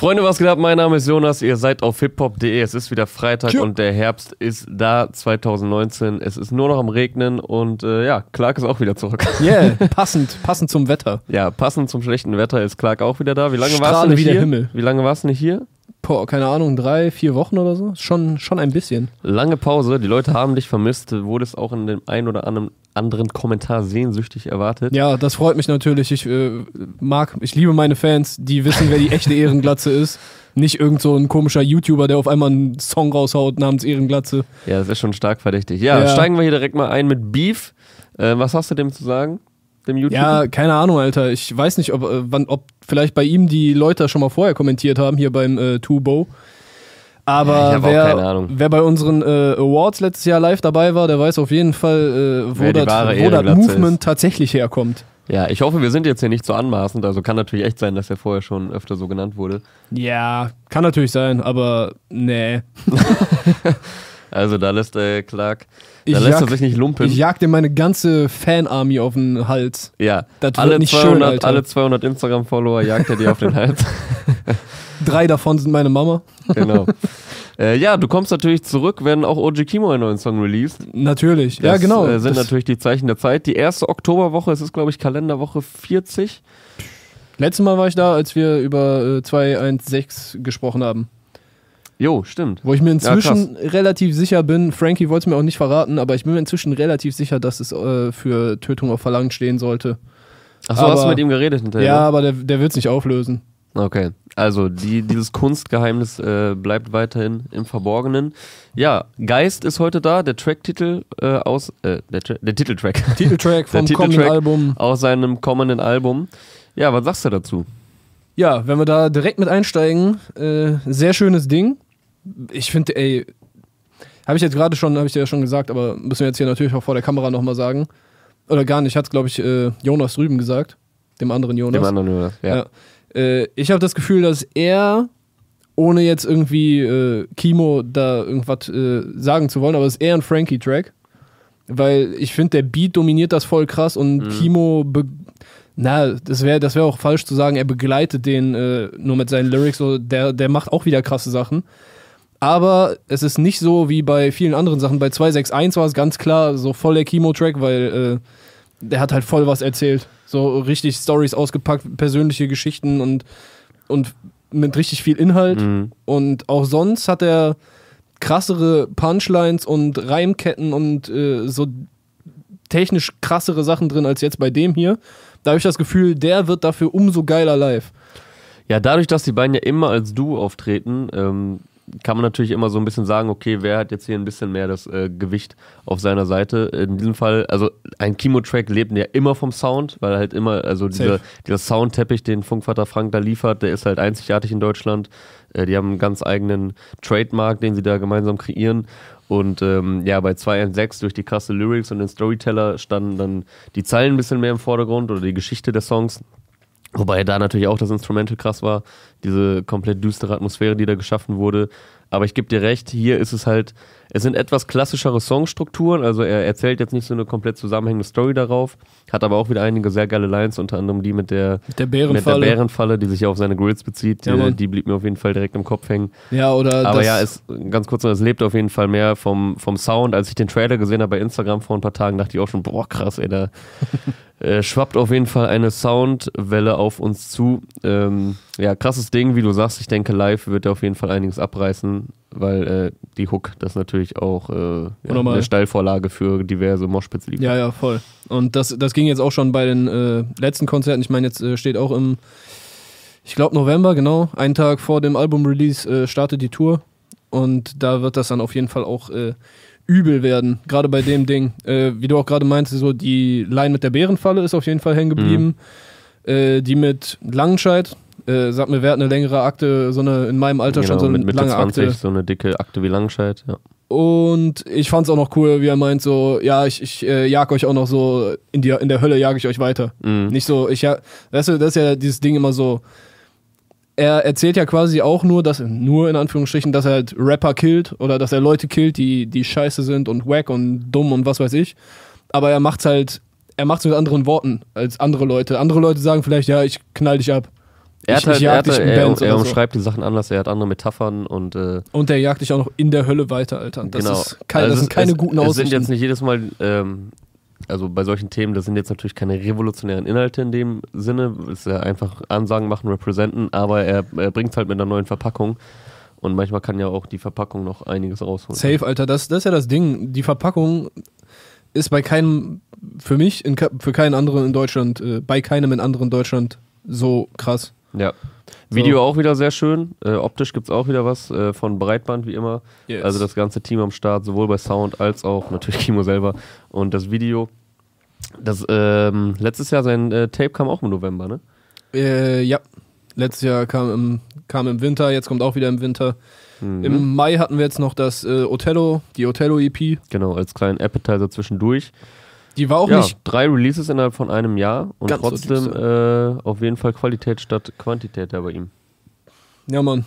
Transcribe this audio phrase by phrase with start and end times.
[0.00, 0.58] Freunde, was geht ab?
[0.58, 2.58] Mein Name ist Jonas, ihr seid auf hiphop.de.
[2.62, 3.60] Es ist wieder Freitag Tschö.
[3.60, 6.22] und der Herbst ist da, 2019.
[6.22, 9.22] Es ist nur noch am Regnen und äh, ja, Clark ist auch wieder zurück.
[9.42, 11.20] Yeah, passend, passend zum Wetter.
[11.28, 13.52] Ja, passend zum schlechten Wetter ist Clark auch wieder da.
[13.52, 14.40] Wie lange warst du nicht wie der hier?
[14.40, 14.70] Himmel.
[14.72, 15.66] Wie lange warst du nicht hier?
[16.00, 17.92] Boah, keine Ahnung, drei, vier Wochen oder so?
[17.94, 19.08] Schon, schon ein bisschen.
[19.22, 22.70] Lange Pause, die Leute haben dich vermisst, Du wurdest auch in dem einen oder anderen
[22.94, 24.94] anderen Kommentar sehnsüchtig erwartet.
[24.94, 26.10] Ja, das freut mich natürlich.
[26.12, 26.50] Ich äh,
[27.00, 30.18] mag, ich liebe meine Fans, die wissen, wer die echte Ehrenglatze ist.
[30.56, 34.44] Nicht irgend so ein komischer YouTuber, der auf einmal einen Song raushaut namens Ehrenglatze.
[34.66, 35.80] Ja, das ist schon stark verdächtig.
[35.80, 36.08] Ja, Ja.
[36.08, 37.72] steigen wir hier direkt mal ein mit Beef.
[38.18, 39.38] Äh, was hast du dem zu sagen?
[39.86, 40.20] Dem YouTuber?
[40.20, 41.30] Ja, keine Ahnung, Alter.
[41.30, 44.54] Ich weiß nicht, ob, äh, wann, ob vielleicht bei ihm die Leute schon mal vorher
[44.54, 46.26] kommentiert haben, hier beim äh, Tubo.
[47.30, 51.50] Aber wer, wer bei unseren äh, Awards letztes Jahr live dabei war, der weiß auf
[51.50, 54.02] jeden Fall, äh, wo das, wo das Movement ist.
[54.02, 55.04] tatsächlich herkommt.
[55.28, 57.04] Ja, ich hoffe, wir sind jetzt hier nicht so anmaßend.
[57.04, 59.62] Also kann natürlich echt sein, dass er vorher schon öfter so genannt wurde.
[59.92, 62.62] Ja, kann natürlich sein, aber nee.
[64.30, 65.66] Also da lässt äh, Clark,
[66.04, 67.06] Ich da lässt er jag- sich nicht lumpen.
[67.06, 69.92] Ich jag dir meine ganze Fan-Army auf den Hals.
[69.98, 71.46] ja, Das alle nicht 200, schön, Alter.
[71.48, 73.84] alle 200 Instagram-Follower jagt er dir auf den Hals.
[75.04, 76.22] Drei davon sind meine Mama.
[76.54, 76.86] genau.
[77.58, 80.86] äh, ja, du kommst natürlich zurück, wenn auch OG Kimo einen neuen Song released.
[80.94, 81.58] Natürlich.
[81.58, 82.06] ja, Das, genau.
[82.06, 83.46] Äh, sind Das- natürlich die Zeichen der Zeit.
[83.46, 86.42] Die erste Oktoberwoche, es ist glaube ich Kalenderwoche 40.
[87.38, 91.08] Letztes Mal war ich da, als wir über äh, 216 gesprochen haben.
[92.00, 92.60] Jo, stimmt.
[92.64, 95.98] Wo ich mir Ja, inzwischen relativ sicher bin, Frankie wollte es mir auch nicht verraten,
[95.98, 99.58] aber ich bin mir inzwischen relativ sicher, dass es äh, für Tötung auf Verlangen stehen
[99.58, 99.98] sollte.
[100.66, 101.86] Achso, hast du mit ihm geredet hinterher?
[101.86, 102.06] Ja, ne?
[102.06, 103.42] aber der, der wird es nicht auflösen.
[103.74, 108.32] Okay, also die, dieses Kunstgeheimnis äh, bleibt weiterhin im Verborgenen.
[108.74, 113.68] Ja, Geist ist heute da, der Tracktitel äh, aus, äh, der, Tra- der Titeltrack Titeltrack
[113.68, 114.32] vom Der kommenden Titeltrack.
[114.32, 114.72] Album.
[114.76, 116.28] aus seinem kommenden Album.
[116.74, 117.64] Ja, was sagst du dazu?
[118.36, 121.76] Ja, wenn wir da direkt mit einsteigen, äh, sehr schönes Ding.
[122.52, 123.26] Ich finde, ey,
[124.26, 126.36] habe ich jetzt gerade schon, habe ich dir ja schon gesagt, aber müssen wir jetzt
[126.36, 127.86] hier natürlich auch vor der Kamera nochmal sagen.
[128.48, 130.76] Oder gar nicht, hat es, glaube ich, äh, Jonas drüben gesagt.
[131.20, 131.80] Dem anderen Jonas.
[131.80, 132.56] Dem anderen nur, ja.
[132.56, 132.66] Ja.
[133.14, 135.08] Äh, ich habe das Gefühl, dass er,
[135.76, 140.14] ohne jetzt irgendwie äh, Kimo da irgendwas äh, sagen zu wollen, aber es ist eher
[140.14, 140.92] ein Frankie-Track.
[141.66, 145.04] Weil ich finde, der Beat dominiert das voll krass und Kimo, be
[145.76, 149.30] na, das wäre das wär auch falsch zu sagen, er begleitet den äh, nur mit
[149.30, 151.62] seinen Lyrics, so, der, der macht auch wieder krasse Sachen.
[152.40, 154.98] Aber es ist nicht so wie bei vielen anderen Sachen.
[154.98, 159.24] Bei 261 war es ganz klar so voll der Kimo-Track, weil äh, der hat halt
[159.24, 160.06] voll was erzählt.
[160.24, 163.24] So richtig Stories ausgepackt, persönliche Geschichten und,
[163.88, 164.14] und
[164.50, 165.60] mit richtig viel Inhalt.
[165.60, 165.92] Mhm.
[166.06, 167.56] Und auch sonst hat er
[168.20, 171.66] krassere Punchlines und Reimketten und äh, so
[172.70, 174.98] technisch krassere Sachen drin als jetzt bei dem hier.
[175.42, 177.92] Da habe ich das Gefühl, der wird dafür umso geiler live.
[178.68, 181.60] Ja, dadurch, dass die beiden ja immer als Duo auftreten, ähm,
[182.02, 184.52] kann man natürlich immer so ein bisschen sagen, okay, wer hat jetzt hier ein bisschen
[184.52, 185.56] mehr das äh, Gewicht
[185.86, 186.70] auf seiner Seite.
[186.72, 190.88] In diesem Fall, also ein Kimo-Track lebt ja immer vom Sound, weil halt immer, also
[190.88, 195.10] dieser, dieser Soundteppich, den Funkvater Frank da liefert, der ist halt einzigartig in Deutschland.
[195.54, 198.86] Äh, die haben einen ganz eigenen Trademark, den sie da gemeinsam kreieren.
[199.28, 203.44] Und ähm, ja, bei 216 durch die krasse Lyrics und den Storyteller standen dann
[203.76, 206.24] die Zeilen ein bisschen mehr im Vordergrund oder die Geschichte der Songs.
[206.92, 208.82] Wobei da natürlich auch das Instrumental krass war,
[209.22, 211.68] diese komplett düstere Atmosphäre, die da geschaffen wurde.
[212.10, 213.74] Aber ich gebe dir recht, hier ist es halt,
[214.12, 218.34] es sind etwas klassischere Songstrukturen, also er erzählt jetzt nicht so eine komplett zusammenhängende Story
[218.34, 218.76] darauf,
[219.10, 221.86] hat aber auch wieder einige sehr geile Lines, unter anderem die mit der, Mit der
[221.86, 222.46] mit der Bärenfalle.
[222.46, 225.32] Bärenfalle, die sich ja auf seine Grills bezieht, die, die blieb mir auf jeden Fall
[225.32, 226.10] direkt im Kopf hängen.
[226.30, 229.56] ja, oder Aber ja, es, ganz kurz noch, es lebt auf jeden Fall mehr vom,
[229.58, 230.14] vom Sound.
[230.14, 232.48] Als ich den Trailer gesehen habe bei Instagram vor ein paar Tagen, dachte ich auch
[232.48, 233.50] schon, boah, krass, ey, da
[234.40, 237.62] äh, schwappt auf jeden Fall eine Soundwelle auf uns zu.
[237.84, 239.80] Ähm, ja, krasses Ding, wie du sagst.
[239.80, 243.74] Ich denke, live wird er auf jeden Fall einiges abreißen, weil äh, die Hook das
[243.74, 247.44] natürlich auch äh, ja, eine Steilvorlage für diverse Moshpits liefert.
[247.44, 248.00] Ja, ja, voll.
[248.28, 251.00] Und das, das ging jetzt auch schon bei den äh, letzten Konzerten.
[251.00, 252.18] Ich meine, jetzt äh, steht auch im,
[253.24, 256.82] ich glaube November, genau, einen Tag vor dem Album-Release äh, startet die Tour.
[257.30, 259.34] Und da wird das dann auf jeden Fall auch äh,
[259.86, 260.58] übel werden.
[260.66, 261.52] Gerade bei dem Ding.
[261.64, 264.96] Wie du auch gerade meinst, so die Line mit der Bärenfalle ist auf jeden Fall
[264.96, 265.56] hängen geblieben.
[266.24, 267.96] Äh, die mit Langenscheid.
[268.30, 271.00] Äh, sag mir, wer hat eine längere Akte, so eine in meinem Alter Genau, schon
[271.00, 271.98] so eine mit Mitte lange 20, Akte.
[271.98, 273.44] so eine dicke Akte wie Langenscheid.
[273.48, 273.56] Ja.
[273.88, 277.50] Und ich fand's auch noch cool, wie er meint, so, ja, ich, ich äh, jag
[277.50, 279.94] euch auch noch so, in, die, in der Hölle jag ich euch weiter.
[280.00, 280.28] Mhm.
[280.28, 280.98] Nicht so, ich ja,
[281.32, 282.82] weißt du, das ist ja dieses Ding immer so.
[283.96, 287.94] Er erzählt ja quasi auch nur, dass, nur in Anführungsstrichen, dass er halt Rapper killt
[287.98, 291.40] oder dass er Leute killt, die, die scheiße sind und wack und dumm und was
[291.40, 291.74] weiß ich.
[292.30, 293.20] Aber er macht's halt,
[293.56, 295.58] er macht's mit anderen Worten als andere Leute.
[295.58, 297.48] Andere Leute sagen vielleicht, ja, ich knall dich ab.
[298.06, 299.36] Er, Ich- hat halt, er, hat, er, er oder so.
[299.36, 302.58] umschreibt die Sachen anders, er hat andere Metaphern und äh, Und der jagt dich auch
[302.58, 303.84] noch in der Hölle weiter, Alter.
[303.84, 304.20] Das, genau.
[304.20, 305.72] ist kein, Also das sind keine es, guten Es sind Aussichten.
[305.80, 307.10] jetzt nicht jedes Mal, ähm,
[307.68, 311.60] also bei solchen Themen, das sind jetzt natürlich keine revolutionären Inhalte in dem Sinne, es
[311.60, 315.04] ist ja einfach Ansagen machen, representen, aber er, er bringt es halt mit einer neuen
[315.04, 315.56] Verpackung
[316.20, 318.56] und manchmal kann ja auch die Verpackung noch einiges rausholen.
[318.58, 319.04] Safe, Alter.
[319.06, 320.12] Das, das ist ja das Ding.
[320.12, 320.88] Die Verpackung
[321.74, 322.60] ist bei keinem,
[322.98, 327.28] für mich, in, für keinen anderen in Deutschland, äh, bei keinem in anderen Deutschland so
[327.36, 327.72] krass.
[327.92, 328.12] Ja.
[328.70, 329.92] Video auch wieder sehr schön.
[330.04, 332.62] Äh, optisch gibt es auch wieder was äh, von Breitband, wie immer.
[332.86, 333.04] Yes.
[333.04, 336.34] Also das ganze Team am Start, sowohl bei Sound als auch natürlich Kimo selber.
[336.68, 337.48] Und das Video,
[338.42, 341.40] das ähm, letztes Jahr sein äh, Tape kam auch im November, ne?
[341.92, 342.60] Äh, ja.
[343.16, 346.16] Letztes Jahr kam im, kam im Winter, jetzt kommt auch wieder im Winter.
[346.60, 346.84] Mhm.
[346.84, 349.98] Im Mai hatten wir jetzt noch das äh, Othello, die Othello-EP.
[350.10, 351.92] Genau, als kleinen Appetizer zwischendurch.
[352.56, 353.18] Die war auch ja, nicht.
[353.24, 357.72] drei Releases innerhalb von einem Jahr und Ganz trotzdem äh, auf jeden Fall Qualität statt
[357.78, 358.70] Quantität da bei ihm.
[359.66, 360.04] Ja, Mann.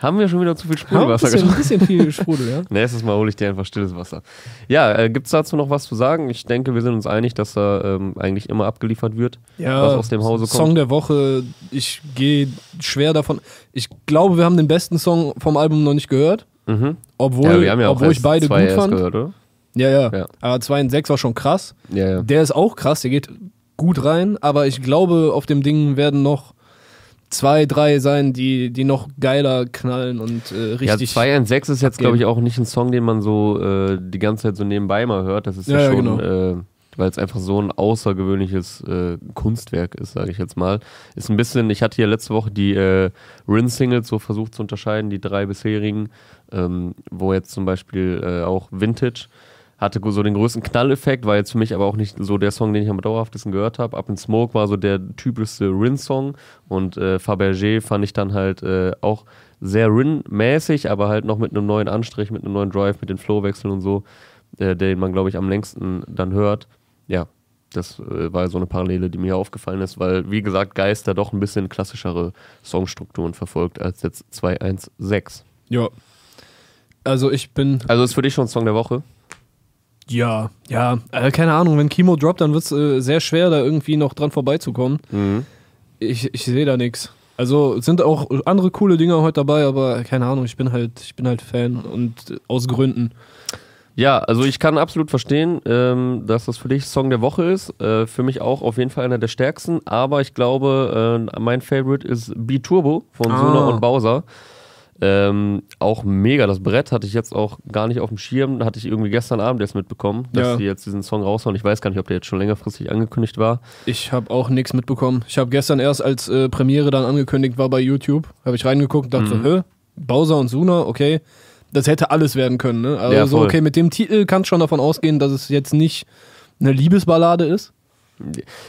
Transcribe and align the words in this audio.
Haben 0.00 0.18
wir 0.18 0.28
schon 0.28 0.40
wieder 0.40 0.56
zu 0.56 0.66
viel 0.66 0.76
Sprudelwasser 0.76 1.30
bisschen, 1.30 1.48
ein 1.48 1.56
getrunken? 1.56 1.86
bisschen 1.86 1.86
viel 1.86 2.12
Sprudel, 2.12 2.50
ja. 2.50 2.62
Nächstes 2.68 3.02
Mal 3.04 3.16
hole 3.16 3.28
ich 3.30 3.36
dir 3.36 3.48
einfach 3.48 3.64
stilles 3.64 3.94
Wasser. 3.94 4.22
Ja, 4.68 4.92
äh, 4.98 5.08
gibt 5.08 5.26
es 5.26 5.30
dazu 5.32 5.56
noch 5.56 5.70
was 5.70 5.84
zu 5.84 5.94
sagen? 5.94 6.28
Ich 6.30 6.44
denke, 6.44 6.74
wir 6.74 6.82
sind 6.82 6.94
uns 6.94 7.06
einig, 7.06 7.32
dass 7.34 7.54
da 7.54 7.80
ähm, 7.82 8.14
eigentlich 8.18 8.48
immer 8.48 8.66
abgeliefert 8.66 9.16
wird. 9.16 9.38
ja. 9.56 9.82
was 9.82 9.94
aus 9.94 10.08
dem 10.08 10.22
Hause 10.22 10.46
kommt. 10.46 10.52
Song 10.52 10.74
der 10.74 10.90
Woche. 10.90 11.44
Ich 11.70 12.02
gehe 12.14 12.48
schwer 12.80 13.12
davon. 13.12 13.40
Ich 13.72 13.88
glaube, 14.06 14.36
wir 14.36 14.44
haben 14.44 14.56
den 14.56 14.68
besten 14.68 14.98
Song 14.98 15.32
vom 15.38 15.56
Album 15.56 15.84
noch 15.84 15.94
nicht 15.94 16.08
gehört. 16.08 16.44
Mhm. 16.66 16.96
Obwohl, 17.16 17.52
ja, 17.52 17.60
wir 17.60 17.70
haben 17.70 17.80
ja 17.80 17.90
obwohl 17.90 18.10
ich 18.12 18.20
beide 18.20 18.48
gut 18.48 18.72
fand. 18.72 18.92
gehört? 18.92 19.32
Ja, 19.74 19.88
ja, 19.90 20.10
Ja. 20.12 20.26
Aber 20.40 20.60
2 20.60 20.82
und 20.82 20.90
6 20.90 21.10
war 21.10 21.18
schon 21.18 21.34
krass. 21.34 21.74
Ja, 21.92 22.08
ja. 22.08 22.22
Der 22.22 22.42
ist 22.42 22.54
auch 22.54 22.76
krass, 22.76 23.02
der 23.02 23.10
geht 23.10 23.28
gut 23.76 24.04
rein, 24.04 24.38
aber 24.40 24.66
ich 24.66 24.82
glaube, 24.82 25.32
auf 25.34 25.46
dem 25.46 25.62
Ding 25.62 25.96
werden 25.96 26.22
noch 26.22 26.54
zwei, 27.30 27.66
drei 27.66 27.98
sein, 27.98 28.32
die, 28.32 28.70
die 28.70 28.84
noch 28.84 29.08
geiler 29.18 29.66
knallen 29.66 30.20
und 30.20 30.52
äh, 30.52 30.74
Ja, 30.84 30.94
richtig. 30.94 31.10
216 31.10 31.74
ist 31.74 31.82
jetzt, 31.82 31.98
glaube 31.98 32.16
ich, 32.16 32.24
auch 32.24 32.38
nicht 32.38 32.58
ein 32.58 32.66
Song, 32.66 32.92
den 32.92 33.02
man 33.02 33.20
so 33.22 33.60
äh, 33.60 33.98
die 34.00 34.20
ganze 34.20 34.44
Zeit 34.44 34.56
so 34.56 34.62
nebenbei 34.64 35.04
mal 35.06 35.24
hört. 35.24 35.48
Das 35.48 35.56
ist 35.56 35.66
ja, 35.68 35.78
Ja, 35.78 35.84
ja, 35.86 35.90
schon, 35.90 36.04
genau. 36.04 36.20
äh, 36.20 36.56
weil 36.96 37.10
es 37.10 37.18
einfach 37.18 37.40
so 37.40 37.60
ein 37.60 37.72
außergewöhnliches 37.72 38.82
äh, 38.82 39.18
Kunstwerk 39.34 39.96
ist, 39.96 40.12
sage 40.12 40.30
ich 40.30 40.38
jetzt 40.38 40.56
mal. 40.56 40.78
Ist 41.16 41.28
ein 41.28 41.36
bisschen, 41.36 41.68
ich 41.70 41.82
hatte 41.82 41.96
hier 41.96 42.06
letzte 42.06 42.34
Woche 42.34 42.52
die 42.52 42.74
äh, 42.74 43.10
Rin-Singles 43.48 44.06
so 44.06 44.20
versucht 44.20 44.54
zu 44.54 44.62
unterscheiden, 44.62 45.10
die 45.10 45.20
drei 45.20 45.46
bisherigen, 45.46 46.10
ähm, 46.52 46.94
wo 47.10 47.32
jetzt 47.32 47.50
zum 47.50 47.64
Beispiel 47.64 48.22
äh, 48.24 48.44
auch 48.44 48.68
Vintage 48.70 49.26
hatte 49.78 50.00
so 50.10 50.22
den 50.22 50.34
größten 50.34 50.62
Knalleffekt, 50.62 51.26
war 51.26 51.36
jetzt 51.36 51.52
für 51.52 51.58
mich 51.58 51.74
aber 51.74 51.84
auch 51.84 51.96
nicht 51.96 52.16
so 52.18 52.38
der 52.38 52.50
Song, 52.50 52.72
den 52.72 52.82
ich 52.82 52.90
am 52.90 53.00
dauerhaftesten 53.00 53.52
gehört 53.52 53.78
habe. 53.78 53.96
Up 53.96 54.08
in 54.08 54.16
Smoke 54.16 54.54
war 54.54 54.68
so 54.68 54.76
der 54.76 55.00
typischste 55.16 55.66
Rin-Song 55.66 56.36
und 56.68 56.96
äh, 56.96 57.16
Fabergé 57.16 57.80
fand 57.80 58.04
ich 58.04 58.12
dann 58.12 58.32
halt 58.32 58.62
äh, 58.62 58.92
auch 59.00 59.24
sehr 59.60 59.88
Rin-mäßig, 59.88 60.90
aber 60.90 61.08
halt 61.08 61.24
noch 61.24 61.38
mit 61.38 61.52
einem 61.52 61.66
neuen 61.66 61.88
Anstrich, 61.88 62.30
mit 62.30 62.44
einem 62.44 62.52
neuen 62.52 62.70
Drive, 62.70 63.00
mit 63.00 63.10
den 63.10 63.18
Flowwechseln 63.18 63.72
und 63.72 63.80
so, 63.80 64.04
äh, 64.58 64.76
den 64.76 64.98
man, 64.98 65.12
glaube 65.12 65.28
ich, 65.28 65.36
am 65.36 65.48
längsten 65.48 66.04
dann 66.06 66.32
hört. 66.32 66.68
Ja, 67.06 67.26
das 67.72 67.98
äh, 67.98 68.32
war 68.32 68.48
so 68.48 68.58
eine 68.58 68.66
Parallele, 68.66 69.10
die 69.10 69.18
mir 69.18 69.36
aufgefallen 69.36 69.80
ist, 69.80 69.98
weil, 69.98 70.30
wie 70.30 70.42
gesagt, 70.42 70.74
Geister 70.74 71.14
doch 71.14 71.32
ein 71.32 71.40
bisschen 71.40 71.68
klassischere 71.68 72.32
Songstrukturen 72.62 73.34
verfolgt 73.34 73.80
als 73.80 74.02
jetzt 74.02 74.24
216. 74.30 75.44
ja. 75.68 75.88
Also 77.06 77.30
ich 77.30 77.50
bin. 77.50 77.80
Also 77.86 78.02
ist 78.02 78.14
für 78.14 78.22
dich 78.22 78.32
schon 78.32 78.48
Song 78.48 78.64
der 78.64 78.72
Woche? 78.72 79.02
Ja, 80.08 80.50
ja. 80.68 80.98
Äh, 81.12 81.30
keine 81.30 81.52
Ahnung, 81.54 81.78
wenn 81.78 81.88
Kimo 81.88 82.16
droppt, 82.16 82.40
dann 82.40 82.52
wird 82.52 82.64
es 82.64 82.72
äh, 82.72 83.00
sehr 83.00 83.20
schwer, 83.20 83.50
da 83.50 83.60
irgendwie 83.60 83.96
noch 83.96 84.12
dran 84.14 84.30
vorbeizukommen. 84.30 84.98
Mhm. 85.10 85.46
Ich, 85.98 86.32
ich 86.34 86.44
sehe 86.44 86.66
da 86.66 86.76
nichts. 86.76 87.10
Also 87.36 87.74
es 87.78 87.84
sind 87.84 88.00
auch 88.02 88.28
andere 88.44 88.70
coole 88.70 88.96
Dinge 88.96 89.20
heute 89.20 89.40
dabei, 89.40 89.64
aber 89.64 90.04
keine 90.04 90.26
Ahnung, 90.26 90.44
ich 90.44 90.56
bin 90.56 90.70
halt, 90.72 91.00
ich 91.00 91.16
bin 91.16 91.26
halt 91.26 91.42
Fan 91.42 91.76
und 91.76 92.30
äh, 92.30 92.36
aus 92.48 92.68
Gründen. 92.68 93.10
Ja, 93.96 94.18
also 94.18 94.42
ich 94.44 94.58
kann 94.58 94.76
absolut 94.76 95.08
verstehen, 95.10 95.60
ähm, 95.66 96.24
dass 96.26 96.46
das 96.46 96.58
für 96.58 96.68
dich 96.68 96.84
Song 96.86 97.10
der 97.10 97.20
Woche 97.20 97.44
ist. 97.44 97.80
Äh, 97.80 98.06
für 98.08 98.24
mich 98.24 98.40
auch 98.40 98.60
auf 98.60 98.76
jeden 98.76 98.90
Fall 98.90 99.04
einer 99.04 99.18
der 99.18 99.28
stärksten. 99.28 99.80
Aber 99.86 100.20
ich 100.20 100.34
glaube, 100.34 101.28
äh, 101.32 101.40
mein 101.40 101.60
Favorite 101.60 102.06
ist 102.06 102.32
B-Turbo 102.36 103.04
von 103.12 103.30
Ah. 103.30 103.38
Sona 103.38 103.66
und 103.68 103.80
Bowser. 103.80 104.24
Ähm, 105.00 105.62
auch 105.80 106.04
mega. 106.04 106.46
Das 106.46 106.60
Brett 106.62 106.92
hatte 106.92 107.06
ich 107.06 107.12
jetzt 107.14 107.34
auch 107.34 107.58
gar 107.70 107.88
nicht 107.88 108.00
auf 108.00 108.08
dem 108.10 108.18
Schirm. 108.18 108.64
Hatte 108.64 108.78
ich 108.78 108.86
irgendwie 108.86 109.10
gestern 109.10 109.40
Abend 109.40 109.60
erst 109.60 109.74
mitbekommen, 109.74 110.28
dass 110.32 110.58
Ja. 110.60 110.66
jetzt 110.66 110.86
diesen 110.86 111.02
Song 111.02 111.22
raushauen. 111.22 111.56
Ich 111.56 111.64
weiß 111.64 111.80
gar 111.80 111.90
nicht, 111.90 111.98
ob 111.98 112.06
der 112.06 112.16
jetzt 112.18 112.26
schon 112.26 112.38
längerfristig 112.38 112.90
angekündigt 112.92 113.36
war. 113.36 113.60
Ich 113.86 114.12
habe 114.12 114.30
auch 114.30 114.48
nichts 114.50 114.72
mitbekommen. 114.72 115.24
Ich 115.28 115.36
habe 115.38 115.50
gestern 115.50 115.80
erst 115.80 116.02
als 116.02 116.28
äh, 116.28 116.48
Premiere 116.48 116.90
dann 116.90 117.04
angekündigt 117.04 117.58
war 117.58 117.68
bei 117.68 117.80
YouTube, 117.80 118.28
habe 118.44 118.54
ich 118.56 118.64
reingeguckt 118.64 119.06
und 119.06 119.14
dachte 119.14 119.34
Mhm. 119.36 119.42
so, 119.42 119.56
hä, 119.56 119.62
Bowser 119.96 120.36
und 120.38 120.48
Suna, 120.48 120.80
okay, 120.86 121.20
das 121.72 121.86
hätte 121.88 122.10
alles 122.12 122.36
werden 122.36 122.56
können. 122.58 122.82
Ne? 122.82 122.98
Also 122.98 123.16
Ja, 123.16 123.26
so, 123.26 123.40
okay, 123.42 123.60
mit 123.60 123.74
dem 123.76 123.90
Titel 123.90 124.26
kannst 124.26 124.48
schon 124.48 124.60
davon 124.60 124.78
ausgehen, 124.80 125.18
dass 125.18 125.32
es 125.32 125.48
jetzt 125.48 125.74
nicht 125.74 126.06
eine 126.60 126.70
Liebesballade 126.72 127.44
ist. 127.46 127.72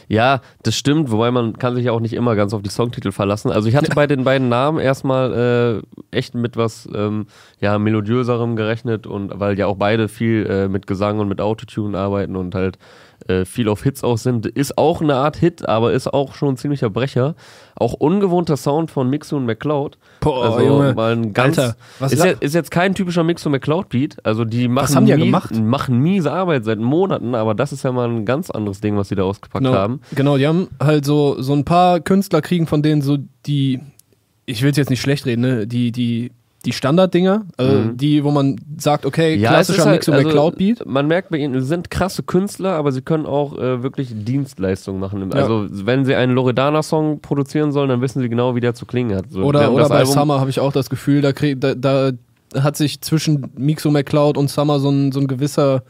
Ja, 0.07 0.41
das 0.63 0.75
stimmt, 0.75 1.11
wobei 1.11 1.29
man 1.29 1.57
kann 1.57 1.75
sich 1.75 1.85
ja 1.85 1.91
auch 1.91 1.99
nicht 1.99 2.13
immer 2.13 2.35
ganz 2.35 2.53
auf 2.53 2.63
die 2.63 2.69
Songtitel 2.69 3.11
verlassen. 3.11 3.51
Also 3.51 3.69
ich 3.69 3.75
hatte 3.75 3.93
bei 3.93 4.07
den 4.07 4.23
beiden 4.23 4.49
Namen 4.49 4.79
erstmal 4.79 5.83
äh, 6.11 6.15
echt 6.15 6.33
mit 6.33 6.57
was 6.57 6.89
ähm, 6.93 7.27
ja, 7.59 7.77
melodiöserem 7.77 8.55
gerechnet 8.55 9.05
und 9.05 9.39
weil 9.39 9.57
ja 9.57 9.67
auch 9.67 9.77
beide 9.77 10.07
viel 10.07 10.45
äh, 10.47 10.67
mit 10.67 10.87
Gesang 10.87 11.19
und 11.19 11.27
mit 11.27 11.41
Autotune 11.41 11.97
arbeiten 11.97 12.35
und 12.35 12.55
halt 12.55 12.79
äh, 13.27 13.45
viel 13.45 13.69
auf 13.69 13.83
Hits 13.83 14.03
aus 14.03 14.23
sind. 14.23 14.45
Ist 14.45 14.77
auch 14.77 15.01
eine 15.01 15.15
Art 15.15 15.37
Hit, 15.37 15.67
aber 15.67 15.93
ist 15.93 16.13
auch 16.13 16.35
schon 16.35 16.49
ein 16.53 16.57
ziemlicher 16.57 16.89
Brecher. 16.89 17.35
Auch 17.75 17.93
ungewohnter 17.93 18.55
Sound 18.57 18.91
von 18.91 19.09
Mixo 19.09 19.35
und 19.35 19.45
McCloud. 19.45 19.97
Boah, 20.21 20.45
also 20.45 20.59
Junge. 20.61 20.93
mal 20.93 21.11
ein 21.13 21.33
ganz 21.33 21.57
Alter, 21.59 21.75
was 21.99 22.13
ist, 22.13 22.23
jetzt, 22.23 22.41
ist 22.43 22.55
jetzt 22.55 22.71
kein 22.71 22.93
typischer 22.95 23.23
Mixo 23.23 23.49
McCloud 23.49 23.89
Beat. 23.89 24.17
Also 24.23 24.45
die 24.45 24.67
machen, 24.67 24.95
haben 24.95 25.05
die 25.05 25.11
ja 25.11 25.17
gemacht? 25.17 25.55
machen 25.59 25.99
miese 25.99 26.31
Arbeit 26.31 26.65
seit 26.65 26.79
Monaten, 26.79 27.35
aber 27.35 27.53
das 27.55 27.73
ist 27.73 27.83
ja 27.83 27.91
mal 27.91 28.07
ein 28.09 28.25
ganz 28.25 28.49
anderes 28.49 28.79
Ding, 28.81 28.95
was 28.97 29.09
sie 29.09 29.15
da 29.15 29.23
ausgepackt 29.23 29.65
Genau, 29.65 29.75
haben. 29.77 30.01
genau, 30.13 30.37
die 30.37 30.47
haben 30.47 30.67
halt 30.79 31.05
so, 31.05 31.41
so 31.41 31.53
ein 31.53 31.65
paar 31.65 31.99
Künstler 31.99 32.41
kriegen 32.41 32.67
von 32.67 32.81
denen 32.81 33.01
so 33.01 33.17
die, 33.45 33.79
ich 34.45 34.61
will 34.61 34.71
es 34.71 34.77
jetzt 34.77 34.89
nicht 34.89 35.01
schlecht 35.01 35.25
reden, 35.25 35.41
ne? 35.41 35.67
die, 35.67 35.91
die, 35.91 36.31
die 36.65 36.73
Standarddinger, 36.73 37.45
also 37.57 37.71
Mhm. 37.77 37.97
die, 37.97 38.23
wo 38.23 38.31
man 38.31 38.55
sagt, 38.77 39.05
okay, 39.05 39.35
es 39.35 39.41
klassischer 39.47 39.85
halt- 39.85 39.93
Mix 39.95 40.09
also, 40.09 40.23
McCloud 40.27 40.57
Beat. 40.57 40.85
Man 40.85 41.07
merkt 41.07 41.29
bei 41.29 41.37
ihnen, 41.37 41.59
sie 41.61 41.67
sind 41.67 41.89
krasse 41.91 42.23
Künstler, 42.23 42.71
aber 42.73 42.91
sie 42.91 43.01
können 43.01 43.25
auch 43.25 43.57
äh, 43.57 43.83
wirklich 43.83 44.09
Dienstleistungen 44.13 44.99
machen. 44.99 45.29
Ja. 45.31 45.37
Also 45.41 45.67
wenn 45.69 46.05
sie 46.05 46.15
einen 46.15 46.33
Loredana-Song 46.33 47.19
produzieren 47.21 47.71
sollen, 47.71 47.89
dann 47.89 48.01
wissen 48.01 48.21
sie 48.21 48.29
genau, 48.29 48.55
wie 48.55 48.59
der 48.59 48.73
zu 48.73 48.85
klingen 48.85 49.15
hat. 49.15 49.25
So, 49.29 49.41
Oder, 49.43 49.71
oder 49.71 49.87
bei 49.89 49.99
Album- 49.99 50.13
Summer 50.13 50.39
habe 50.39 50.49
ich 50.49 50.59
auch 50.59 50.73
das 50.73 50.89
Gefühl, 50.89 51.21
da, 51.21 51.31
krieg, 51.33 51.61
da, 51.61 51.75
da 51.75 52.11
hat 52.59 52.77
sich 52.77 53.01
zwischen 53.01 53.51
Mixo 53.57 53.91
McCloud 53.91 54.37
und 54.37 54.49
Summer 54.49 54.79
so 54.79 54.89
ein, 54.89 55.11
so 55.11 55.19
ein 55.19 55.27
gewisser 55.27 55.83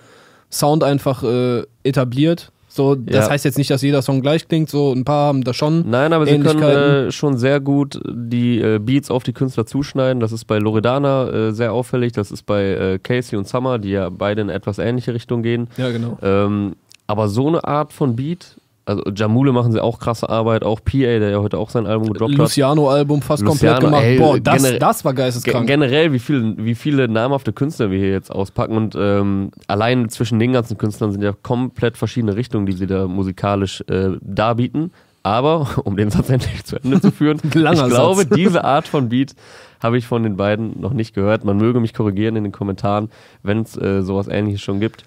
Sound 0.52 0.84
einfach 0.84 1.24
äh, 1.24 1.64
etabliert. 1.84 2.52
So, 2.76 2.96
das 2.96 3.26
Ja. 3.26 3.30
heißt 3.32 3.46
jetzt 3.46 3.58
nicht, 3.58 3.70
dass 3.72 3.82
jeder 3.82 4.02
Song 4.02 4.22
gleich 4.22 4.48
klingt, 4.48 4.70
so 4.70 4.92
ein 4.92 5.06
paar 5.06 5.28
haben 5.28 5.44
da 5.46 5.54
schon. 5.54 5.90
Nein, 5.90 6.12
aber 6.12 6.26
sie 6.26 6.38
können 6.40 6.62
äh, 7.08 7.12
schon 7.12 7.38
sehr 7.38 7.60
gut 7.62 8.00
die 8.06 8.60
äh, 8.60 8.80
Beats 8.80 9.10
auf 9.10 9.24
die 9.24 9.32
Künstler 9.34 9.66
zuschneiden. 9.66 10.20
Das 10.20 10.32
ist 10.34 10.46
bei 10.46 10.58
Loredana 10.60 11.30
äh, 11.30 11.52
sehr 11.54 11.72
auffällig. 11.72 12.12
Das 12.12 12.32
ist 12.32 12.44
bei 12.46 12.64
äh, 12.64 13.00
Casey 13.00 13.38
und 13.38 13.48
Summer, 13.48 13.80
die 13.80 13.92
ja 13.92 14.10
beide 14.10 14.42
in 14.42 14.50
etwas 14.50 14.78
ähnliche 14.78 15.14
Richtung 15.14 15.42
gehen. 15.42 15.68
Ja, 15.78 15.90
genau. 15.92 16.18
Ähm, 16.22 16.76
aber 17.08 17.30
so 17.30 17.48
eine 17.48 17.64
Art 17.64 17.94
von 17.94 18.16
Beat, 18.18 18.58
also 18.86 19.04
Jamule 19.16 19.52
machen 19.52 19.72
sie 19.72 19.82
auch 19.82 20.00
krasse 20.00 20.30
Arbeit, 20.30 20.64
auch 20.64 20.80
PA, 20.84 20.92
der 20.94 21.30
ja 21.32 21.40
heute 21.40 21.58
auch 21.58 21.72
sein 21.72 21.88
Album 21.88 22.14
gedroppt 22.14 22.34
hat. 22.34 22.38
Luciano-Album 22.38 23.22
fast 23.22 23.44
Luciano, 23.44 23.80
komplett 23.80 23.92
gemacht. 23.92 24.04
ey, 24.04 24.20
Boah, 24.20 24.40
das, 24.40 24.80
das 24.80 25.04
war 25.04 25.14
Ge 25.14 25.24
geisteskrank. 25.24 25.66
generell, 25.68 26.14
wie 26.14 26.20
viele, 26.20 26.56
wie 26.58 26.76
viele 26.76 27.08
namhafte 27.08 27.52
Künstler 27.52 27.90
wir 27.90 27.98
hier 27.98 28.12
jetzt 28.12 28.32
auspacken 28.32 28.78
und 28.78 28.96
ähm, 28.96 29.50
allein 29.68 30.10
zwischen 30.10 30.38
den 30.38 30.54
ganzen 30.54 30.78
Künstlern 30.78 31.12
sind 31.12 31.24
ja 31.24 31.34
komplett 31.34 31.98
verschiedene 31.98 32.36
Richtungen, 32.36 32.68
die 32.68 32.74
sie 32.74 32.86
da 32.88 33.08
musikalisch 33.08 33.84
äh, 33.88 34.12
darbieten. 34.22 34.92
Aber, 35.24 35.68
um 35.84 35.98
den 35.98 36.12
Satz 36.12 36.30
endlich 36.30 36.64
zu 36.66 36.76
Ende 36.76 37.02
zu 37.02 37.12
führen, 37.12 37.40
ich 37.44 37.50
glaube, 37.50 37.90
Satz. 37.90 38.30
diese 38.36 38.64
Art 38.64 38.88
von 38.88 39.10
Beat 39.10 39.34
habe 39.82 39.98
ich 39.98 40.06
von 40.06 40.22
den 40.22 40.38
beiden 40.38 40.80
noch 40.80 40.94
nicht 40.94 41.16
gehört. 41.16 41.44
Man 41.44 41.58
möge 41.58 41.80
mich 41.80 41.96
korrigieren 41.96 42.36
in 42.36 42.44
den 42.44 42.54
Kommentaren, 42.54 43.10
wenn 43.42 43.62
es 43.62 43.76
äh, 43.76 44.04
sowas 44.04 44.28
ähnliches 44.28 44.62
schon 44.62 44.80
gibt. 44.80 45.06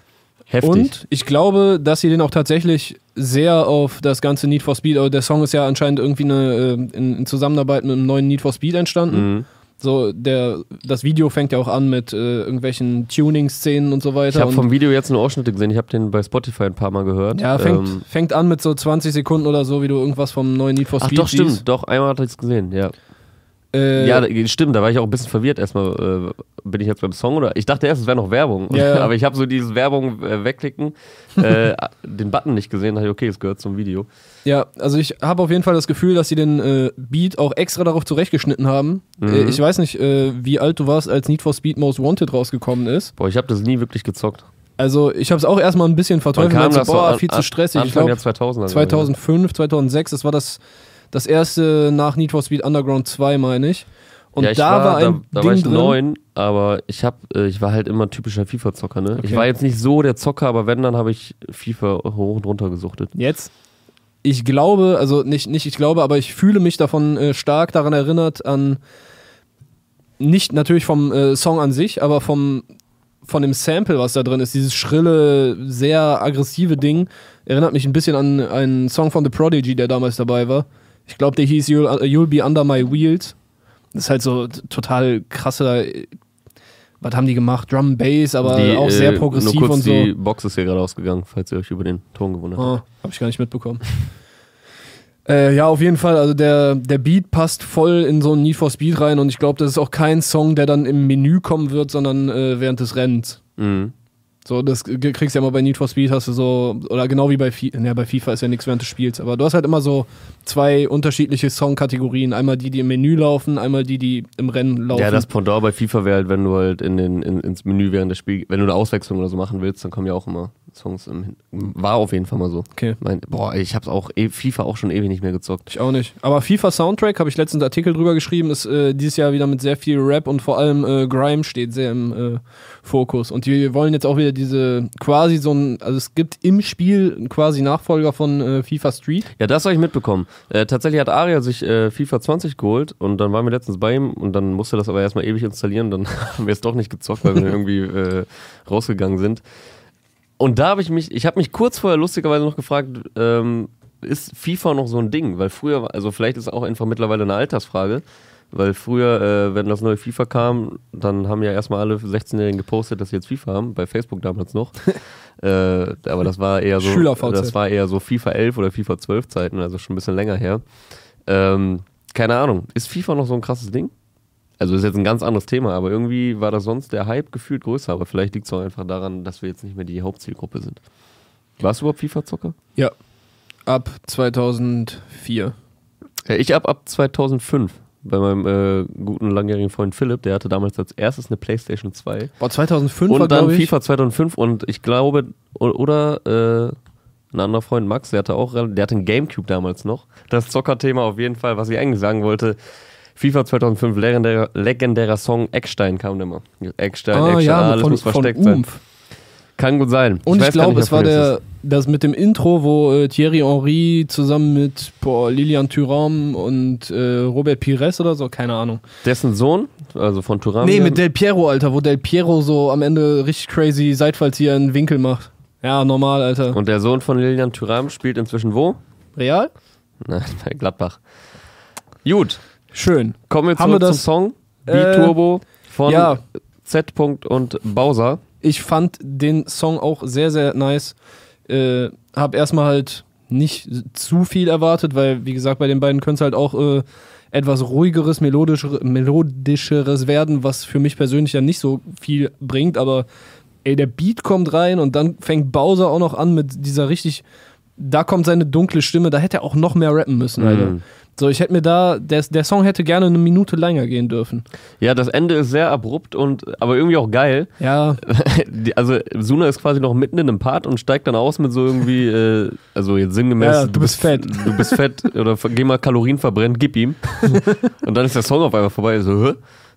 Heftig. 0.51 0.69
Und 0.69 1.07
ich 1.11 1.25
glaube, 1.27 1.79
dass 1.81 2.01
sie 2.01 2.09
den 2.09 2.21
auch 2.21 2.31
tatsächlich 2.31 2.95
sehr 3.15 3.67
auf 3.67 4.01
das 4.01 4.19
ganze 4.19 4.47
Need 4.47 4.63
for 4.63 4.75
Speed, 4.75 4.97
aber 4.97 5.11
der 5.11 5.21
Song 5.21 5.43
ist 5.43 5.53
ja 5.53 5.67
anscheinend 5.67 5.99
irgendwie 5.99 6.23
eine, 6.23 6.53
äh, 6.93 6.97
in, 6.97 7.25
Zusammenarbeit 7.27 7.83
mit 7.83 7.93
einem 7.93 8.07
neuen 8.07 8.27
Need 8.27 8.41
for 8.41 8.51
Speed 8.51 8.73
entstanden. 8.73 9.35
Mhm. 9.35 9.45
So, 9.77 10.11
der, 10.11 10.57
das 10.83 11.03
Video 11.03 11.29
fängt 11.29 11.51
ja 11.51 11.59
auch 11.59 11.67
an 11.67 11.89
mit 11.89 12.11
äh, 12.11 12.17
irgendwelchen 12.41 13.07
Tuning-Szenen 13.07 13.93
und 13.93 14.03
so 14.03 14.13
weiter. 14.15 14.39
Ich 14.39 14.41
habe 14.41 14.51
vom 14.51 14.71
Video 14.71 14.89
jetzt 14.89 15.09
nur 15.09 15.21
Ausschnitte 15.21 15.53
gesehen. 15.53 15.71
Ich 15.71 15.77
habe 15.77 15.87
den 15.87 16.11
bei 16.11 16.21
Spotify 16.21 16.63
ein 16.63 16.73
paar 16.73 16.91
Mal 16.91 17.05
gehört. 17.05 17.39
ja, 17.39 17.57
fängt, 17.59 17.87
Ähm, 17.87 18.01
fängt 18.05 18.33
an 18.33 18.47
mit 18.49 18.61
so 18.61 18.73
20 18.73 19.13
Sekunden 19.13 19.47
oder 19.47 19.63
so, 19.63 19.81
wie 19.81 19.87
du 19.87 19.95
irgendwas 19.95 20.31
vom 20.31 20.57
neuen 20.57 20.75
Need 20.75 20.89
for 20.89 20.99
ach 21.01 21.05
Speed 21.05 21.19
doch, 21.19 21.27
stimmt. 21.27 21.51
siehst. 21.51 21.67
Doch, 21.67 21.83
einmal 21.83 22.09
hatte 22.09 22.23
ich 22.23 22.31
es 22.31 22.37
gesehen, 22.37 22.71
ja. 22.73 22.89
Äh, 23.73 24.07
ja, 24.07 24.23
stimmt, 24.47 24.75
da 24.75 24.81
war 24.81 24.89
ich 24.89 24.97
auch 24.97 25.03
ein 25.03 25.09
bisschen 25.09 25.29
verwirrt. 25.29 25.59
Erstmal, 25.59 26.31
äh, 26.31 26.41
bin 26.63 26.81
ich 26.81 26.87
jetzt 26.87 27.01
beim 27.01 27.11
Song 27.11 27.35
oder? 27.35 27.55
Ich 27.55 27.65
dachte 27.65 27.85
erst, 27.85 28.01
es 28.01 28.07
wäre 28.07 28.17
noch 28.17 28.31
Werbung. 28.31 28.67
Ja. 28.75 28.95
Aber 29.03 29.13
ich 29.13 29.23
habe 29.23 29.35
so 29.35 29.45
dieses 29.45 29.75
Werbung 29.75 30.23
äh, 30.23 30.43
wegklicken, 30.43 30.93
äh, 31.37 31.75
den 32.03 32.31
Button 32.31 32.55
nicht 32.55 32.69
gesehen. 32.69 32.95
Da 32.95 33.01
dachte 33.01 33.09
ich, 33.09 33.11
okay, 33.11 33.27
es 33.27 33.39
gehört 33.39 33.59
zum 33.61 33.77
Video. 33.77 34.05
Ja, 34.43 34.67
also 34.79 34.97
ich 34.97 35.17
habe 35.21 35.43
auf 35.43 35.51
jeden 35.51 35.63
Fall 35.63 35.75
das 35.75 35.85
Gefühl, 35.85 36.15
dass 36.15 36.29
sie 36.29 36.35
den 36.35 36.59
äh, 36.59 36.91
Beat 36.97 37.37
auch 37.37 37.51
extra 37.55 37.83
darauf 37.83 38.05
zurechtgeschnitten 38.05 38.65
haben. 38.67 39.03
Mhm. 39.19 39.33
Äh, 39.33 39.43
ich 39.43 39.59
weiß 39.59 39.77
nicht, 39.77 39.99
wie 39.99 40.59
alt 40.59 40.79
du 40.79 40.87
warst, 40.87 41.09
als 41.09 41.27
Need 41.27 41.41
for 41.41 41.53
Speed 41.53 41.77
Most 41.77 41.99
Wanted 42.01 42.33
rausgekommen 42.33 42.87
ist. 42.87 43.15
Boah, 43.15 43.27
ich 43.27 43.37
habe 43.37 43.47
das 43.47 43.61
nie 43.61 43.79
wirklich 43.79 44.03
gezockt. 44.03 44.43
Also 44.79 45.13
ich 45.13 45.29
habe 45.29 45.37
es 45.37 45.43
auch 45.43 45.59
erstmal 45.59 45.89
ein 45.89 45.95
bisschen 45.97 46.21
verteufelt. 46.21 46.55
Das 46.73 46.87
so, 46.87 46.93
boah, 46.93 47.09
an- 47.09 47.19
viel 47.19 47.29
zu 47.29 47.43
stressig. 47.43 47.81
Ich 47.83 47.97
Anfang 47.97 48.05
glaube 48.05 48.21
der 48.21 48.33
2000er. 48.33 48.67
2005, 48.67 49.51
2006, 49.53 50.11
das 50.11 50.23
war 50.23 50.31
das, 50.31 50.59
das 51.11 51.25
erste 51.25 51.91
nach 51.93 52.15
Need 52.15 52.31
for 52.31 52.41
Speed 52.41 52.63
Underground 52.63 53.07
2, 53.07 53.37
meine 53.37 53.69
ich. 53.69 53.85
Und 54.31 54.43
ja, 54.43 54.51
ich 54.51 54.57
da 54.57 54.71
war, 54.83 54.97
ein 54.97 55.03
da, 55.03 55.21
da 55.31 55.41
Ding 55.41 55.49
war 55.49 55.55
ich 55.57 55.63
drin. 55.63 55.73
neun, 55.73 56.13
aber 56.35 56.81
ich 56.87 57.03
hab, 57.03 57.17
äh, 57.35 57.47
ich 57.47 57.61
war 57.61 57.71
halt 57.71 57.87
immer 57.87 58.09
typischer 58.09 58.45
FIFA-Zocker, 58.45 59.01
ne? 59.01 59.17
Ich 59.23 59.29
Okay. 59.29 59.35
war 59.35 59.45
jetzt 59.47 59.61
nicht 59.63 59.77
so 59.79 60.01
der 60.01 60.15
Zocker, 60.15 60.47
aber 60.47 60.67
wenn, 60.67 60.81
dann 60.83 60.95
habe 60.95 61.09
ich 61.11 61.35
FIFA 61.49 62.01
hoch 62.03 62.35
und 62.35 62.45
runter 62.45 62.69
gesuchtet. 62.69 63.09
Jetzt? 63.15 63.51
Ich 64.21 64.45
glaube, 64.45 64.97
also 64.99 65.23
nicht, 65.23 65.47
nicht 65.47 65.65
ich 65.65 65.75
glaube, 65.77 66.03
aber 66.03 66.17
ich 66.17 66.33
fühle 66.35 66.59
mich 66.59 66.77
davon 66.77 67.17
äh, 67.17 67.33
stark 67.33 67.71
daran 67.71 67.93
erinnert 67.93 68.45
an, 68.45 68.77
nicht 70.19 70.53
natürlich 70.53 70.85
vom 70.85 71.11
äh, 71.11 71.35
Song 71.35 71.59
an 71.59 71.71
sich, 71.71 72.03
aber 72.03 72.19
vom, 72.21 72.63
von 73.23 73.41
dem 73.41 73.53
Sample, 73.53 73.97
was 73.97 74.13
da 74.13 74.23
drin 74.23 74.41
ist, 74.41 74.53
dieses 74.53 74.73
schrille, 74.73 75.57
sehr 75.69 76.21
aggressive 76.21 76.75
Ding, 76.77 77.07
erinnert 77.45 77.73
mich 77.73 77.85
ein 77.85 77.93
bisschen 77.93 78.15
an 78.15 78.41
einen 78.41 78.89
Song 78.89 79.09
von 79.11 79.23
The 79.23 79.29
Prodigy, 79.29 79.75
der 79.75 79.87
damals 79.87 80.17
dabei 80.17 80.47
war. 80.47 80.65
Ich 81.09 81.17
glaube, 81.17 81.35
der 81.35 81.45
hieß 81.45 81.67
You'll, 81.67 82.01
You'll 82.03 82.27
Be 82.27 82.43
Under 82.43 82.63
My 82.63 82.89
Wheels. 82.89 83.35
Das 83.93 84.03
ist 84.03 84.09
halt 84.09 84.21
so 84.21 84.47
total 84.47 85.23
krasser, 85.27 85.85
äh, 85.85 86.05
was 87.01 87.15
haben 87.15 87.25
die 87.25 87.33
gemacht? 87.33 87.71
Drum 87.71 87.97
Bass, 87.97 88.35
aber 88.35 88.57
Die, 88.57 88.75
auch 88.75 88.89
sehr 88.89 89.13
äh, 89.13 89.17
progressiv 89.17 89.53
nur 89.53 89.69
kurz, 89.69 89.73
und 89.77 89.81
so. 89.83 89.91
Die 89.91 90.13
Box 90.13 90.45
ist 90.45 90.55
hier 90.55 90.65
gerade 90.65 90.79
ausgegangen, 90.79 91.23
falls 91.25 91.51
ihr 91.51 91.57
euch 91.57 91.71
über 91.71 91.83
den 91.83 92.01
Ton 92.13 92.33
gewundert 92.33 92.59
habt. 92.59 92.81
Ah, 92.81 93.03
hab 93.03 93.11
ich 93.11 93.19
gar 93.19 93.27
nicht 93.27 93.39
mitbekommen. 93.39 93.79
äh, 95.27 95.55
ja, 95.55 95.65
auf 95.67 95.81
jeden 95.81 95.97
Fall. 95.97 96.17
Also 96.17 96.33
der, 96.33 96.75
der 96.75 96.97
Beat 96.99 97.31
passt 97.31 97.63
voll 97.63 98.03
in 98.03 98.21
so 98.21 98.35
ein 98.35 98.43
Need 98.43 98.57
for 98.57 98.69
Speed 98.69 99.01
rein 99.01 99.17
und 99.17 99.29
ich 99.29 99.39
glaube, 99.39 99.57
das 99.57 99.71
ist 99.71 99.77
auch 99.77 99.91
kein 99.91 100.21
Song, 100.21 100.55
der 100.55 100.67
dann 100.67 100.85
im 100.85 101.07
Menü 101.07 101.39
kommen 101.39 101.71
wird, 101.71 101.89
sondern 101.89 102.29
äh, 102.29 102.59
während 102.59 102.79
des 102.79 102.95
Rennens. 102.95 103.41
Mhm. 103.57 103.93
So, 104.49 104.63
das 104.63 104.83
kriegst 104.83 105.35
du 105.35 105.39
ja 105.39 105.43
immer 105.43 105.51
bei 105.51 105.61
Need 105.61 105.77
for 105.77 105.87
Speed, 105.87 106.09
hast 106.09 106.27
du 106.27 106.33
so, 106.33 106.75
oder 106.89 107.07
genau 107.07 107.29
wie 107.29 107.37
bei 107.37 107.51
FIFA, 107.51 107.77
ja, 107.81 107.93
bei 107.93 108.07
FIFA 108.07 108.33
ist 108.33 108.41
ja 108.41 108.47
nichts 108.47 108.65
während 108.65 108.81
des 108.81 108.89
Spiels, 108.89 109.21
aber 109.21 109.37
du 109.37 109.45
hast 109.45 109.53
halt 109.53 109.63
immer 109.63 109.79
so 109.79 110.07
zwei 110.43 110.89
unterschiedliche 110.89 111.51
Songkategorien. 111.51 112.33
Einmal 112.33 112.57
die, 112.57 112.71
die 112.71 112.79
im 112.79 112.87
Menü 112.87 113.15
laufen, 113.15 113.59
einmal 113.59 113.83
die, 113.83 113.99
die 113.99 114.23
im 114.37 114.49
Rennen 114.49 114.77
laufen. 114.77 115.01
Ja, 115.03 115.11
das 115.11 115.27
Pendant 115.27 115.61
bei 115.61 115.71
FIFA 115.71 116.03
wäre 116.03 116.15
halt, 116.15 116.29
wenn 116.29 116.43
du 116.43 116.55
halt 116.55 116.81
in 116.81 116.97
den, 116.97 117.21
in, 117.21 117.41
ins 117.41 117.63
Menü 117.63 117.91
während 117.91 118.09
des 118.09 118.17
Spiels, 118.17 118.47
wenn 118.49 118.57
du 118.57 118.65
eine 118.65 118.73
Auswechslung 118.73 119.19
oder 119.19 119.29
so 119.29 119.37
machen 119.37 119.61
willst, 119.61 119.83
dann 119.83 119.91
kommen 119.91 120.07
ja 120.07 120.15
auch 120.15 120.25
immer 120.25 120.51
Songs 120.75 121.07
im 121.07 121.23
Hin 121.23 121.35
War 121.51 121.95
auf 121.95 122.11
jeden 122.13 122.25
Fall 122.25 122.39
mal 122.39 122.49
so. 122.49 122.63
okay. 122.71 122.95
Mein, 122.99 123.21
boah, 123.27 123.55
ich 123.55 123.75
hab's 123.75 123.87
auch, 123.87 124.09
eh- 124.15 124.29
FIFA 124.29 124.63
auch 124.63 124.77
schon 124.77 124.91
ewig 124.91 125.09
nicht 125.09 125.21
mehr 125.23 125.31
gezockt. 125.31 125.69
Ich 125.69 125.79
auch 125.79 125.91
nicht. 125.91 126.13
Aber 126.21 126.41
FIFA 126.41 126.71
Soundtrack, 126.71 127.19
habe 127.19 127.29
ich 127.29 127.37
letztens 127.37 127.61
einen 127.61 127.67
Artikel 127.67 127.93
drüber 127.93 128.13
geschrieben, 128.13 128.51
ist 128.51 128.65
äh, 128.65 128.93
dieses 128.93 129.17
Jahr 129.17 129.31
wieder 129.33 129.47
mit 129.47 129.61
sehr 129.61 129.77
viel 129.77 129.99
Rap 129.99 130.27
und 130.27 130.41
vor 130.41 130.57
allem 130.57 130.85
äh, 130.85 131.07
Grime 131.07 131.43
steht 131.43 131.73
sehr 131.73 131.91
im 131.91 132.35
äh, 132.35 132.39
Fokus. 132.83 133.31
Und 133.31 133.45
die 133.45 133.73
wollen 133.73 133.93
jetzt 133.93 134.05
auch 134.05 134.17
wieder 134.17 134.31
diese 134.31 134.89
quasi 134.99 135.37
so 135.37 135.51
ein, 135.53 135.81
also 135.81 135.97
es 135.97 136.15
gibt 136.15 136.37
im 136.43 136.61
Spiel 136.61 137.27
quasi 137.29 137.61
Nachfolger 137.61 138.13
von 138.13 138.41
äh, 138.41 138.63
FIFA 138.63 138.91
Street. 138.91 139.25
Ja, 139.39 139.47
das 139.47 139.65
habe 139.65 139.73
ich 139.73 139.79
mitbekommen. 139.79 140.27
Äh, 140.49 140.65
tatsächlich 140.65 140.99
hat 141.01 141.09
Aria 141.09 141.41
sich 141.41 141.63
äh, 141.63 141.91
FIFA 141.91 142.19
20 142.21 142.57
geholt 142.57 142.95
und 142.97 143.17
dann 143.17 143.31
waren 143.33 143.45
wir 143.45 143.51
letztens 143.51 143.79
bei 143.79 143.95
ihm 143.95 144.11
und 144.11 144.33
dann 144.33 144.53
musste 144.53 144.77
das 144.77 144.89
aber 144.89 145.01
erstmal 145.01 145.25
ewig 145.25 145.43
installieren. 145.43 145.91
Dann 145.91 146.07
haben 146.37 146.45
wir 146.47 146.51
es 146.51 146.61
doch 146.61 146.75
nicht 146.75 146.89
gezockt, 146.89 147.23
weil 147.25 147.35
wir 147.35 147.43
irgendwie 147.51 148.25
rausgegangen 148.69 149.17
sind. 149.17 149.41
Und 150.39 150.57
da 150.57 150.69
habe 150.69 150.81
ich 150.81 150.89
mich, 150.89 151.11
ich 151.11 151.25
habe 151.25 151.37
mich 151.37 151.51
kurz 151.51 151.79
vorher 151.79 151.97
lustigerweise 151.97 152.45
noch 152.45 152.55
gefragt, 152.55 152.97
ähm, 153.17 153.67
ist 154.01 154.31
FIFA 154.37 154.73
noch 154.73 154.87
so 154.87 154.97
ein 154.97 155.11
Ding? 155.11 155.37
Weil 155.37 155.49
früher, 155.49 155.93
also 155.93 156.11
vielleicht 156.11 156.37
ist 156.37 156.47
es 156.47 156.53
auch 156.53 156.63
einfach 156.63 156.85
mittlerweile 156.85 157.23
eine 157.23 157.33
Altersfrage, 157.33 158.01
weil 158.49 158.73
früher, 158.73 159.21
äh, 159.21 159.55
wenn 159.55 159.67
das 159.67 159.81
neue 159.81 159.97
FIFA 159.97 160.25
kam, 160.25 160.79
dann 160.93 161.27
haben 161.27 161.43
ja 161.43 161.51
erstmal 161.51 161.81
alle 161.81 161.97
16-Jährigen 161.97 162.57
gepostet, 162.57 163.01
dass 163.01 163.09
sie 163.09 163.17
jetzt 163.17 163.27
FIFA 163.27 163.53
haben, 163.53 163.73
bei 163.73 163.85
Facebook 163.85 164.21
damals 164.21 164.53
noch. 164.53 164.71
äh, 165.43 165.95
aber 166.09 166.23
das 166.23 166.39
war 166.39 166.61
eher 166.61 166.79
so, 166.79 167.13
das 167.31 167.53
war 167.53 167.67
eher 167.67 167.89
so 167.89 167.99
FIFA 167.99 168.31
11 168.31 168.57
oder 168.57 168.71
FIFA 168.71 168.97
12 168.97 169.27
Zeiten, 169.27 169.59
also 169.59 169.77
schon 169.77 169.93
ein 169.93 169.97
bisschen 169.97 170.15
länger 170.15 170.35
her. 170.35 170.61
Ähm, 171.27 171.81
keine 172.13 172.37
Ahnung, 172.37 172.63
ist 172.75 172.87
FIFA 172.87 173.15
noch 173.15 173.25
so 173.25 173.33
ein 173.33 173.41
krasses 173.41 173.71
Ding? 173.71 173.89
Also 174.59 174.75
ist 174.75 174.83
jetzt 174.83 174.97
ein 174.97 175.05
ganz 175.05 175.23
anderes 175.23 175.45
Thema, 175.45 175.73
aber 175.73 175.89
irgendwie 175.89 176.39
war 176.41 176.51
da 176.51 176.59
sonst 176.59 176.91
der 176.91 177.05
Hype 177.07 177.31
gefühlt 177.31 177.63
größer, 177.63 177.93
aber 177.93 178.05
vielleicht 178.05 178.35
liegt 178.35 178.45
es 178.45 178.53
auch 178.53 178.59
einfach 178.59 178.85
daran, 178.85 179.23
dass 179.23 179.41
wir 179.41 179.47
jetzt 179.47 179.63
nicht 179.63 179.77
mehr 179.77 179.85
die 179.85 180.01
Hauptzielgruppe 180.01 180.61
sind. 180.61 180.81
Warst 181.61 181.81
du 181.81 181.85
überhaupt 181.85 181.99
FIFA-Zocker? 181.99 182.53
Ja. 182.75 182.91
Ab 183.65 183.89
2004. 184.07 185.53
Ja, 186.27 186.35
ich 186.35 186.53
ab 186.53 186.67
ab 186.67 186.81
2005 186.85 187.71
bei 188.03 188.17
meinem 188.17 188.45
äh, 188.47 188.85
guten 189.03 189.31
langjährigen 189.31 189.69
Freund 189.69 189.95
Philipp, 189.95 190.21
der 190.21 190.35
hatte 190.35 190.49
damals 190.49 190.77
als 190.79 190.91
erstes 190.93 191.27
eine 191.29 191.37
Playstation 191.37 191.93
2 191.93 192.29
Boah, 192.39 192.49
2005 192.49 193.11
war, 193.11 193.21
und 193.21 193.31
dann 193.31 193.39
glaube 193.45 193.55
ich. 193.55 193.69
FIFA 193.69 193.81
2005 193.81 194.37
und 194.37 194.63
ich 194.67 194.81
glaube, 194.81 195.27
oder 195.53 196.21
äh, 196.25 196.73
ein 197.33 197.39
anderer 197.39 197.61
Freund 197.61 197.87
Max, 197.87 198.09
der 198.09 198.19
hatte 198.19 198.35
auch, 198.35 198.53
der 198.53 198.81
hatte 198.83 198.95
einen 198.95 199.05
Gamecube 199.05 199.47
damals 199.47 199.85
noch. 199.85 200.07
Das 200.29 200.49
Zockerthema 200.49 201.03
auf 201.03 201.19
jeden 201.19 201.35
Fall, 201.35 201.57
was 201.57 201.69
ich 201.69 201.77
eigentlich 201.77 201.99
sagen 201.99 202.23
wollte, 202.23 202.55
FIFA 203.19 203.43
2005, 203.43 203.97
legendärer, 203.97 204.49
legendärer 204.53 205.17
Song, 205.17 205.49
Eckstein 205.51 205.97
kam 205.97 206.17
der 206.19 206.25
mal. 206.25 206.39
Eckstein, 206.77 207.15
ah, 207.17 207.27
Eckstein, 207.27 207.45
ja, 207.45 207.61
alles 207.71 207.81
von, 207.81 207.91
muss 207.91 208.01
versteckt 208.01 208.41
sein. 208.41 208.53
Umf. 208.53 208.79
Kann 209.57 209.77
gut 209.77 209.89
sein. 209.89 210.21
Und 210.23 210.37
ich, 210.37 210.43
gar 210.43 210.51
glaube, 210.51 210.79
es 210.79 210.89
war 210.89 211.03
der, 211.03 211.41
das 211.61 211.89
mit 211.89 212.01
dem 212.01 212.13
Intro, 212.13 212.63
wo 212.63 212.93
äh, 212.93 213.09
Thierry 213.09 213.39
Henry 213.39 214.05
zusammen 214.07 214.53
mit 214.53 214.93
boah, 215.01 215.29
Lilian 215.29 215.67
Thuram 215.67 216.33
und 216.33 216.89
äh, 216.91 217.17
Robert 217.23 217.59
Pires 217.59 217.99
oder 217.99 218.15
so, 218.15 218.29
keine 218.29 218.53
Ahnung. 218.53 218.79
Dessen 219.05 219.35
Sohn, 219.35 219.67
also 219.95 220.21
von 220.21 220.39
Turan. 220.39 220.65
Nee, 220.65 220.79
mit 220.79 220.97
Del 220.97 221.09
Piero, 221.09 221.49
Alter, 221.49 221.73
wo 221.73 221.81
Del 221.81 221.97
Piero 221.97 222.39
so 222.39 222.71
am 222.71 222.81
Ende 222.81 223.25
richtig 223.25 223.49
crazy 223.49 223.95
Seitfallzieher 223.95 224.55
in 224.55 224.67
den 224.67 224.73
Winkel 224.73 224.97
macht. 224.97 225.29
Ja, 225.61 225.83
normal, 225.83 226.21
Alter. 226.21 226.55
Und 226.55 226.69
der 226.69 226.79
Sohn 226.79 227.01
von 227.01 227.19
Lilian 227.19 227.51
Thuram 227.51 227.89
spielt 227.89 228.17
inzwischen 228.17 228.53
wo? 228.53 228.75
Real? 229.17 229.51
Nein, 230.07 230.23
bei 230.45 230.51
Gladbach. 230.51 230.99
Gut, 232.05 232.39
Schön. 232.71 233.15
kommen 233.29 233.49
wir 233.49 233.55
Haben 233.57 233.71
zurück 233.71 233.81
wir 233.81 233.87
zum 233.87 233.93
das- 233.95 234.03
Song. 234.03 234.33
Äh, 234.65 234.73
B-Turbo 234.95 235.41
von 235.71 235.91
ja. 235.91 236.19
Z. 236.63 236.93
und 236.99 237.57
Bowser. 237.63 238.19
Ich 238.41 238.61
fand 238.61 238.97
den 239.01 239.47
Song 239.47 239.79
auch 239.79 240.03
sehr, 240.05 240.29
sehr 240.31 240.53
nice. 240.53 240.95
Äh, 241.47 241.89
hab 242.15 242.35
erstmal 242.35 242.65
halt 242.65 243.03
nicht 243.29 243.67
zu 243.93 244.23
viel 244.23 244.47
erwartet, 244.47 244.95
weil, 244.95 245.25
wie 245.25 245.33
gesagt, 245.33 245.59
bei 245.59 245.67
den 245.67 245.79
beiden 245.79 246.01
könnte 246.01 246.15
es 246.15 246.21
halt 246.21 246.35
auch 246.35 246.53
äh, 246.53 246.83
etwas 247.31 247.61
ruhigeres, 247.67 248.21
melodischeres, 248.21 248.79
melodischeres 248.83 250.07
werden, 250.07 250.43
was 250.43 250.63
für 250.63 250.79
mich 250.79 250.97
persönlich 250.97 251.33
ja 251.33 251.41
nicht 251.41 251.59
so 251.59 251.81
viel 252.01 252.31
bringt, 252.39 252.77
aber 252.77 253.05
ey, 253.63 253.75
der 253.75 253.85
Beat 253.87 254.23
kommt 254.23 254.51
rein 254.53 254.79
und 254.79 254.95
dann 254.95 255.17
fängt 255.19 255.51
Bowser 255.51 255.89
auch 255.89 255.99
noch 255.99 256.13
an 256.15 256.33
mit 256.33 256.65
dieser 256.65 256.89
richtig, 256.89 257.23
da 257.77 258.03
kommt 258.03 258.25
seine 258.25 258.45
dunkle 258.45 258.81
Stimme, 258.81 259.09
da 259.11 259.19
hätte 259.19 259.37
er 259.37 259.43
auch 259.43 259.55
noch 259.55 259.75
mehr 259.75 259.93
rappen 259.93 260.17
müssen, 260.17 260.43
Alter. 260.45 260.77
So, 261.19 261.27
ich 261.27 261.41
hätte 261.41 261.51
mir 261.51 261.61
da, 261.61 261.99
der, 261.99 262.23
der 262.29 262.43
Song 262.45 262.63
hätte 262.63 262.85
gerne 262.85 263.07
eine 263.07 263.17
Minute 263.17 263.57
länger 263.57 263.87
gehen 263.87 264.07
dürfen. 264.07 264.43
Ja, 264.79 264.95
das 264.95 265.09
Ende 265.09 265.35
ist 265.35 265.49
sehr 265.49 265.69
abrupt 265.69 266.15
und 266.15 266.43
aber 266.61 266.77
irgendwie 266.77 266.95
auch 266.95 267.11
geil. 267.11 267.47
Ja, 267.59 267.95
Also 268.75 268.99
Suna 269.17 269.47
ist 269.47 269.61
quasi 269.61 269.81
noch 269.81 269.93
mitten 269.93 270.17
in 270.17 270.29
einem 270.29 270.39
Part 270.39 270.65
und 270.65 270.79
steigt 270.79 271.07
dann 271.07 271.15
aus 271.15 271.37
mit 271.39 271.51
so 271.51 271.65
irgendwie, 271.65 272.07
äh, 272.07 272.51
also 272.73 272.97
jetzt 272.97 273.15
sinngemäß, 273.15 273.53
Ja, 273.53 273.65
du 273.67 273.79
bist 273.81 273.99
fett. 273.99 274.25
Du 274.45 274.55
bist 274.55 274.73
fett 274.75 275.03
oder 275.15 275.35
geh 275.49 275.63
mal 275.65 275.77
Kalorien 275.77 276.17
verbrennen, 276.17 276.57
gib 276.57 276.77
ihm. 276.77 276.95
und 277.85 277.97
dann 277.97 278.05
ist 278.05 278.15
der 278.15 278.23
Song 278.23 278.41
auf 278.41 278.53
einmal 278.53 278.69
vorbei. 278.69 279.01
So, 279.01 279.33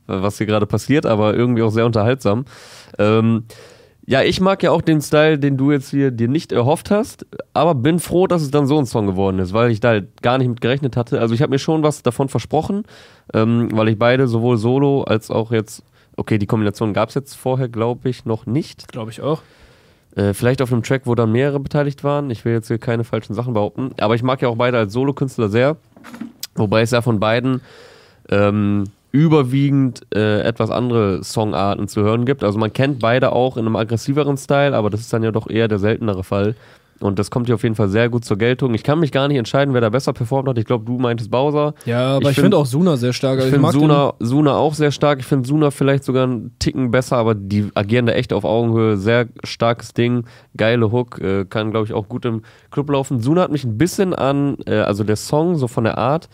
was 0.07 0.39
hier 0.39 0.47
gerade 0.47 0.67
passiert, 0.67 1.07
aber 1.07 1.35
irgendwie 1.35 1.63
auch 1.63 1.71
sehr 1.71 1.87
unterhaltsam. 1.87 2.45
Ähm, 2.99 3.45
ja, 4.05 4.23
ich 4.23 4.41
mag 4.41 4.63
ja 4.63 4.73
auch 4.73 4.83
den 4.83 5.01
Style, 5.01 5.39
den 5.39 5.57
du 5.57 5.71
jetzt 5.71 5.91
hier 5.91 6.11
dir 6.11 6.29
nicht 6.29 6.51
erhofft 6.51 6.91
hast, 6.91 7.25
aber 7.53 7.75
bin 7.75 8.01
froh, 8.01 8.27
dass 8.27 8.43
es 8.43 8.51
dann 8.51 8.67
so 8.67 8.79
ein 8.79 8.87
Song 8.87 9.07
geworden 9.07 9.39
ist, 9.39 9.53
weil 9.53 9.71
ich 9.71 9.79
da 9.81 9.91
halt 9.91 10.23
gar 10.23 10.39
nicht 10.39 10.49
mit 10.49 10.61
gerechnet 10.61 10.97
hatte. 10.97 11.21
Also 11.21 11.35
ich 11.35 11.43
habe 11.43 11.51
mir 11.51 11.61
schon 11.61 11.83
was 11.85 12.03
davon 12.03 12.29
versprochen, 12.29 12.85
ähm, 13.33 13.69
weil 13.73 13.89
ich 13.89 13.99
beide 13.99 14.27
sowohl 14.27 14.57
Solo 14.57 15.03
als 15.05 15.31
auch 15.31 15.53
jetzt, 15.53 15.85
okay, 16.17 16.39
die 16.39 16.47
Kombination 16.47 16.93
gab 16.93 17.11
es 17.11 17.15
jetzt 17.15 17.35
vorher, 17.35 17.69
glaube 17.69 18.09
ich, 18.09 18.25
noch 18.25 18.45
nicht. 18.45 18.89
glaube 18.89 19.13
ich 19.13 19.21
auch. 19.21 19.43
Äh, 20.17 20.35
vielleicht 20.35 20.61
auf 20.63 20.73
einem 20.73 20.83
Track, 20.83 21.03
wo 21.05 21.15
dann 21.15 21.31
mehrere 21.31 21.61
beteiligt 21.61 22.03
waren. 22.03 22.31
Ich 22.31 22.45
will 22.45 22.53
jetzt 22.53 22.69
hier 22.69 22.79
keine 22.79 23.05
falschen 23.05 23.35
Sachen 23.35 23.55
behaupten. 23.55 23.93
Aber 24.01 24.17
ich 24.17 24.23
mag 24.25 24.43
ja 24.43 24.49
auch 24.49 24.57
beide 24.57 24.79
als 24.79 24.93
Solokünstler 24.93 25.49
sehr. 25.49 25.77
Wobei 26.55 26.83
es 26.83 26.91
ja 26.91 27.03
von 27.03 27.21
beiden 27.21 27.61
ähm, 28.29 28.85
überwiegend 29.13 30.01
äh, 30.15 30.41
etwas 30.41 30.71
andere 30.71 31.23
Songarten 31.23 31.87
zu 31.87 32.03
hören 32.03 32.25
gibt. 32.25 32.43
Also 32.43 32.59
man 32.59 32.73
kennt 32.73 32.99
beide 32.99 33.33
auch 33.33 33.57
in 33.57 33.67
einem 33.67 33.77
aggressiveren 33.77 34.37
Style, 34.37 34.75
aber 34.75 34.91
das 34.91 35.01
ist 35.01 35.13
dann 35.13 35.23
ja 35.23 35.31
doch 35.31 35.49
eher 35.49 35.69
der 35.69 35.79
seltenere 35.79 36.25
Fall. 36.25 36.55
Und 37.01 37.19
das 37.19 37.33
kommt 37.33 37.47
hier 37.47 37.57
auf 37.57 37.65
jeden 37.65 37.75
Fall 37.75 37.89
sehr 37.89 38.09
gut 38.09 38.25
zur 38.25 38.39
Geltung. 38.39 38.75
Ich 38.75 38.85
kann 38.85 39.01
mich 39.01 39.11
gar 39.11 39.27
nicht 39.27 39.37
entscheiden, 39.37 39.75
wer 39.75 39.81
da 39.81 39.89
besser 39.89 40.13
performt 40.13 40.49
hat. 40.49 40.57
Ich 40.57 40.65
glaube, 40.67 40.85
du 40.85 40.99
meintest 40.99 41.33
Bowser. 41.33 41.75
Ja, 41.85 42.15
aber 42.17 42.23
Ich 42.27 42.29
ich, 42.31 42.35
find- 42.37 42.45
finde 42.45 42.57
auch 42.59 42.67
Suna 42.67 42.97
sehr 42.97 43.13
stark. 43.13 43.39
Ich 43.39 43.45
Also 43.47 43.51
finde 43.51 43.63
mag 43.63 43.73
den- 43.73 43.81
Suna, 43.81 44.15
Suna 44.21 44.55
auch 44.55 44.75
sehr 44.75 44.93
stark. 44.93 45.19
Ich 45.19 45.27
finde 45.27 45.49
Suna 45.49 45.73
vielleicht 45.73 46.05
sogar 46.05 46.23
einen 46.25 46.57
Ticken 46.61 46.93
besser, 46.93 47.17
aber 47.17 47.35
die 47.35 47.71
agieren 47.75 48.07
da 48.07 48.13
echt 48.13 48.33
auf 48.33 48.45
Augenhöhe. 48.45 48.97
Sehr 48.99 49.27
starkes 49.43 49.95
Ding, 49.95 50.27
geile 50.57 50.93
Hook, 50.93 51.21
äh, 51.21 51.45
kann 51.45 51.73
glaube 51.73 51.87
ich 51.87 51.93
auch 51.93 52.09
gut 52.09 52.25
im 52.25 52.43
Club 52.71 52.89
laufen. 52.89 53.21
Suna 53.21 53.43
hat 53.43 53.51
mich 53.51 53.65
ein 53.65 53.77
bisschen 53.79 54.15
an, 54.15 54.57
äh, 54.67 54.77
also 54.77 55.03
der 55.03 55.17
Song 55.17 55.57
so 55.57 55.67
von 55.67 55.83
der 55.83 55.99
Art, 55.99 56.29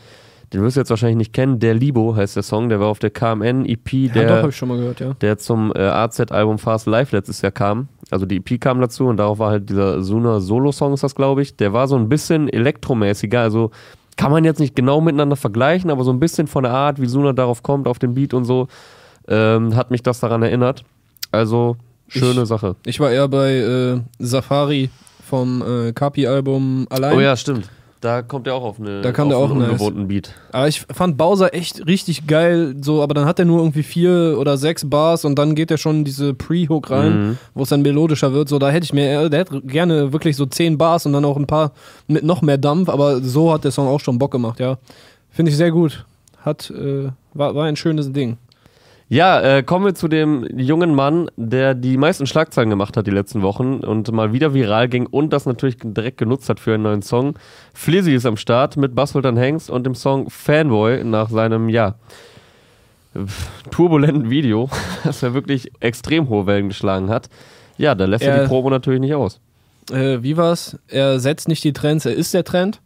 den 0.52 0.62
wirst 0.62 0.76
du 0.76 0.80
jetzt 0.80 0.90
wahrscheinlich 0.90 1.16
nicht 1.18 1.32
kennen. 1.32 1.58
Der 1.58 1.74
Libo 1.74 2.16
heißt 2.16 2.36
der 2.36 2.42
Song, 2.42 2.68
der 2.68 2.80
war 2.80 2.88
auf 2.88 2.98
der 2.98 3.10
KMN 3.10 3.66
EP, 3.66 3.92
Ja, 3.92 4.12
der 4.14 4.42
doch, 4.42 4.50
gehört, 4.50 5.00
ja. 5.00 5.14
der 5.20 5.38
zum 5.38 5.72
äh, 5.74 5.80
AZ-Album 5.80 6.58
Fast 6.58 6.86
Life 6.86 7.14
letztes 7.14 7.42
Jahr 7.42 7.52
kam. 7.52 7.88
Also 8.10 8.24
die 8.24 8.36
EP 8.36 8.60
kam 8.60 8.80
dazu 8.80 9.06
und 9.06 9.18
darauf 9.18 9.38
war 9.38 9.50
halt 9.50 9.68
dieser 9.68 10.02
Suna 10.02 10.40
Solo-Song, 10.40 10.94
ist 10.94 11.02
das 11.02 11.14
glaube 11.14 11.42
ich. 11.42 11.56
Der 11.56 11.72
war 11.72 11.86
so 11.88 11.96
ein 11.96 12.08
bisschen 12.08 12.48
elektromäßiger, 12.48 13.40
also 13.40 13.70
kann 14.16 14.32
man 14.32 14.44
jetzt 14.44 14.58
nicht 14.58 14.74
genau 14.74 15.00
miteinander 15.00 15.36
vergleichen, 15.36 15.90
aber 15.90 16.02
so 16.04 16.10
ein 16.12 16.18
bisschen 16.18 16.46
von 16.46 16.64
der 16.64 16.72
Art, 16.72 17.00
wie 17.00 17.06
Suna 17.06 17.32
darauf 17.34 17.62
kommt, 17.62 17.86
auf 17.86 17.98
den 17.98 18.14
Beat 18.14 18.32
und 18.34 18.44
so, 18.46 18.66
ähm, 19.28 19.76
hat 19.76 19.90
mich 19.90 20.02
das 20.02 20.20
daran 20.20 20.42
erinnert. 20.42 20.84
Also 21.30 21.76
schöne 22.08 22.42
Ich- 22.42 22.48
Sache. 22.48 22.74
Ich 22.86 22.98
war 23.00 23.10
eher 23.10 23.28
bei 23.28 23.52
äh, 23.56 24.00
Safari 24.18 24.88
vom 25.28 25.62
äh, 25.62 25.92
Kapi-Album 25.92 26.86
allein. 26.88 27.16
Oh 27.16 27.20
ja, 27.20 27.36
stimmt. 27.36 27.68
Da 28.00 28.22
kommt 28.22 28.46
er 28.46 28.54
auch 28.54 28.62
auf, 28.62 28.78
eine, 28.78 29.00
Da 29.02 29.10
kam 29.10 29.26
auf 29.26 29.30
der 29.30 29.38
auch 29.38 29.50
einen 29.50 29.58
nice. 29.60 29.70
ungewohnten 29.72 30.06
Beat. 30.08 30.32
Aber 30.52 30.68
ich 30.68 30.82
fand 30.82 31.16
Bowser 31.16 31.52
echt 31.52 31.84
richtig 31.86 32.26
geil, 32.28 32.76
so, 32.80 33.02
aber 33.02 33.12
dann 33.14 33.24
hat 33.24 33.38
er 33.40 33.44
nur 33.44 33.58
irgendwie 33.58 33.82
vier 33.82 34.36
oder 34.38 34.56
sechs 34.56 34.88
Bars 34.88 35.24
und 35.24 35.36
dann 35.36 35.54
geht 35.56 35.70
er 35.72 35.78
schon 35.78 35.96
in 35.96 36.04
diese 36.04 36.32
Pre-Hook 36.32 36.90
rein, 36.92 37.28
Mhm. 37.30 37.38
wo 37.54 37.62
es 37.64 37.70
dann 37.70 37.82
melodischer 37.82 38.32
wird. 38.32 38.48
So, 38.48 38.58
da 38.60 38.70
hätte 38.70 38.84
ich 38.84 38.92
mir, 38.92 39.28
der 39.28 39.40
hätte 39.40 39.60
gerne 39.62 40.12
wirklich 40.12 40.36
so 40.36 40.46
zehn 40.46 40.78
Bars 40.78 41.06
und 41.06 41.12
dann 41.12 41.24
auch 41.24 41.36
ein 41.36 41.46
paar 41.48 41.72
mit 42.06 42.22
noch 42.22 42.40
mehr 42.40 42.58
Dampf, 42.58 42.88
aber 42.88 43.20
so 43.20 43.52
hat 43.52 43.64
der 43.64 43.72
Song 43.72 43.88
auch 43.88 44.00
schon 44.00 44.18
Bock 44.18 44.30
gemacht, 44.30 44.60
ja. 44.60 44.78
Finde 45.30 45.50
ich 45.50 45.56
sehr 45.56 45.70
gut. 45.72 46.04
Hat, 46.44 46.70
äh, 46.70 47.08
war, 47.34 47.54
war 47.56 47.64
ein 47.66 47.76
schönes 47.76 48.12
Ding. 48.12 48.36
Ja, 49.10 49.40
äh, 49.40 49.62
kommen 49.62 49.86
wir 49.86 49.94
zu 49.94 50.06
dem 50.06 50.46
jungen 50.58 50.94
Mann, 50.94 51.30
der 51.36 51.74
die 51.74 51.96
meisten 51.96 52.26
Schlagzeilen 52.26 52.68
gemacht 52.68 52.94
hat 52.96 53.06
die 53.06 53.10
letzten 53.10 53.40
Wochen 53.40 53.76
und 53.80 54.12
mal 54.12 54.34
wieder 54.34 54.52
viral 54.52 54.86
ging 54.88 55.06
und 55.06 55.32
das 55.32 55.46
natürlich 55.46 55.76
direkt 55.82 56.18
genutzt 56.18 56.48
hat 56.50 56.60
für 56.60 56.74
einen 56.74 56.82
neuen 56.82 57.00
Song. 57.02 57.34
Flizzy 57.72 58.12
ist 58.14 58.26
am 58.26 58.36
Start 58.36 58.76
mit 58.76 58.94
Bassholtern 58.94 59.38
Hengst 59.38 59.70
und 59.70 59.84
dem 59.84 59.94
Song 59.94 60.28
Fanboy 60.28 61.04
nach 61.04 61.30
seinem, 61.30 61.70
ja, 61.70 61.94
turbulenten 63.70 64.28
Video, 64.28 64.68
das 65.04 65.22
er 65.22 65.32
wirklich 65.32 65.72
extrem 65.80 66.28
hohe 66.28 66.46
Wellen 66.46 66.68
geschlagen 66.68 67.08
hat. 67.08 67.30
Ja, 67.78 67.94
da 67.94 68.04
lässt 68.04 68.24
er 68.24 68.34
Er- 68.34 68.42
die 68.42 68.48
Probe 68.48 68.68
natürlich 68.70 69.00
nicht 69.00 69.14
aus. 69.14 69.40
Äh, 69.90 70.22
wie 70.22 70.36
war's? 70.36 70.76
Er 70.88 71.18
setzt 71.18 71.48
nicht 71.48 71.64
die 71.64 71.72
Trends, 71.72 72.04
er 72.04 72.12
ist 72.14 72.34
der 72.34 72.44
Trend. 72.44 72.80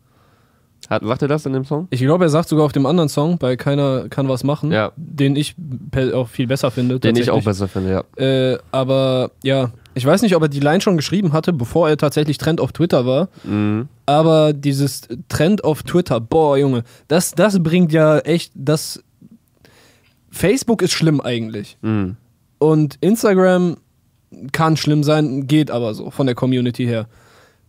Hat, 0.90 1.02
sagt 1.04 1.22
er 1.22 1.28
das 1.28 1.46
in 1.46 1.52
dem 1.52 1.64
Song? 1.64 1.86
Ich 1.90 2.00
glaube, 2.00 2.24
er 2.24 2.28
sagt 2.28 2.48
sogar 2.48 2.64
auf 2.66 2.72
dem 2.72 2.86
anderen 2.86 3.08
Song, 3.08 3.38
bei 3.38 3.56
Keiner 3.56 4.08
kann 4.08 4.28
was 4.28 4.44
machen, 4.44 4.72
Ja. 4.72 4.92
den 4.96 5.36
ich 5.36 5.54
auch 6.12 6.28
viel 6.28 6.46
besser 6.46 6.70
finde. 6.70 6.98
Den 7.00 7.16
ich 7.16 7.30
auch 7.30 7.42
besser 7.44 7.68
finde, 7.68 7.90
ja. 8.18 8.22
Äh, 8.22 8.58
aber 8.72 9.30
ja, 9.42 9.70
ich 9.94 10.04
weiß 10.04 10.22
nicht, 10.22 10.34
ob 10.36 10.42
er 10.42 10.48
die 10.48 10.60
Line 10.60 10.80
schon 10.80 10.96
geschrieben 10.96 11.32
hatte, 11.32 11.52
bevor 11.52 11.88
er 11.88 11.96
tatsächlich 11.96 12.36
Trend 12.38 12.60
auf 12.60 12.72
Twitter 12.72 13.06
war. 13.06 13.28
Mhm. 13.44 13.88
Aber 14.06 14.52
dieses 14.52 15.02
Trend 15.28 15.64
auf 15.64 15.82
Twitter, 15.82 16.20
boah, 16.20 16.56
Junge, 16.58 16.82
das, 17.08 17.32
das 17.32 17.62
bringt 17.62 17.92
ja 17.92 18.18
echt, 18.18 18.52
das. 18.54 19.02
Facebook 20.30 20.82
ist 20.82 20.92
schlimm 20.92 21.20
eigentlich. 21.20 21.76
Mhm. 21.82 22.16
Und 22.58 22.96
Instagram 23.00 23.76
kann 24.52 24.76
schlimm 24.76 25.04
sein, 25.04 25.46
geht 25.46 25.70
aber 25.70 25.94
so 25.94 26.10
von 26.10 26.26
der 26.26 26.34
Community 26.34 26.86
her. 26.86 27.06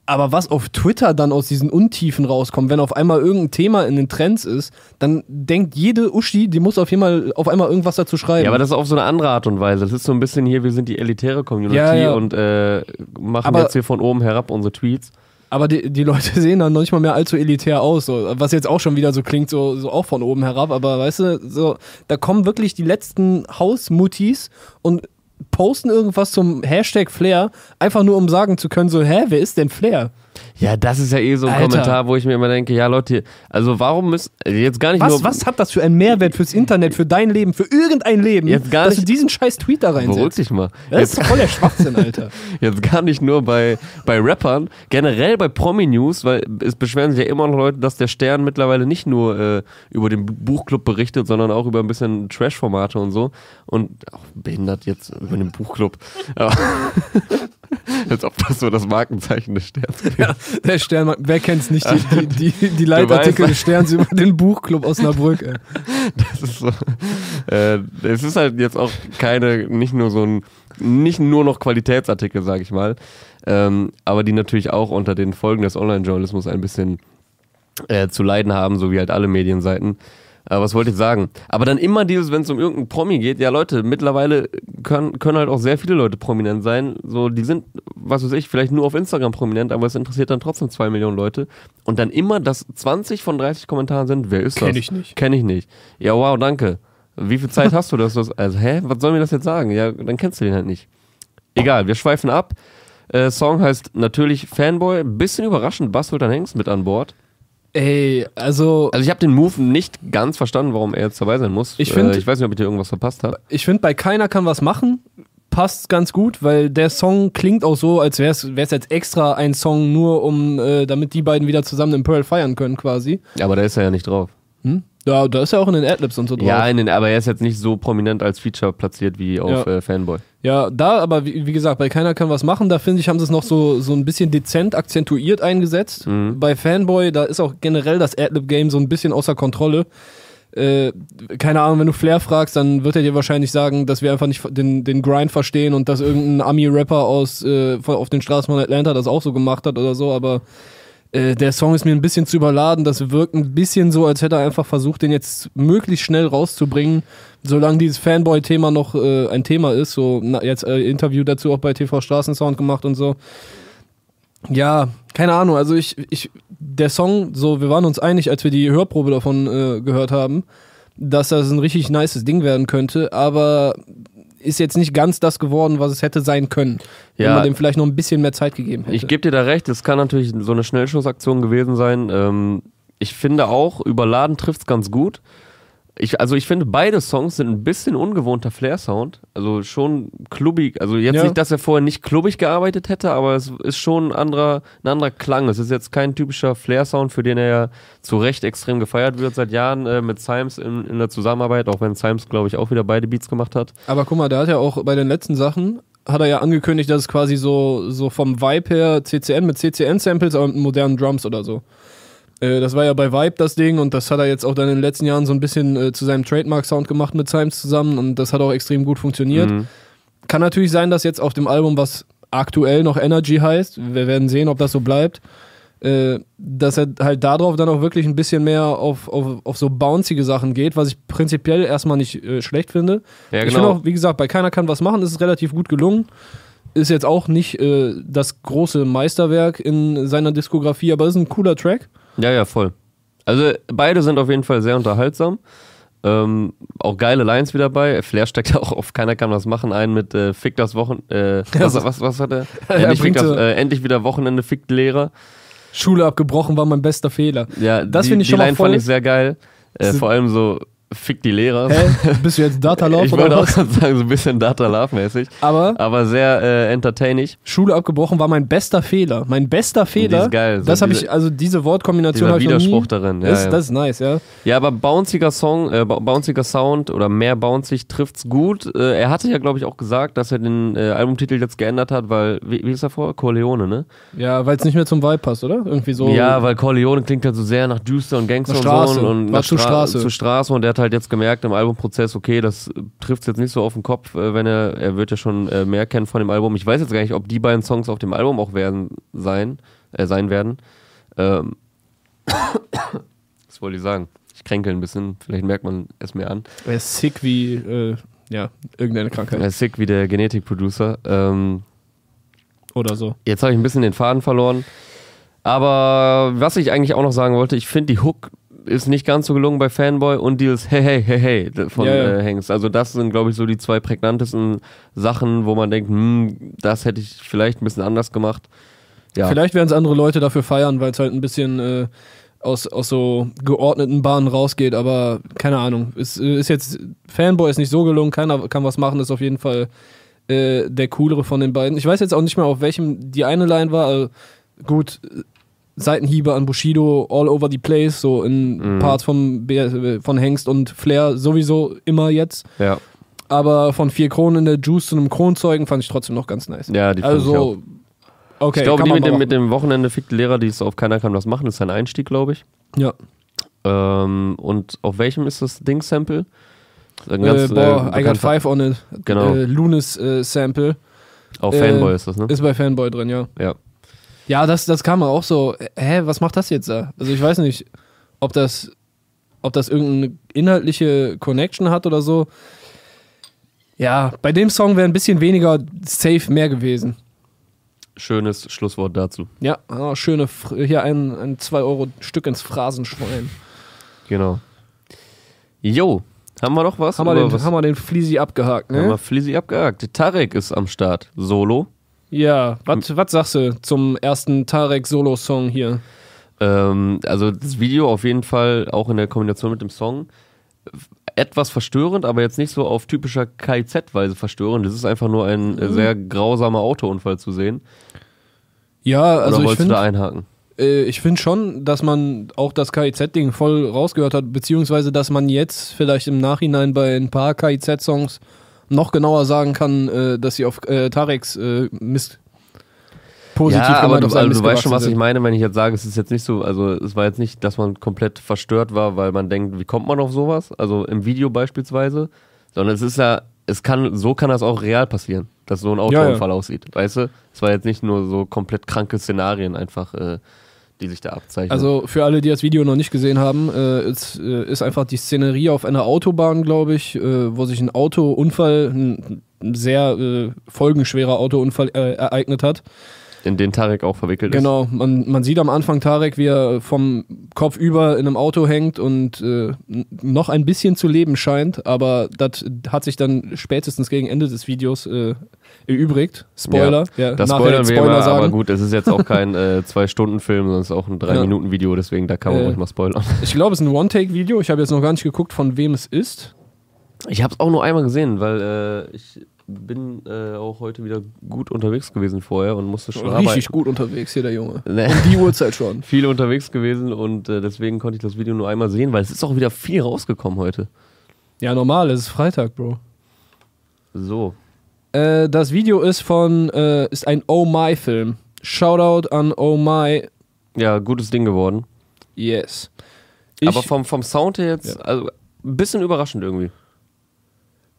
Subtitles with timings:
[0.05, 3.95] Aber was auf Twitter dann aus diesen Untiefen rauskommt, wenn auf einmal irgendein Thema in
[3.95, 8.17] den Trends ist, dann denkt jede Uschi, die muss auf, einmal, auf einmal irgendwas dazu
[8.17, 8.43] schreiben.
[8.43, 9.85] Ja, aber das ist auf so eine andere Art und Weise.
[9.85, 12.13] Das ist so ein bisschen hier, wir sind die elitäre Community Ja, ja.
[12.13, 12.81] und äh,
[13.17, 15.11] machen Aber- jetzt hier von oben herab unsere Tweets.
[15.49, 18.33] Aber die, die Leute sehen dann noch nicht mal mehr allzu elitär aus, so.
[18.37, 20.71] was jetzt auch schon wieder so klingt, so, so auch von oben herab.
[20.71, 21.77] Aber weißt du, so,
[22.09, 24.49] da kommen wirklich die letzten Hausmuttis
[24.81, 25.07] und
[25.51, 29.57] posten irgendwas zum Hashtag Flair, einfach nur um sagen zu können, so, hä, wer ist
[29.57, 30.11] denn Flair?
[30.59, 31.67] Ja, das ist ja eh so ein Alter.
[31.69, 35.09] Kommentar, wo ich mir immer denke, ja Leute, also warum müssen, jetzt gar nicht Was,
[35.13, 38.47] nur, was hat das für einen Mehrwert fürs Internet, für dein Leben, für irgendein Leben,
[38.47, 40.37] Jetzt gar dass nicht- du diesen scheiß Tweet da beruhig reinsetzt?
[40.37, 40.69] dich mal.
[40.91, 42.29] Das Jetzt, ist doch voll der Schwachsinn, Alter.
[42.61, 47.25] jetzt gar nicht nur bei, bei Rappern, generell bei Promi-News, weil es beschweren sich ja
[47.31, 51.49] immer noch Leute, dass der Stern mittlerweile nicht nur äh, über den Buchclub berichtet, sondern
[51.51, 53.31] auch über ein bisschen Trash-Formate und so.
[53.65, 55.97] Und auch behindert jetzt über den Buchclub.
[58.09, 60.35] Als ob das so das Markenzeichen des Sterns wäre.
[60.63, 64.85] Der Stern, wer kennt's nicht, die, die, die, die Leitartikel des Sterns über den Buchclub
[64.85, 65.53] Osnabrück, ey.
[66.15, 66.71] Das ist so.
[67.51, 70.43] Äh, es ist halt jetzt auch keine, nicht nur so ein,
[70.79, 72.95] nicht nur noch Qualitätsartikel, sag ich mal,
[73.45, 76.99] ähm, aber die natürlich auch unter den Folgen des Online-Journalismus ein bisschen
[77.87, 79.97] äh, zu leiden haben, so wie halt alle Medienseiten.
[80.45, 81.29] Aber was wollte ich sagen?
[81.47, 84.49] Aber dann immer dieses, wenn es um irgendeinen Promi geht, ja Leute, mittlerweile
[84.83, 86.95] können, können halt auch sehr viele Leute prominent sein.
[87.03, 90.41] So, die sind, was weiß ich, vielleicht nur auf Instagram prominent, aber es interessiert dann
[90.41, 91.47] trotzdem zwei Millionen Leute.
[91.85, 94.67] Und dann immer, dass 20 von 30 Kommentaren sind, wer ist das?
[94.67, 95.15] Kenn ich nicht.
[95.15, 95.69] Kenn ich nicht.
[95.99, 96.79] Ja, wow, danke.
[97.15, 99.43] Wie viel Zeit hast du, dass du das, also, hä, was soll mir das jetzt
[99.43, 99.71] sagen?
[99.71, 100.87] Ja, dann kennst du den halt nicht.
[101.55, 102.53] Egal, wir schweifen ab.
[103.09, 105.03] Äh, Song heißt natürlich Fanboy.
[105.03, 107.15] Bisschen überraschend, Bass dann Hengst mit an Bord.
[107.73, 111.51] Ey, also Also ich habe den Move nicht ganz verstanden, warum er jetzt dabei sein
[111.51, 111.75] muss.
[111.79, 113.39] Ich find- äh, ich weiß nicht, ob ich dir irgendwas verpasst habe.
[113.49, 115.03] ich finde, bei keiner kann was machen.
[115.49, 119.53] Passt ganz gut, weil der Song klingt auch so, als wäre es jetzt extra ein
[119.53, 123.19] Song nur um, äh, damit die beiden wieder zusammen im Pearl feiern können, quasi.
[123.39, 124.29] Aber da ist er ja nicht drauf.
[124.63, 124.81] Hm?
[125.05, 126.47] Ja, da ist er auch in den Adlibs und so drauf.
[126.47, 129.65] Ja, in den, aber er ist jetzt nicht so prominent als Feature platziert wie auf
[129.65, 129.77] Ja.
[129.77, 130.19] äh, Fanboy.
[130.43, 133.19] Ja, da, aber wie, wie gesagt, bei keiner kann was machen, da finde ich, haben
[133.19, 136.07] sie es noch so, so ein bisschen dezent akzentuiert eingesetzt.
[136.07, 136.39] Mhm.
[136.39, 139.85] Bei Fanboy, da ist auch generell das Adlib-Game so ein bisschen außer Kontrolle.
[140.55, 140.91] Äh,
[141.39, 144.27] keine Ahnung, wenn du Flair fragst, dann wird er dir wahrscheinlich sagen, dass wir einfach
[144.27, 148.61] nicht den, den Grind verstehen und dass irgendein Ami-Rapper aus äh, auf den Straßen von
[148.61, 150.41] Atlanta das auch so gemacht hat oder so, aber
[151.13, 152.83] Äh, der Song ist mir ein bisschen zu überladen.
[152.83, 157.03] Das wirkt ein bisschen so, als hätte er einfach versucht, den jetzt möglichst schnell rauszubringen,
[157.43, 159.91] solange dieses Fanboy-Thema noch äh, ein Thema ist.
[159.91, 163.15] So na, jetzt äh, Interview dazu auch bei TV Straßensound gemacht und so.
[164.49, 165.55] Ja, keine Ahnung.
[165.55, 169.47] Also ich, ich, der Song, so, wir waren uns einig, als wir die Hörprobe davon
[169.47, 170.43] äh, gehört haben,
[170.97, 173.75] dass das ein richtig nices Ding werden könnte, aber
[174.43, 176.79] ist jetzt nicht ganz das geworden, was es hätte sein können,
[177.17, 177.35] wenn Ja.
[177.35, 178.95] man dem vielleicht noch ein bisschen mehr Zeit gegeben hätte.
[178.95, 182.09] Ich gebe dir da recht, es kann natürlich so eine Schnellschussaktion gewesen sein.
[182.11, 182.61] Ähm,
[182.99, 185.21] ich finde auch, überladen trifft es ganz gut.
[185.99, 189.19] Ich, also ich finde, beide Songs sind ein bisschen ungewohnter Flair-Sound.
[189.35, 190.81] Also schon klubbig.
[190.81, 191.23] Also jetzt Ja.
[191.23, 194.87] nicht, dass er vorher nicht klubbig gearbeitet hätte, aber es ist schon ein anderer, ein
[194.87, 195.49] anderer Klang.
[195.49, 197.69] Es ist jetzt kein typischer Flair-Sound, für den er ja
[198.01, 201.79] zu Recht extrem gefeiert wird seit Jahren äh, mit Symes in, in der Zusammenarbeit, auch
[201.79, 203.71] wenn Symes, glaube ich, auch wieder beide Beats gemacht hat.
[203.85, 206.89] Aber guck mal, der hat ja auch bei den letzten Sachen, hat er ja angekündigt,
[206.89, 211.23] dass es quasi so, so vom Vibe her CCN mit CCN-Samples, aber mit modernen Drums
[211.25, 211.61] oder so.
[212.43, 214.67] Äh, Das war ja bei Vibe das Ding und das hat er jetzt auch dann
[214.69, 217.97] in den letzten Jahren so ein bisschen äh, zu seinem Trademark-Sound gemacht mit Symes zusammen
[217.97, 219.49] und das hat auch extrem gut funktioniert.
[219.49, 219.67] Mhm.
[220.27, 224.29] Kann natürlich sein, dass jetzt auf dem Album, was aktuell noch Energy heißt, wir werden
[224.29, 225.21] sehen, ob das so bleibt,
[225.81, 229.69] äh, dass er halt darauf dann auch wirklich ein bisschen mehr auf, auf, auf so
[229.69, 233.03] bouncige Sachen geht, was ich prinzipiell erstmal nicht äh, schlecht finde.
[233.31, 233.71] Ja, Ich finde genau.
[233.71, 236.07] auch, wie gesagt, bei Keiner kann was machen, ist es relativ gut gelungen.
[236.73, 241.55] Ist jetzt auch nicht äh, das große Meisterwerk in seiner Diskografie, aber ist ein cooler
[241.55, 241.89] Track.
[242.17, 242.73] Ja, ja, voll.
[243.25, 245.39] Also beide sind auf jeden Fall sehr unterhaltsam.
[246.05, 248.01] Ähm, auch geile Lines wieder bei.
[248.01, 251.01] Flair steckt auch auf keiner kann was machen ein mit äh, Fick das Wochen.
[251.09, 252.45] Äh, was, was, was hat er?
[252.67, 255.11] Er endlich, bringt das, äh, endlich wieder Wochenende fickt Lehrer.
[255.71, 257.47] Schule abgebrochen war mein bester Fehler.
[257.59, 259.37] Ja, Das die, finde ich die schon mal Line voll- fand ich sehr geil.
[259.79, 260.59] Äh, vor allem so
[260.93, 261.69] Fick die Lehrer.
[261.69, 261.89] Hä?
[262.21, 264.95] Bist du jetzt Data Love ich oder wollte auch sagen, so ein bisschen Data Love
[264.95, 265.27] mäßig.
[265.41, 267.29] Aber Aber sehr äh, entertaining.
[267.43, 269.23] Schule abgebrochen war mein bester Fehler.
[269.27, 270.23] Mein bester Fehler.
[270.25, 270.59] ist geil.
[270.61, 272.87] So Das habe ich, also diese Wortkombination habe ich noch Widerspruch nie.
[272.87, 273.21] darin.
[273.21, 273.49] Ja, das, ja.
[273.51, 274.17] das ist nice, ja.
[274.45, 278.69] Ja, aber bounciger Song, äh, bou- bounciger Sound oder mehr bouncig trifft's gut.
[278.75, 281.91] Äh, er hatte ja, glaube ich, auch gesagt, dass er den äh, Albumtitel jetzt geändert
[281.91, 283.15] hat, weil, wie, wie ist er vor?
[283.15, 283.85] Corleone, ne?
[284.17, 285.61] Ja, weil es nicht mehr zum Vibe passt, oder?
[285.65, 286.09] Irgendwie so.
[286.09, 288.99] Ja, weil Corleone klingt halt so sehr nach Düster und Gangster und so.
[289.07, 289.99] Und War nach zu Straße.
[289.99, 292.69] Zu Straße und der hat halt jetzt gemerkt im Albumprozess, okay, das
[292.99, 295.65] trifft's jetzt nicht so auf den Kopf, äh, wenn er, er wird ja schon äh,
[295.65, 296.55] mehr kennen von dem Album.
[296.55, 299.57] Ich weiß jetzt gar nicht, ob die beiden Songs auf dem Album auch werden sein,
[299.93, 300.57] äh, sein werden.
[301.17, 301.55] Ähm,
[302.25, 304.07] was wollte ich sagen?
[304.35, 306.43] Ich kränkel ein bisschen, vielleicht merkt man es mir an.
[306.65, 307.95] Er ist sick wie, äh,
[308.29, 310.99] ja, irgendeine Krankheit Er ist sick wie der Genetikproducer.
[311.05, 311.63] Ähm,
[312.73, 313.15] oder so.
[313.27, 314.65] jetzt habe ich ein bisschen den Faden verloren.
[315.43, 318.31] Aber was ich eigentlich auch noch sagen wollte, ich finde die Hook
[318.65, 321.95] ist nicht ganz so gelungen bei Fanboy und dieses Hey, hey, hey, hey von Ja,
[321.95, 322.17] ja.
[322.17, 322.51] Äh, Hengst.
[322.51, 324.61] Also das sind, glaube ich, so die zwei prägnantesten
[324.95, 328.43] Sachen, wo man denkt, hm, das hätte ich vielleicht ein bisschen anders gemacht.
[329.15, 331.87] Ja, Vielleicht werden es andere Leute dafür feiern, weil es halt ein bisschen äh,
[332.39, 335.93] aus, aus so geordneten Bahnen rausgeht, aber keine Ahnung.
[335.95, 339.21] Ist, äh, ist jetzt, Fanboy ist nicht so gelungen, keiner kann was machen, ist auf
[339.21, 339.67] jeden Fall
[340.27, 341.77] äh, der coolere von den beiden.
[341.77, 343.87] Ich weiß jetzt auch nicht mehr, auf welchem die eine Line war.
[343.87, 344.09] Also,
[344.65, 344.99] gut,
[345.75, 348.79] Seitenhiebe an Bushido all over the place, so in Mhm.
[348.79, 352.45] Parts vom, äh, von Hengst und Flair sowieso immer jetzt.
[352.59, 352.77] ja,
[353.29, 356.47] Aber von vier Kronen in der Juice zu einem Kronzeugen fand ich trotzdem noch ganz
[356.49, 356.67] nice.
[356.67, 357.33] ja, die fand ich auch.
[357.33, 357.57] also,
[358.39, 358.59] okay.
[358.59, 361.13] ich glaube, die mit dem, mit dem Wochenende fickte Lehrer, die es auf keiner kann
[361.13, 362.45] was machen, ist sein Einstieg, glaube ich.
[362.77, 362.93] Ja.
[363.65, 366.25] Ähm, und auf welchem ist das Ding-Sample?
[367.09, 368.85] Äh, ganz, boah, I got five on it.
[369.05, 369.33] Genau.
[369.33, 370.75] Äh, Lunis äh, Sample
[371.39, 372.25] Auf äh, Fanboy ist das, ne?
[372.29, 373.27] ist bei Fanboy drin, ja.
[373.39, 373.55] Ja.
[374.27, 375.55] Ja, das, das kam auch so.
[375.77, 376.93] Hä, was macht das jetzt da?
[376.97, 377.65] Also ich weiß nicht,
[378.19, 378.71] ob das,
[379.41, 382.27] ob das irgendeine inhaltliche Connection hat oder so.
[383.77, 386.95] Ja, bei dem Song wäre ein bisschen weniger safe mehr gewesen.
[387.97, 389.27] Schönes Schlusswort dazu.
[389.39, 393.29] Ja, ah, schöne, hier ein, ein 2-Euro-Stück ins Phrasenschwein.
[394.07, 394.39] Genau.
[395.61, 396.01] Jo,
[396.41, 396.99] haben wir noch was?
[396.99, 397.43] Haben wir den, was?
[397.43, 398.97] haben wir den Fleasy abgehakt, Haben wir ne?
[398.97, 399.93] Flizzy abgehakt.
[399.93, 401.09] Tarek ist am Start.
[401.15, 401.67] Solo.
[402.13, 405.79] Ja, was sagst du zum ersten Tarek-Solo-Song hier?
[406.39, 410.09] Ähm, also das Video auf jeden Fall auch in der Kombination mit dem Song
[411.15, 414.63] etwas verstörend, aber jetzt nicht so auf typischer KIZ-Weise verstörend.
[414.63, 417.61] Das ist einfach nur ein äh, sehr grausamer Autounfall zu sehen.
[418.83, 420.25] Ja, also Oder ich wolltest du da finde einhaken?
[420.59, 425.29] äh, ich find schon, dass man auch das KIZ-Ding voll rausgehört hat, beziehungsweise dass man
[425.29, 428.19] jetzt vielleicht im Nachhinein bei ein paar KIZ-Songs
[428.73, 432.19] noch genauer sagen kann, äh, dass sie auf äh, Tareks äh, Mist
[433.35, 435.75] positiv ja, aber du, also du weißt schon, was ich meine, wenn ich jetzt sage,
[435.75, 438.95] es ist jetzt nicht so, also es war jetzt nicht, dass man komplett verstört war,
[438.95, 440.51] weil man denkt, wie kommt man auf sowas?
[440.53, 442.09] Also im Video beispielsweise,
[442.53, 445.77] sondern es ist ja, es kann, so kann das auch real passieren, dass so ein
[445.77, 445.99] Ja, ja.
[446.01, 447.09] Autounfall aussieht, weißt du?
[447.33, 450.19] Es war jetzt nicht nur so komplett kranke Szenarien einfach, äh,
[450.83, 451.51] die sich da abzeichnen.
[451.51, 454.85] Also für alle, die das Video noch nicht gesehen haben, äh, es äh, ist einfach
[454.85, 459.97] die Szenerie auf einer Autobahn, glaube ich, äh, wo sich ein Autounfall, ein, ein sehr
[459.97, 462.63] äh, folgenschwerer Autounfall äh, ereignet hat.
[463.23, 467.05] In den Tarek auch verwickelt Genau, man, man sieht am Anfang Tarek, wie er vom
[467.35, 469.51] Kopf über in einem Auto hängt und äh,
[470.01, 474.47] noch ein bisschen zu leben scheint, aber das hat sich dann spätestens gegen Ende des
[474.47, 475.15] Videos äh,
[475.67, 476.25] erübrigt.
[476.35, 476.83] Spoiler.
[476.97, 477.19] Ja, ist.
[477.19, 478.17] Das spoilern wir immer, sagen.
[478.17, 481.07] aber gut, es ist jetzt auch kein äh, Zwei-Stunden-Film, sondern es ist auch ein Ja.
[481.07, 482.45] Drei-Minuten-Video, deswegen da kann man Äh.
[482.47, 483.03] ruhig mal spoilern.
[483.21, 484.41] Ich glaube, es ist ein One-Take-Video.
[484.41, 486.35] Ich habe jetzt noch gar nicht geguckt, von wem es ist.
[487.09, 491.01] Ich habe es auch nur einmal gesehen, weil äh, ich bin äh, auch heute wieder
[491.29, 493.51] gut unterwegs gewesen vorher und musste schon Richtig arbeiten.
[493.51, 494.63] gut unterwegs hier, der Junge.
[494.65, 494.87] Nee.
[494.87, 495.83] Um die Uhrzeit schon.
[495.83, 499.11] viel unterwegs gewesen und äh, deswegen konnte ich das Video nur einmal sehen, weil es
[499.11, 500.67] ist auch wieder viel rausgekommen heute.
[501.41, 502.77] Ja, normal, es ist Freitag, Bro.
[503.93, 504.33] So.
[504.93, 508.15] Äh, das Video ist von, äh, ist ein Oh My-Film.
[508.41, 510.07] Shoutout an Oh My.
[510.55, 511.65] Ja, gutes Ding geworden.
[512.15, 512.69] Yes.
[513.39, 514.81] Ich, Aber vom, vom Sound her jetzt, Ja.
[514.81, 515.07] also
[515.43, 516.49] ein bisschen überraschend irgendwie.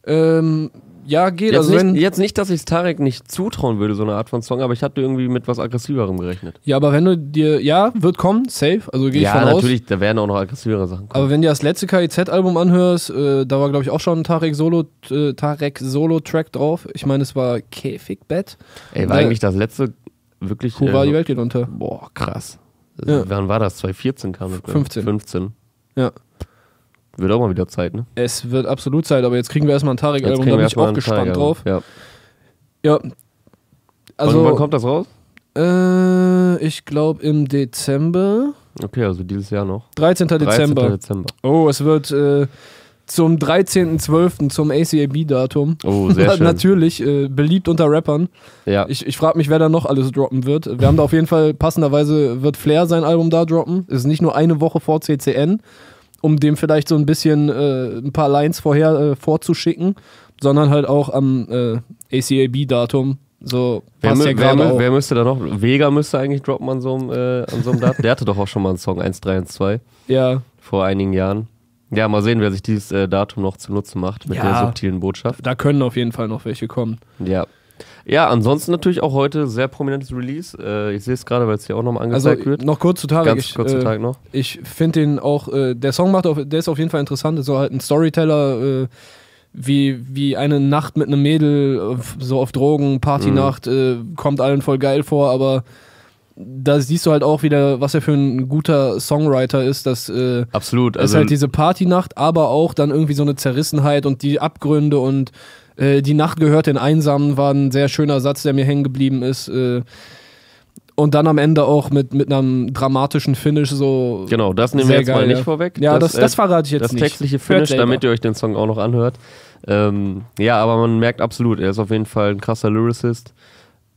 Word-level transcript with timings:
ähm, 0.07 0.71
ja, 1.07 1.31
geht. 1.31 1.53
Jetzt, 1.53 1.59
also 1.59 1.73
nicht, 1.73 1.81
wenn, 1.81 1.95
jetzt 1.95 2.19
nicht, 2.19 2.39
dass 2.39 2.51
ich 2.51 2.57
es 2.61 2.65
Tarek 2.65 2.99
nicht 3.01 3.31
zutrauen 3.31 3.79
würde, 3.79 3.95
so 3.95 4.03
eine 4.03 4.15
Art 4.15 4.29
von 4.31 4.43
Song, 4.43 4.61
aber 4.61 4.73
ich 4.73 4.83
hatte 4.83 5.01
irgendwie 5.01 5.29
mit 5.29 5.47
was 5.49 5.59
aggressiverem 5.59 6.19
gerechnet. 6.19 6.61
ja, 6.65 6.77
aber 6.77 6.93
wenn 6.93 7.05
du 7.05 7.17
dir, 7.17 7.63
ja, 7.63 7.93
wird 7.95 8.19
kommen, 8.19 8.49
safe, 8.49 8.83
also 8.93 9.07
gehe 9.07 9.17
ich 9.17 9.23
ja, 9.23 9.33
von 9.33 9.49
aus. 9.49 9.55
natürlich, 9.57 9.85
da 9.87 10.01
werden 10.01 10.19
auch 10.19 10.27
noch 10.27 10.37
aggressivere 10.37 10.87
Sachen 10.87 11.09
kommen. 11.09 11.23
Aber 11.23 11.31
wenn 11.31 11.43
du 11.43 11.49
das 11.49 11.63
letzte 11.63 11.87
KIZ-Album 11.87 12.57
anhörst, 12.57 13.11
äh, 13.11 13.45
da 13.47 13.61
war, 13.61 13.71
glaube 13.71 13.85
ich, 13.85 13.91
auch 13.91 14.01
schon 14.01 14.21
ein 14.21 14.25
Tarek 14.25 14.55
Solo, 14.55 14.85
äh, 15.11 15.33
Tarek 15.35 15.79
Solo-Track 15.79 16.53
drauf. 16.53 16.89
Ich 16.95 17.07
meine, 17.07 17.23
es 17.23 17.35
war 17.37 17.61
Käfigbett. 17.61 18.57
Ey, 18.93 19.09
war 19.09 19.19
Äh, 19.19 19.25
eigentlich 19.25 19.41
das 19.41 19.55
letzte 19.55 19.93
wirklich. 20.41 20.79
Hurra, 20.81 21.05
äh, 21.05 21.07
die 21.09 21.13
Welt 21.13 21.27
geht 21.27 21.39
unter. 21.39 21.67
Boah, 21.67 22.11
krass. 22.15 22.59
Ja. 23.05 23.25
Wann 23.29 23.49
war 23.49 23.59
das? 23.59 23.77
2014 23.79 24.33
kam 24.33 24.51
das? 24.53 24.63
glaub 24.63 24.69
ich. 24.69 24.73
15. 24.93 25.03
15. 25.03 25.53
Ja. 25.97 26.13
Wird 27.17 27.31
auch 27.33 27.41
mal 27.41 27.51
wieder 27.51 27.69
Zeit, 27.69 27.95
ne? 27.95 28.07
Es 28.15 28.51
wird 28.51 28.67
absolut 28.67 29.07
Zeit, 29.07 29.25
aber 29.25 29.37
jetzt 29.37 29.51
kriegen 29.51 29.67
wir 29.67 29.73
erstmal 29.73 29.95
ein 29.95 29.99
Tarek-Album, 29.99 30.47
da 30.47 30.57
bin 30.57 30.67
ich 30.67 30.77
auch 30.77 30.93
gespannt 30.93 31.37
drauf. 31.37 31.63
Ja. 31.65 31.81
Ja. 32.85 32.99
Also, 34.17 34.39
wann, 34.39 34.45
wann 34.45 34.57
kommt 34.57 34.75
das 34.75 34.85
raus? 34.85 35.07
Äh, 35.57 36.65
ich 36.65 36.85
glaube 36.85 37.23
im 37.23 37.49
Dezember. 37.49 38.53
Okay, 38.83 39.05
also 39.05 39.23
dieses 39.23 39.51
Jahr 39.51 39.65
noch. 39.65 39.91
13. 39.95 40.29
13. 40.29 40.49
Dezember. 40.49 40.91
Dezember. 40.91 41.31
Oh, 41.43 41.69
es 41.69 41.85
wird 41.85 42.11
äh, 42.11 42.47
zum 43.07 43.37
13.12. 43.37 44.49
zum 44.49 44.71
ACAB-Datum. 44.71 45.77
Oh, 45.85 46.11
sehr 46.11 46.31
schön. 46.37 46.43
Natürlich, 46.43 47.01
äh, 47.01 47.29
beliebt 47.29 47.69
unter 47.69 47.91
Rappern. 47.91 48.29
Ja. 48.67 48.87
Ich, 48.89 49.07
ich 49.07 49.17
frage 49.17 49.39
mich, 49.39 49.49
wer 49.49 49.59
da 49.59 49.69
noch 49.69 49.87
alles 49.87 50.11
droppen 50.11 50.45
wird. 50.47 50.81
Wir 50.81 50.87
haben 50.87 50.97
da 50.97 51.05
auf 51.05 51.13
jeden 51.13 51.27
Fall, 51.27 51.55
passenderweise 51.55 52.43
wird 52.43 52.57
Flair 52.57 52.87
sein 52.87 53.05
Album 53.05 53.31
da 53.31 53.45
droppen. 53.45 53.87
Es 53.89 53.99
ist 53.99 54.07
nicht 54.07 54.23
nur 54.23 54.35
eine 54.35 54.61
Woche 54.61 54.81
vor 54.81 55.01
CCN, 55.01 55.61
um 56.25 56.41
dem 56.41 56.57
vielleicht 56.57 56.89
so 56.89 56.97
ein 56.97 57.05
bisschen 57.05 57.51
äh, 57.51 57.99
ein 57.99 58.13
paar 58.13 58.31
Lines 58.31 58.59
vorher 58.59 58.95
äh, 58.99 59.15
vorzuschicken, 59.15 59.95
sondern 60.41 60.71
halt 60.71 60.87
auch 60.89 61.11
am 61.11 61.47
äh, 61.51 62.17
ACAB-Datum. 62.19 63.19
So 63.41 63.83
Wer, 64.01 64.15
ja 64.15 64.57
wer, 64.59 64.79
wer 64.79 64.91
müsste 64.91 65.15
da 65.15 65.23
noch? 65.23 65.39
Vega 65.61 65.91
müsste 65.91 66.19
eigentlich 66.19 66.41
droppen 66.41 66.67
an 66.71 66.81
so 66.81 66.95
einem, 66.95 67.11
äh, 67.11 67.43
an 67.43 67.63
so 67.63 67.73
einem 67.73 67.81
Datum. 67.81 68.03
Der 68.03 68.11
hatte 68.13 68.25
doch 68.25 68.39
auch 68.39 68.49
schon 68.49 68.63
mal 68.63 68.71
einen 68.71 68.79
Song 68.79 69.03
1312 69.03 69.83
Ja, 70.07 70.41
vor 70.59 70.87
einigen 70.87 71.13
Jahren. 71.13 71.49
Ja, 71.91 72.09
mal 72.09 72.23
sehen, 72.23 72.41
wer 72.41 72.51
sich 72.51 72.63
dieses 72.63 72.91
äh, 72.91 73.07
Datum 73.07 73.43
noch 73.43 73.59
zunutze 73.59 73.99
macht 73.99 74.27
mit 74.27 74.39
Ja. 74.39 74.45
der 74.45 74.61
subtilen 74.67 75.01
Botschaft. 75.01 75.47
da 75.47 75.55
können 75.55 75.83
auf 75.83 75.95
jeden 75.97 76.13
Fall 76.13 76.29
noch 76.29 76.47
welche 76.47 76.69
kommen. 76.69 76.97
Ja. 77.19 77.47
Ja, 78.07 78.29
ansonsten 78.29 78.71
natürlich 78.73 79.03
auch 79.03 79.13
heute 79.13 79.47
sehr 79.47 79.69
prominentes 79.69 80.13
Release. 80.13 80.57
Äh, 80.61 80.95
ich 80.95 81.05
sehe 81.05 81.15
es 81.15 81.25
gerade, 81.25 81.47
weil 81.47 81.55
es 81.55 81.67
hier 81.67 81.77
auch 81.77 81.83
nochmal 81.83 82.05
Also 82.13 82.29
angezeigt 82.29 82.47
wird. 82.47 82.65
noch 82.65 82.79
kurz 82.79 83.01
zu 83.01 83.07
Tarek. 83.07 83.27
Ganz 83.27 83.45
ich, 83.47 83.55
kurzer 83.55 83.79
äh, 83.79 83.83
Tag 83.83 84.01
noch. 84.01 84.19
Ich 84.33 84.61
finde 84.63 85.01
den 85.01 85.19
auch, 85.19 85.49
äh, 85.53 85.75
der 85.75 85.93
Song 85.93 86.11
macht 86.11 86.27
auf, 86.27 86.39
der 86.45 86.59
ist 86.59 86.69
auf 86.69 86.79
jeden 86.79 86.91
Fall 86.91 87.01
interessant. 87.01 87.39
Ist 87.39 87.47
so 87.47 87.59
halt 87.59 87.73
ein 87.73 87.81
Storyteller, 87.81 88.83
äh, 88.83 88.87
wie, 89.55 90.05
wie 90.15 90.37
eine 90.37 90.61
Nacht 90.61 90.97
mit 90.97 91.07
einem 91.07 91.23
Mädel, 91.23 91.97
äh, 91.99 92.03
so 92.23 92.41
auf 92.41 92.53
Drogen, 92.53 93.01
Partynacht, 93.01 93.67
äh, 93.67 93.97
kommt 94.17 94.41
allen 94.41 94.63
voll 94.63 94.79
geil 94.79 95.03
vor, 95.03 95.31
aber 95.31 95.65
da 96.37 96.81
siehst 96.81 97.07
du 97.07 97.13
halt 97.13 97.23
auch 97.23 97.45
wieder, 97.45 97.81
was 97.81 97.95
er 97.95 98.03
für 98.03 98.13
ein 98.13 98.49
guter 98.49 98.99
Songwriter 98.99 99.63
ist. 99.63 99.87
Das 99.87 100.09
äh, 100.09 100.45
Absolut. 100.51 100.97
ist 100.97 101.03
Also, 101.03 101.19
halt 101.19 101.31
diese 101.31 101.49
Partynacht, 101.49 102.19
aber 102.19 102.49
auch 102.49 102.75
dann 102.75 102.91
irgendwie 102.91 103.15
so 103.15 103.23
eine 103.23 103.37
Zerrissenheit 103.37 104.05
und 104.05 104.23
die 104.23 104.41
Abgründe 104.41 104.99
und 104.99 105.31
äh, 105.77 106.03
die 106.03 106.15
Nacht 106.15 106.39
gehört 106.41 106.67
den 106.67 106.79
Einsamen 106.79 107.37
war 107.37 107.53
ein 107.53 107.71
sehr 107.71 107.89
schöner 107.89 108.21
Satz, 108.21 108.43
der 108.43 108.53
mir 108.53 108.65
hängen 108.65 108.85
geblieben 108.85 109.23
ist. 109.23 109.49
Äh, 109.49 109.83
und 110.97 111.15
dann 111.15 111.27
am 111.27 111.39
Ende 111.39 111.65
auch 111.65 111.91
mit, 111.91 112.15
mit 112.15 112.33
einem 112.33 112.73
dramatischen 112.73 113.35
Finish 113.35 113.71
so. 113.71 114.27
genau, 114.29 114.53
das 114.53 114.75
nehmen 114.75 114.89
wir 114.89 114.99
jetzt 114.99 115.09
mal 115.09 115.19
geil, 115.19 115.27
nicht 115.27 115.39
ja. 115.39 115.45
vorweg. 115.45 115.79
Ja, 115.81 115.99
das, 115.99 116.13
das, 116.13 116.35
äh, 116.35 116.37
verrate 116.37 116.67
ich 116.67 116.73
jetzt 116.73 116.83
das 116.83 116.93
nicht. 116.93 117.03
textliche 117.03 117.39
Hört 117.39 117.69
Finish, 117.69 117.77
damit 117.77 118.05
ihr 118.05 118.11
euch 118.11 118.21
den 118.21 118.35
Song 118.35 118.55
auch 118.55 118.67
noch 118.67 118.79
anhört. 118.79 119.17
Ähm, 119.67 120.23
ja, 120.39 120.63
aber 120.63 120.77
man 120.77 120.99
merkt 120.99 121.21
absolut, 121.21 121.59
er 121.59 121.71
ist 121.71 121.79
auf 121.79 121.91
jeden 121.91 122.07
Fall 122.07 122.31
ein 122.31 122.41
krasser 122.41 122.71
Lyricist. 122.71 123.35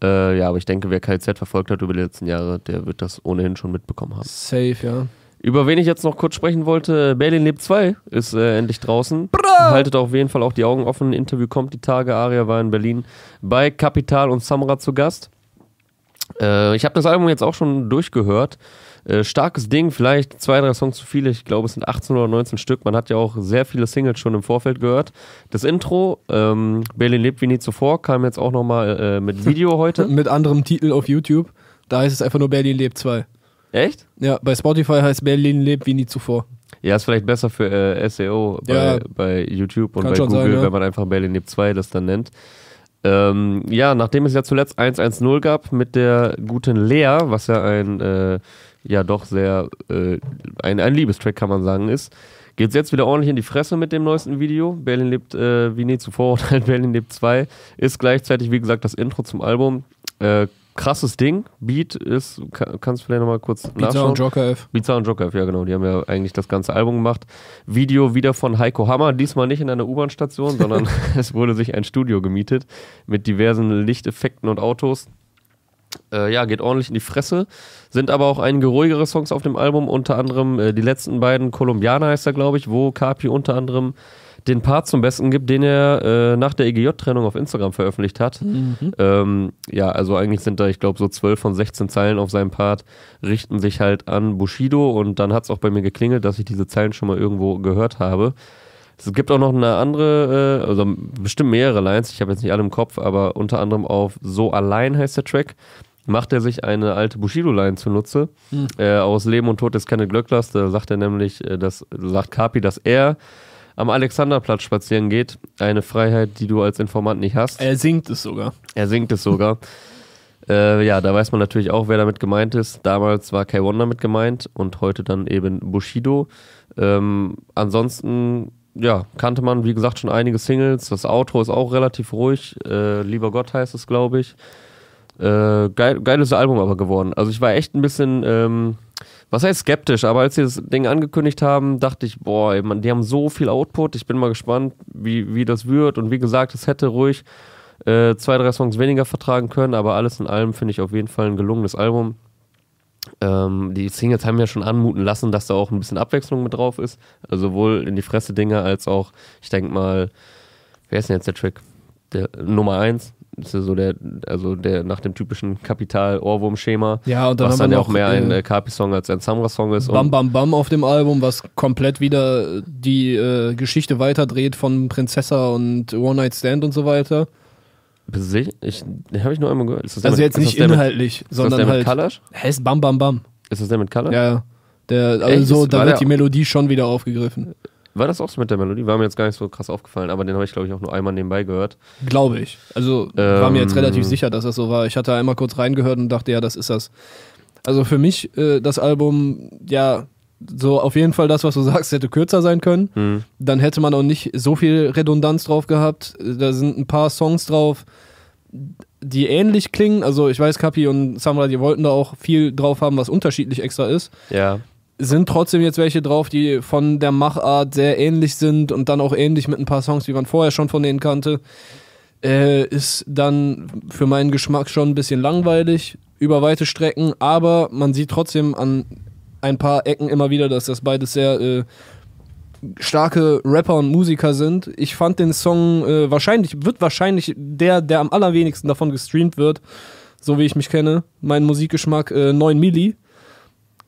Äh, 0.02 0.38
ja, 0.40 0.50
aber 0.50 0.58
ich 0.58 0.66
denke, 0.66 0.90
wer 0.90 1.00
KZ 1.00 1.38
verfolgt 1.38 1.72
hat 1.72 1.82
über 1.82 1.94
die 1.94 2.00
letzten 2.00 2.26
Jahre, 2.26 2.60
der 2.60 2.86
wird 2.86 3.02
das 3.02 3.24
ohnehin 3.26 3.56
schon 3.56 3.72
mitbekommen 3.72 4.16
haben. 4.16 4.26
Safe, 4.26 4.78
ja. 4.82 5.08
Über 5.40 5.68
wen 5.68 5.78
ich 5.78 5.86
jetzt 5.86 6.04
noch 6.04 6.18
kurz 6.18 6.36
sprechen 6.36 6.66
wollte, 6.66 7.16
Berlin 7.16 7.44
lebt 7.44 7.62
2 7.62 7.96
ist 8.10 8.34
äh, 8.34 8.58
endlich 8.58 8.80
draußen. 8.80 9.30
Haltet 9.60 9.96
auf 9.96 10.14
jeden 10.14 10.30
Fall 10.30 10.44
auch 10.44 10.54
die 10.54 10.64
Augen 10.64 10.84
offen. 10.84 11.10
Ein 11.10 11.14
Interview 11.14 11.48
kommt 11.48 11.74
die 11.74 11.82
Tage. 11.82 12.16
Aria 12.16 12.48
war 12.48 12.60
in 12.60 12.72
Berlin 12.72 13.06
bei 13.42 13.70
Kapital 13.70 14.30
und 14.32 14.44
Samra 14.44 14.80
zu 14.80 14.94
Gast. 14.94 15.30
Äh, 16.42 16.76
ich 16.76 16.86
habe 16.86 16.96
das 16.96 17.06
Album 17.06 17.30
jetzt 17.30 17.44
auch 17.44 17.54
schon 17.54 17.90
durchgehört. 17.90 18.58
Äh, 19.06 19.24
starkes 19.24 19.70
Ding, 19.70 19.92
vielleicht 19.92 20.42
zwei, 20.42 20.60
drei 20.60 20.74
Songs 20.74 20.98
zu 20.98 21.06
viele. 21.06 21.30
Ich 21.30 21.46
glaube, 21.46 21.66
es 21.68 21.74
sind 21.74 21.88
18 21.88 22.16
oder 22.18 22.28
19 22.28 22.58
Stück. 22.58 22.84
Man 22.84 22.96
hat 22.96 23.10
ja 23.10 23.16
auch 23.16 23.36
sehr 23.38 23.66
viele 23.66 23.88
Singles 23.88 24.20
schon 24.20 24.34
im 24.34 24.44
Vorfeld 24.44 24.82
gehört. 24.82 25.14
Das 25.50 25.64
Intro, 25.64 26.20
ähm, 26.30 26.84
Berlin 26.96 27.22
lebt 27.22 27.42
wie 27.42 27.48
nie 27.48 27.60
zuvor, 27.60 28.02
kam 28.02 28.26
jetzt 28.26 28.38
auch 28.38 28.52
nochmal 28.52 29.00
äh, 29.00 29.20
mit 29.22 29.46
Video 29.46 29.78
heute. 29.78 30.08
Mit 30.08 30.28
anderem 30.28 30.64
Titel 30.64 30.92
auf 30.92 31.08
YouTube. 31.08 31.52
Da 31.90 32.00
heißt 32.00 32.14
es 32.14 32.22
einfach 32.22 32.40
nur 32.40 32.50
Berlin 32.50 32.78
lebt 32.78 32.98
2. 32.98 33.26
Echt? 33.72 34.06
Ja, 34.20 34.40
bei 34.42 34.56
Spotify 34.56 35.02
heißt 35.02 35.24
Berlin 35.24 35.62
lebt 35.62 35.86
wie 35.86 35.94
nie 35.94 36.06
zuvor. 36.06 36.46
Ja, 36.82 36.96
ist 36.96 37.06
vielleicht 37.06 37.26
besser 37.26 37.50
für 37.50 37.70
äh, 37.70 38.10
SEO 38.10 38.60
bei, 38.66 38.74
Ja. 38.74 39.00
bei 39.16 39.46
YouTube 39.46 39.96
und 39.96 40.04
bei 40.04 40.14
Google, 40.14 40.30
sein, 40.30 40.54
ja. 40.54 40.62
wenn 40.62 40.72
man 40.72 40.84
einfach 40.84 41.06
Berlin 41.06 41.34
lebt 41.34 41.50
2 41.50 41.74
das 41.74 41.90
dann 41.90 42.06
nennt. 42.06 42.32
Ähm, 43.04 43.64
ja, 43.70 43.96
nachdem 43.96 44.26
es 44.26 44.34
ja 44.34 44.44
zuletzt 44.44 44.80
1-1-0 44.80 45.40
gab 45.40 45.72
mit 45.72 45.96
der 45.96 46.36
guten 46.46 46.78
Lea, 46.78 47.20
was 47.24 47.48
ja 47.48 47.64
ein, 47.64 48.00
äh, 48.02 48.40
ja 48.84 49.04
doch 49.04 49.26
sehr, 49.26 49.70
äh, 49.90 50.18
ein, 50.64 50.80
ein 50.80 50.94
Liebestrack 50.94 51.36
kann 51.36 51.50
man 51.50 51.64
sagen 51.64 51.90
ist, 51.90 52.16
geht's 52.56 52.74
jetzt 52.74 52.92
wieder 52.92 53.06
ordentlich 53.06 53.30
in 53.30 53.36
die 53.36 53.44
Fresse 53.44 53.78
mit 53.78 53.92
dem 53.92 54.04
neuesten 54.04 54.40
Video. 54.40 54.74
Berlin 54.74 55.10
lebt 55.10 55.36
äh, 55.36 55.76
wie 55.78 55.86
nie 55.86 55.98
zuvor 56.00 56.32
und 56.34 56.52
halt 56.52 56.66
Berlin 56.66 56.94
lebt 56.94 57.14
2 57.14 57.48
ist 57.78 58.00
gleichzeitig, 58.00 58.52
wie 58.52 58.60
gesagt, 58.60 58.84
das 58.84 58.94
Intro 58.94 59.24
zum 59.24 59.42
Album. 59.42 59.84
Krasses 60.78 61.18
Ding. 61.18 61.44
Beat 61.60 61.96
ist, 61.96 62.42
kann, 62.54 62.80
kannst 62.80 63.04
du 63.04 63.08
vielleicht 63.08 63.20
nochmal 63.20 63.40
kurz 63.40 63.64
Pizza 63.64 63.88
nachschauen? 63.88 64.10
und 64.12 64.20
Joker 64.20 64.52
F. 64.52 64.70
Pizza 64.72 64.96
und 64.96 65.06
Joker, 65.06 65.30
ja 65.34 65.44
genau, 65.44 65.66
die 65.66 65.74
haben 65.74 65.84
ja 65.84 66.04
eigentlich 66.08 66.32
das 66.32 66.48
ganze 66.48 66.74
Album 66.74 66.96
gemacht. 66.96 67.26
Video 67.66 68.16
wieder 68.16 68.34
von 68.34 68.58
Heiko 68.58 68.88
Hammer, 68.88 69.12
diesmal 69.12 69.48
nicht 69.48 69.60
in 69.60 69.70
einer 69.70 69.86
U-Bahn-Station, 69.86 70.52
sondern 70.58 70.88
es 71.18 71.34
wurde 71.34 71.56
sich 71.56 71.76
ein 71.76 71.84
Studio 71.84 72.22
gemietet 72.22 72.66
mit 73.08 73.28
diversen 73.28 73.86
Lichteffekten 73.86 74.48
und 74.48 74.60
Autos. 74.60 75.08
Äh, 76.14 76.32
ja, 76.32 76.46
geht 76.46 76.62
ordentlich 76.62 76.90
in 76.90 76.94
die 76.94 77.00
Fresse. 77.00 77.48
Sind 77.90 78.12
aber 78.12 78.26
auch 78.26 78.40
einige 78.40 78.68
ruhigere 78.68 79.06
Songs 79.06 79.32
auf 79.32 79.42
dem 79.42 79.56
Album, 79.56 79.90
unter 79.90 80.18
anderem 80.18 80.60
äh, 80.60 80.74
die 80.74 80.82
letzten 80.82 81.20
beiden, 81.20 81.52
Colombiana 81.52 82.08
heißt 82.08 82.28
er, 82.28 82.34
glaube 82.34 82.58
ich, 82.58 82.70
wo 82.70 82.92
Kapi 82.92 83.28
unter 83.28 83.56
anderem 83.56 83.94
den 84.48 84.62
Part 84.62 84.88
zum 84.88 85.02
Besten 85.02 85.32
gibt, 85.32 85.50
den 85.50 85.64
er 85.64 86.02
äh, 86.04 86.38
nach 86.38 86.54
der 86.54 86.68
EGJ-Trennung 86.68 87.26
auf 87.26 87.36
Instagram 87.36 87.74
veröffentlicht 87.74 88.20
hat. 88.20 88.42
Ähm, 88.98 89.54
ja, 89.70 89.90
also 89.90 90.16
eigentlich 90.16 90.42
sind 90.42 90.60
da, 90.60 90.68
ich 90.68 90.80
glaube, 90.80 90.98
so 90.98 91.08
12 91.08 91.40
von 91.40 91.54
16 91.54 91.90
Zeilen 91.90 92.20
auf 92.20 92.32
seinem 92.32 92.52
Part 92.52 92.86
richten 93.24 93.60
sich 93.60 93.80
halt 93.80 94.08
an 94.08 94.38
Bushido 94.38 94.92
und 94.92 95.20
dann 95.20 95.34
hat 95.34 95.44
es 95.44 95.52
auch 95.52 95.58
bei 95.58 95.70
mir 95.70 95.82
geklingelt, 95.82 96.26
dass 96.26 96.40
ich 96.40 96.46
diese 96.46 96.68
Zeilen 96.68 96.94
schon 96.94 97.08
mal 97.08 97.18
irgendwo 97.18 97.60
gehört 97.60 98.00
habe. 98.00 98.34
Es 98.98 99.14
gibt 99.14 99.30
auch 99.30 99.38
noch 99.38 99.54
eine 99.54 99.76
andere, 99.76 100.62
äh, 100.64 100.68
also 100.68 100.86
bestimmt 101.22 101.52
mehrere 101.52 101.82
Lines, 101.82 102.12
ich 102.12 102.22
habe 102.22 102.32
jetzt 102.32 102.42
nicht 102.42 102.52
alle 102.52 102.64
im 102.64 102.72
Kopf, 102.72 102.98
aber 102.98 103.36
unter 103.36 103.60
anderem 103.60 103.86
auf 103.86 104.18
So 104.22 104.52
allein 104.52 104.98
heißt 104.98 105.18
der 105.18 105.24
Track, 105.24 105.56
macht 106.08 106.34
er 106.34 106.42
sich 106.42 106.64
eine 106.64 106.94
alte 106.94 107.20
Bushido-Line 107.20 107.76
zunutze. 107.76 108.30
Hm. 108.50 108.68
Äh, 108.78 108.98
aus 108.98 109.26
Leben 109.26 109.50
und 109.50 109.60
Tod 109.60 109.76
des 109.76 109.86
Kenneth 109.86 110.10
Glöcklers. 110.10 110.52
Da 110.52 110.70
sagt 110.70 110.90
er 110.90 110.98
nämlich, 110.98 111.44
äh, 111.44 111.58
dass, 111.58 111.86
sagt 111.92 112.32
Kapi, 112.32 112.62
dass 112.62 112.78
er 112.78 113.18
am 113.78 113.92
Alexanderplatz 113.92 114.64
spazieren 114.64 115.10
geht. 115.10 115.38
Eine 115.60 115.82
Freiheit, 115.82 116.40
die 116.40 116.48
du 116.48 116.62
als 116.62 116.80
Informant 116.80 117.22
nicht 117.22 117.36
hast. 117.36 117.62
Er 117.62 117.78
singt 117.78 118.10
es 118.10 118.24
sogar. 118.24 118.54
Er 118.76 118.88
singt 118.88 119.12
es 119.12 119.24
sogar. 119.24 119.60
äh, 120.50 120.84
ja, 120.84 121.00
da 121.00 121.14
weiß 121.14 121.32
man 121.32 121.40
natürlich 121.40 121.70
auch, 121.72 121.88
wer 121.88 121.98
damit 121.98 122.20
gemeint 122.20 122.56
ist. 122.56 122.80
Damals 122.84 123.32
war 123.32 123.44
K1 123.44 123.78
damit 123.78 124.02
gemeint 124.02 124.50
und 124.54 124.82
heute 124.82 125.04
dann 125.04 125.28
eben 125.28 125.60
Bushido. 125.60 126.28
Ähm, 126.76 127.38
ansonsten, 127.54 128.52
ja, 128.74 129.06
kannte 129.18 129.44
man, 129.44 129.64
wie 129.64 129.76
gesagt, 129.76 130.00
schon 130.00 130.10
einige 130.10 130.40
Singles. 130.40 130.90
Das 130.90 131.06
Outro 131.06 131.40
ist 131.40 131.50
auch 131.50 131.72
relativ 131.72 132.14
ruhig. 132.14 132.56
Äh, 132.66 133.04
Lieber 133.04 133.30
Gott 133.30 133.54
heißt 133.54 133.76
es, 133.76 133.86
glaube 133.86 134.20
ich. 134.20 134.36
Äh, 135.20 135.70
geil, 135.70 136.02
geiles 136.02 136.34
Album 136.34 136.58
aber 136.58 136.78
geworden. 136.78 137.14
Also 137.14 137.30
ich 137.30 137.42
war 137.42 137.54
echt 137.54 137.76
ein 137.76 137.84
bisschen, 137.84 138.24
ähm, 138.26 138.78
was 139.30 139.44
heißt 139.44 139.60
skeptisch, 139.62 140.04
aber 140.04 140.22
als 140.22 140.36
sie 140.36 140.44
das 140.44 140.62
Ding 140.64 140.88
angekündigt 140.88 141.42
haben, 141.42 141.80
dachte 141.80 142.06
ich, 142.06 142.20
boah, 142.20 142.54
ey, 142.54 142.62
man, 142.62 142.82
die 142.82 142.90
haben 142.90 143.04
so 143.04 143.30
viel 143.30 143.50
Output. 143.50 143.96
Ich 143.96 144.06
bin 144.06 144.18
mal 144.18 144.30
gespannt, 144.30 144.74
wie, 144.94 145.36
wie 145.36 145.46
das 145.46 145.68
wird. 145.68 145.98
Und 145.98 146.12
wie 146.12 146.20
gesagt, 146.20 146.56
es 146.56 146.68
hätte 146.68 146.88
ruhig 146.88 147.24
äh, 147.86 148.16
zwei, 148.16 148.38
drei 148.38 148.52
Songs 148.52 148.78
weniger 148.80 149.06
vertragen 149.06 149.50
können, 149.50 149.74
aber 149.74 149.94
alles 149.94 150.20
in 150.20 150.28
allem 150.28 150.54
finde 150.54 150.72
ich 150.72 150.82
auf 150.82 150.92
jeden 150.94 151.08
Fall 151.08 151.28
ein 151.28 151.38
gelungenes 151.38 151.76
Album. 151.76 152.16
Ähm, 153.22 153.74
die 153.74 153.90
Singles 153.90 154.26
haben 154.26 154.40
ja 154.40 154.48
schon 154.48 154.64
anmuten 154.64 155.04
lassen, 155.04 155.32
dass 155.32 155.48
da 155.48 155.54
auch 155.54 155.72
ein 155.72 155.80
bisschen 155.80 155.98
Abwechslung 155.98 156.44
mit 156.44 156.54
drauf 156.54 156.80
ist. 156.80 157.00
Also 157.30 157.50
sowohl 157.50 157.88
in 157.88 157.96
die 157.96 158.02
Fresse-Dinger 158.02 158.64
als 158.64 158.88
auch, 158.88 159.12
ich 159.42 159.50
denke 159.50 159.72
mal, 159.72 160.10
wer 160.90 161.00
ist 161.00 161.10
denn 161.10 161.18
jetzt 161.18 161.28
der 161.28 161.34
Track? 161.34 161.62
Der 162.14 162.30
Nummer 162.42 162.80
1 162.80 163.14
ist 163.38 163.54
ja 163.54 163.62
so 163.62 163.76
der, 163.76 163.94
also 164.26 164.56
der 164.56 164.84
nach 164.84 165.00
dem 165.00 165.14
typischen 165.14 165.62
Kapital-Ohrwurm-Schema. 165.62 167.02
Ja, 167.06 167.30
und 167.30 167.40
dann 167.40 167.50
was 167.50 167.58
dann 167.58 167.72
ja 167.72 167.80
auch 167.80 167.88
mehr 167.88 168.08
ein 168.08 168.32
äh, 168.32 168.40
äh, 168.40 168.42
Kapi-Song 168.42 168.94
als 168.94 169.10
ein 169.10 169.20
Samra-Song 169.20 169.74
ist. 169.74 169.88
Bam 169.92 170.10
Bam 170.10 170.32
Bam 170.32 170.54
auf 170.54 170.70
dem 170.70 170.84
Album, 170.84 171.22
was 171.22 171.44
komplett 171.56 172.00
wieder 172.00 172.62
die 172.66 173.16
äh, 173.16 173.54
Geschichte 173.54 174.00
weiterdreht 174.00 174.56
von 174.56 174.90
Prinzessa 174.90 175.50
und 175.50 175.94
One 175.94 176.16
Night 176.16 176.34
Stand 176.36 176.64
und 176.64 176.74
so 176.74 176.86
weiter. 176.86 177.28
Ich, 178.62 178.84
den 178.84 179.24
habe 179.24 179.34
ich 179.34 179.40
nur 179.40 179.52
einmal 179.52 179.68
gehört. 179.68 179.86
Ist 179.86 179.98
das 179.98 180.02
der 180.04 180.12
Also 180.12 180.22
mit, 180.24 180.26
jetzt 180.34 180.38
nicht 180.38 180.58
der 180.58 180.68
mit, 180.68 180.76
inhaltlich, 180.76 181.22
ist 181.22 181.30
das 181.30 181.38
sondern 181.38 181.58
der 181.68 181.78
mit 181.78 181.86
halt. 181.86 182.22
Heißt 182.36 182.64
Bam 182.64 182.82
Bam 182.82 182.98
Bam. 182.98 183.22
Ist 183.50 183.62
das 183.62 183.68
der 183.68 183.78
mit 183.78 183.92
Kalash? 183.92 184.14
Ja, 184.14 184.24
ja. 184.24 184.44
Der, 184.90 185.14
Echt? 185.16 185.24
also 185.24 185.64
Ist- 185.64 185.74
da 185.74 185.80
war 185.80 185.86
wird 185.88 186.00
die 186.00 186.06
Melodie 186.06 186.46
schon 186.46 186.70
wieder 186.70 186.86
aufgegriffen. 186.88 187.54
War 187.98 188.08
das 188.08 188.22
auch 188.22 188.30
so 188.30 188.40
mit 188.42 188.50
der 188.52 188.58
Melodie? 188.58 188.86
War 188.86 188.98
mir 188.98 189.04
jetzt 189.06 189.16
gar 189.18 189.26
nicht 189.26 189.38
so 189.38 189.50
krass 189.50 189.70
aufgefallen, 189.70 190.10
aber 190.10 190.24
den 190.26 190.36
habe 190.36 190.44
ich, 190.46 190.52
glaube 190.52 190.68
ich, 190.68 190.74
auch 190.74 190.80
nur 190.82 190.94
einmal 190.94 191.14
nebenbei 191.14 191.44
gehört. 191.44 191.78
Glaube 192.06 192.40
ich. 192.40 192.58
Also 192.76 193.10
war 193.16 193.50
mir 193.50 193.60
jetzt 193.62 193.72
Ähm. 193.74 193.80
relativ 193.80 194.04
sicher, 194.06 194.30
dass 194.30 194.44
das 194.44 194.56
so 194.56 194.70
war. 194.70 194.86
Ich 194.86 194.98
hatte 194.98 195.14
einmal 195.14 195.36
kurz 195.36 195.58
reingehört 195.58 195.98
und 195.98 196.10
dachte, 196.10 196.32
ja, 196.32 196.42
das 196.42 196.56
ist 196.56 196.70
das. 196.70 196.92
Also 197.66 197.84
für 197.84 197.98
mich 197.98 198.36
äh, 198.38 198.60
das 198.62 198.80
Album, 198.80 199.50
ja, 199.68 200.08
so 200.58 200.80
auf 200.80 200.96
jeden 200.96 201.14
Fall 201.14 201.28
das, 201.28 201.44
was 201.44 201.56
du 201.56 201.62
sagst, 201.64 201.92
hätte 201.92 202.10
kürzer 202.10 202.42
sein 202.44 202.62
können. 202.62 202.90
Hm. 202.94 203.24
Dann 203.40 203.60
hätte 203.60 203.82
man 203.82 203.94
auch 203.94 204.04
nicht 204.04 204.30
so 204.34 204.56
viel 204.56 204.92
Redundanz 204.96 205.46
drauf 205.46 205.66
gehabt. 205.68 206.14
Da 206.20 206.54
sind 206.54 206.78
ein 206.78 206.86
paar 206.86 207.10
Songs 207.10 207.46
drauf, 207.48 207.86
die 209.02 209.28
ähnlich 209.28 209.72
klingen. 209.72 210.04
Also 210.04 210.30
ich 210.30 210.40
weiß, 210.40 210.60
Kapi 210.60 210.88
und 210.88 211.20
Samra, 211.20 211.48
die 211.48 211.60
wollten 211.60 211.84
da 211.84 211.90
auch 211.90 212.16
viel 212.18 212.56
drauf 212.56 212.82
haben, 212.82 212.98
was 212.98 213.10
unterschiedlich 213.10 213.62
extra 213.64 213.88
ist. 213.88 214.12
Ja. 214.30 214.60
Sind 215.00 215.30
trotzdem 215.30 215.62
jetzt 215.62 215.78
welche 215.78 216.02
drauf, 216.02 216.30
die 216.30 216.62
von 216.62 217.00
der 217.00 217.12
Machart 217.12 217.76
sehr 217.76 218.00
ähnlich 218.00 218.36
sind 218.36 218.72
und 218.72 218.90
dann 218.90 219.02
auch 219.02 219.16
ähnlich 219.16 219.48
mit 219.48 219.60
ein 219.60 219.66
paar 219.66 219.82
Songs, 219.82 220.08
wie 220.08 220.14
man 220.14 220.26
vorher 220.26 220.52
schon 220.52 220.70
von 220.70 220.82
denen 220.82 221.00
kannte. 221.00 221.40
Äh, 222.24 222.66
ist 222.68 223.06
dann 223.08 223.68
für 223.90 224.08
meinen 224.08 224.32
Geschmack 224.32 224.70
schon 224.70 224.90
ein 224.90 224.96
bisschen 224.96 225.22
langweilig 225.22 226.00
über 226.18 226.42
weite 226.42 226.66
Strecken, 226.66 227.14
aber 227.20 227.70
man 227.72 227.94
sieht 227.94 228.10
trotzdem 228.10 228.56
an 228.56 228.86
ein 229.42 229.60
paar 229.60 229.86
Ecken 229.86 230.10
immer 230.10 230.32
wieder, 230.32 230.50
dass 230.50 230.66
das 230.66 230.82
beides 230.82 231.14
sehr 231.14 231.40
äh, 231.40 231.64
starke 232.80 233.42
Rapper 233.46 233.76
und 233.76 233.90
Musiker 233.90 234.34
sind. 234.34 234.72
Ich 234.78 234.96
fand 234.96 235.20
den 235.20 235.34
Song 235.34 235.86
äh, 235.86 236.10
wahrscheinlich, 236.10 236.66
wird 236.66 236.82
wahrscheinlich 236.82 237.34
der, 237.38 237.82
der 237.82 238.00
am 238.00 238.12
allerwenigsten 238.12 238.68
davon 238.68 238.92
gestreamt 238.92 239.38
wird, 239.38 239.62
so 240.20 240.38
wie 240.38 240.46
ich 240.46 240.56
mich 240.56 240.70
kenne. 240.70 241.04
Mein 241.22 241.44
Musikgeschmack 241.44 242.12
äh, 242.12 242.34
9 242.34 242.60
Milli. 242.60 242.96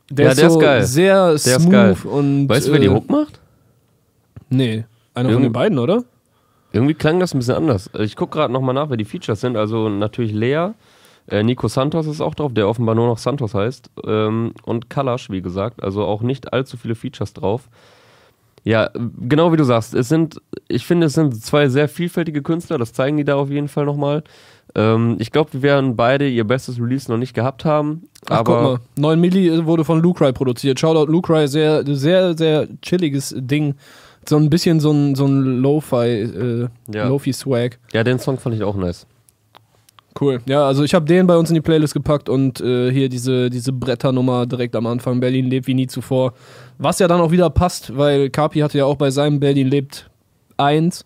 Der 0.09 0.25
Ja, 0.25 0.31
ist 0.31 0.39
der 0.39 0.47
ist 0.47 0.53
so 0.53 0.59
geil. 0.59 0.83
sehr 0.85 1.31
ist 1.33 1.43
smooth 1.45 2.05
und. 2.05 2.49
Weißt 2.49 2.67
du, 2.67 2.71
wer 2.71 2.79
die 2.79 2.87
äh, 2.87 2.89
Hook 2.89 3.09
macht? 3.09 3.39
Nee, 4.49 4.85
einer 5.13 5.29
von 5.29 5.33
Irgend- 5.33 5.45
den 5.47 5.53
beiden, 5.53 5.79
oder? 5.79 6.03
Irgendwie 6.71 6.93
klang 6.93 7.19
das 7.19 7.33
ein 7.33 7.39
bisschen 7.39 7.55
anders. 7.55 7.89
Ich 7.99 8.15
gucke 8.15 8.37
gerade 8.37 8.53
nochmal 8.53 8.75
nach, 8.75 8.89
wer 8.89 8.97
die 8.97 9.05
Features 9.05 9.41
sind. 9.41 9.57
Also 9.57 9.89
natürlich 9.89 10.31
Lea, 10.33 10.69
äh, 11.27 11.41
Nico 11.43 11.67
Santos 11.67 12.05
ist 12.07 12.21
auch 12.21 12.35
drauf, 12.35 12.53
der 12.53 12.67
offenbar 12.67 12.93
nur 12.95 13.07
noch 13.07 13.17
Santos 13.17 13.53
heißt. 13.55 13.89
Ähm, 14.05 14.53
und 14.63 14.89
Kalash, 14.89 15.29
wie 15.31 15.41
gesagt. 15.41 15.81
Also 15.83 16.03
auch 16.05 16.21
nicht 16.21 16.53
allzu 16.53 16.77
viele 16.77 16.93
Features 16.95 17.33
drauf. 17.33 17.69
Ja, 18.63 18.89
genau 19.19 19.51
wie 19.51 19.57
du 19.57 19.63
sagst. 19.63 19.93
Es 19.93 20.09
sind, 20.09 20.41
ich 20.67 20.85
finde, 20.85 21.07
es 21.07 21.13
sind 21.13 21.41
zwei 21.43 21.69
sehr 21.69 21.87
vielfältige 21.87 22.41
Künstler. 22.41 22.77
Das 22.77 22.93
zeigen 22.93 23.17
die 23.17 23.23
da 23.23 23.35
auf 23.35 23.49
jeden 23.49 23.67
Fall 23.67 23.85
nochmal. 23.85 24.23
Ähm, 24.75 25.15
ich 25.19 25.31
glaube, 25.31 25.53
wir 25.53 25.61
werden 25.63 25.95
beide 25.95 26.27
ihr 26.27 26.43
bestes 26.45 26.79
Release 26.79 27.09
noch 27.11 27.17
nicht 27.17 27.33
gehabt 27.33 27.65
haben. 27.65 28.03
Ach, 28.29 28.43
guck 28.43 28.61
mal. 28.61 28.79
9 28.97 29.19
Milli 29.19 29.65
wurde 29.65 29.83
von 29.85 30.01
Lucry 30.01 30.31
produziert. 30.33 30.79
Shoutout 30.79 31.11
Lucry, 31.11 31.47
sehr, 31.47 31.83
sehr, 31.85 32.37
sehr 32.37 32.67
chilliges 32.81 33.33
Ding. 33.37 33.75
So 34.27 34.35
ein 34.37 34.49
bisschen 34.49 34.79
so 34.79 34.91
ein, 34.91 35.15
so 35.15 35.25
ein 35.25 35.61
Lo-Fi, 35.61 36.05
äh, 36.21 36.67
Ja. 36.93 37.07
Lo-Fi-Swag. 37.07 37.79
ja, 37.93 38.03
den 38.03 38.19
Song 38.19 38.37
fand 38.37 38.53
ich 38.55 38.63
auch 38.63 38.75
nice. 38.75 39.07
Cool. 40.19 40.39
Ja, 40.45 40.65
also 40.65 40.83
ich 40.83 40.93
habe 40.93 41.05
den 41.05 41.27
bei 41.27 41.37
uns 41.37 41.49
in 41.49 41.55
die 41.55 41.61
Playlist 41.61 41.93
gepackt 41.93 42.29
und 42.29 42.61
äh, 42.61 42.91
hier 42.91 43.09
diese, 43.09 43.49
diese 43.49 43.71
Bretternummer 43.71 44.45
direkt 44.45 44.75
am 44.75 44.87
Anfang. 44.87 45.19
Berlin 45.19 45.45
lebt 45.45 45.67
wie 45.67 45.73
nie 45.73 45.87
zuvor. 45.87 46.33
Was 46.77 46.99
ja 46.99 47.07
dann 47.07 47.21
auch 47.21 47.31
wieder 47.31 47.49
passt, 47.49 47.95
weil 47.95 48.29
Kapi 48.29 48.59
hatte 48.59 48.77
ja 48.77 48.85
auch 48.85 48.95
bei 48.95 49.11
seinem 49.11 49.39
Berlin 49.39 49.67
lebt 49.67 50.09
1 50.57 51.05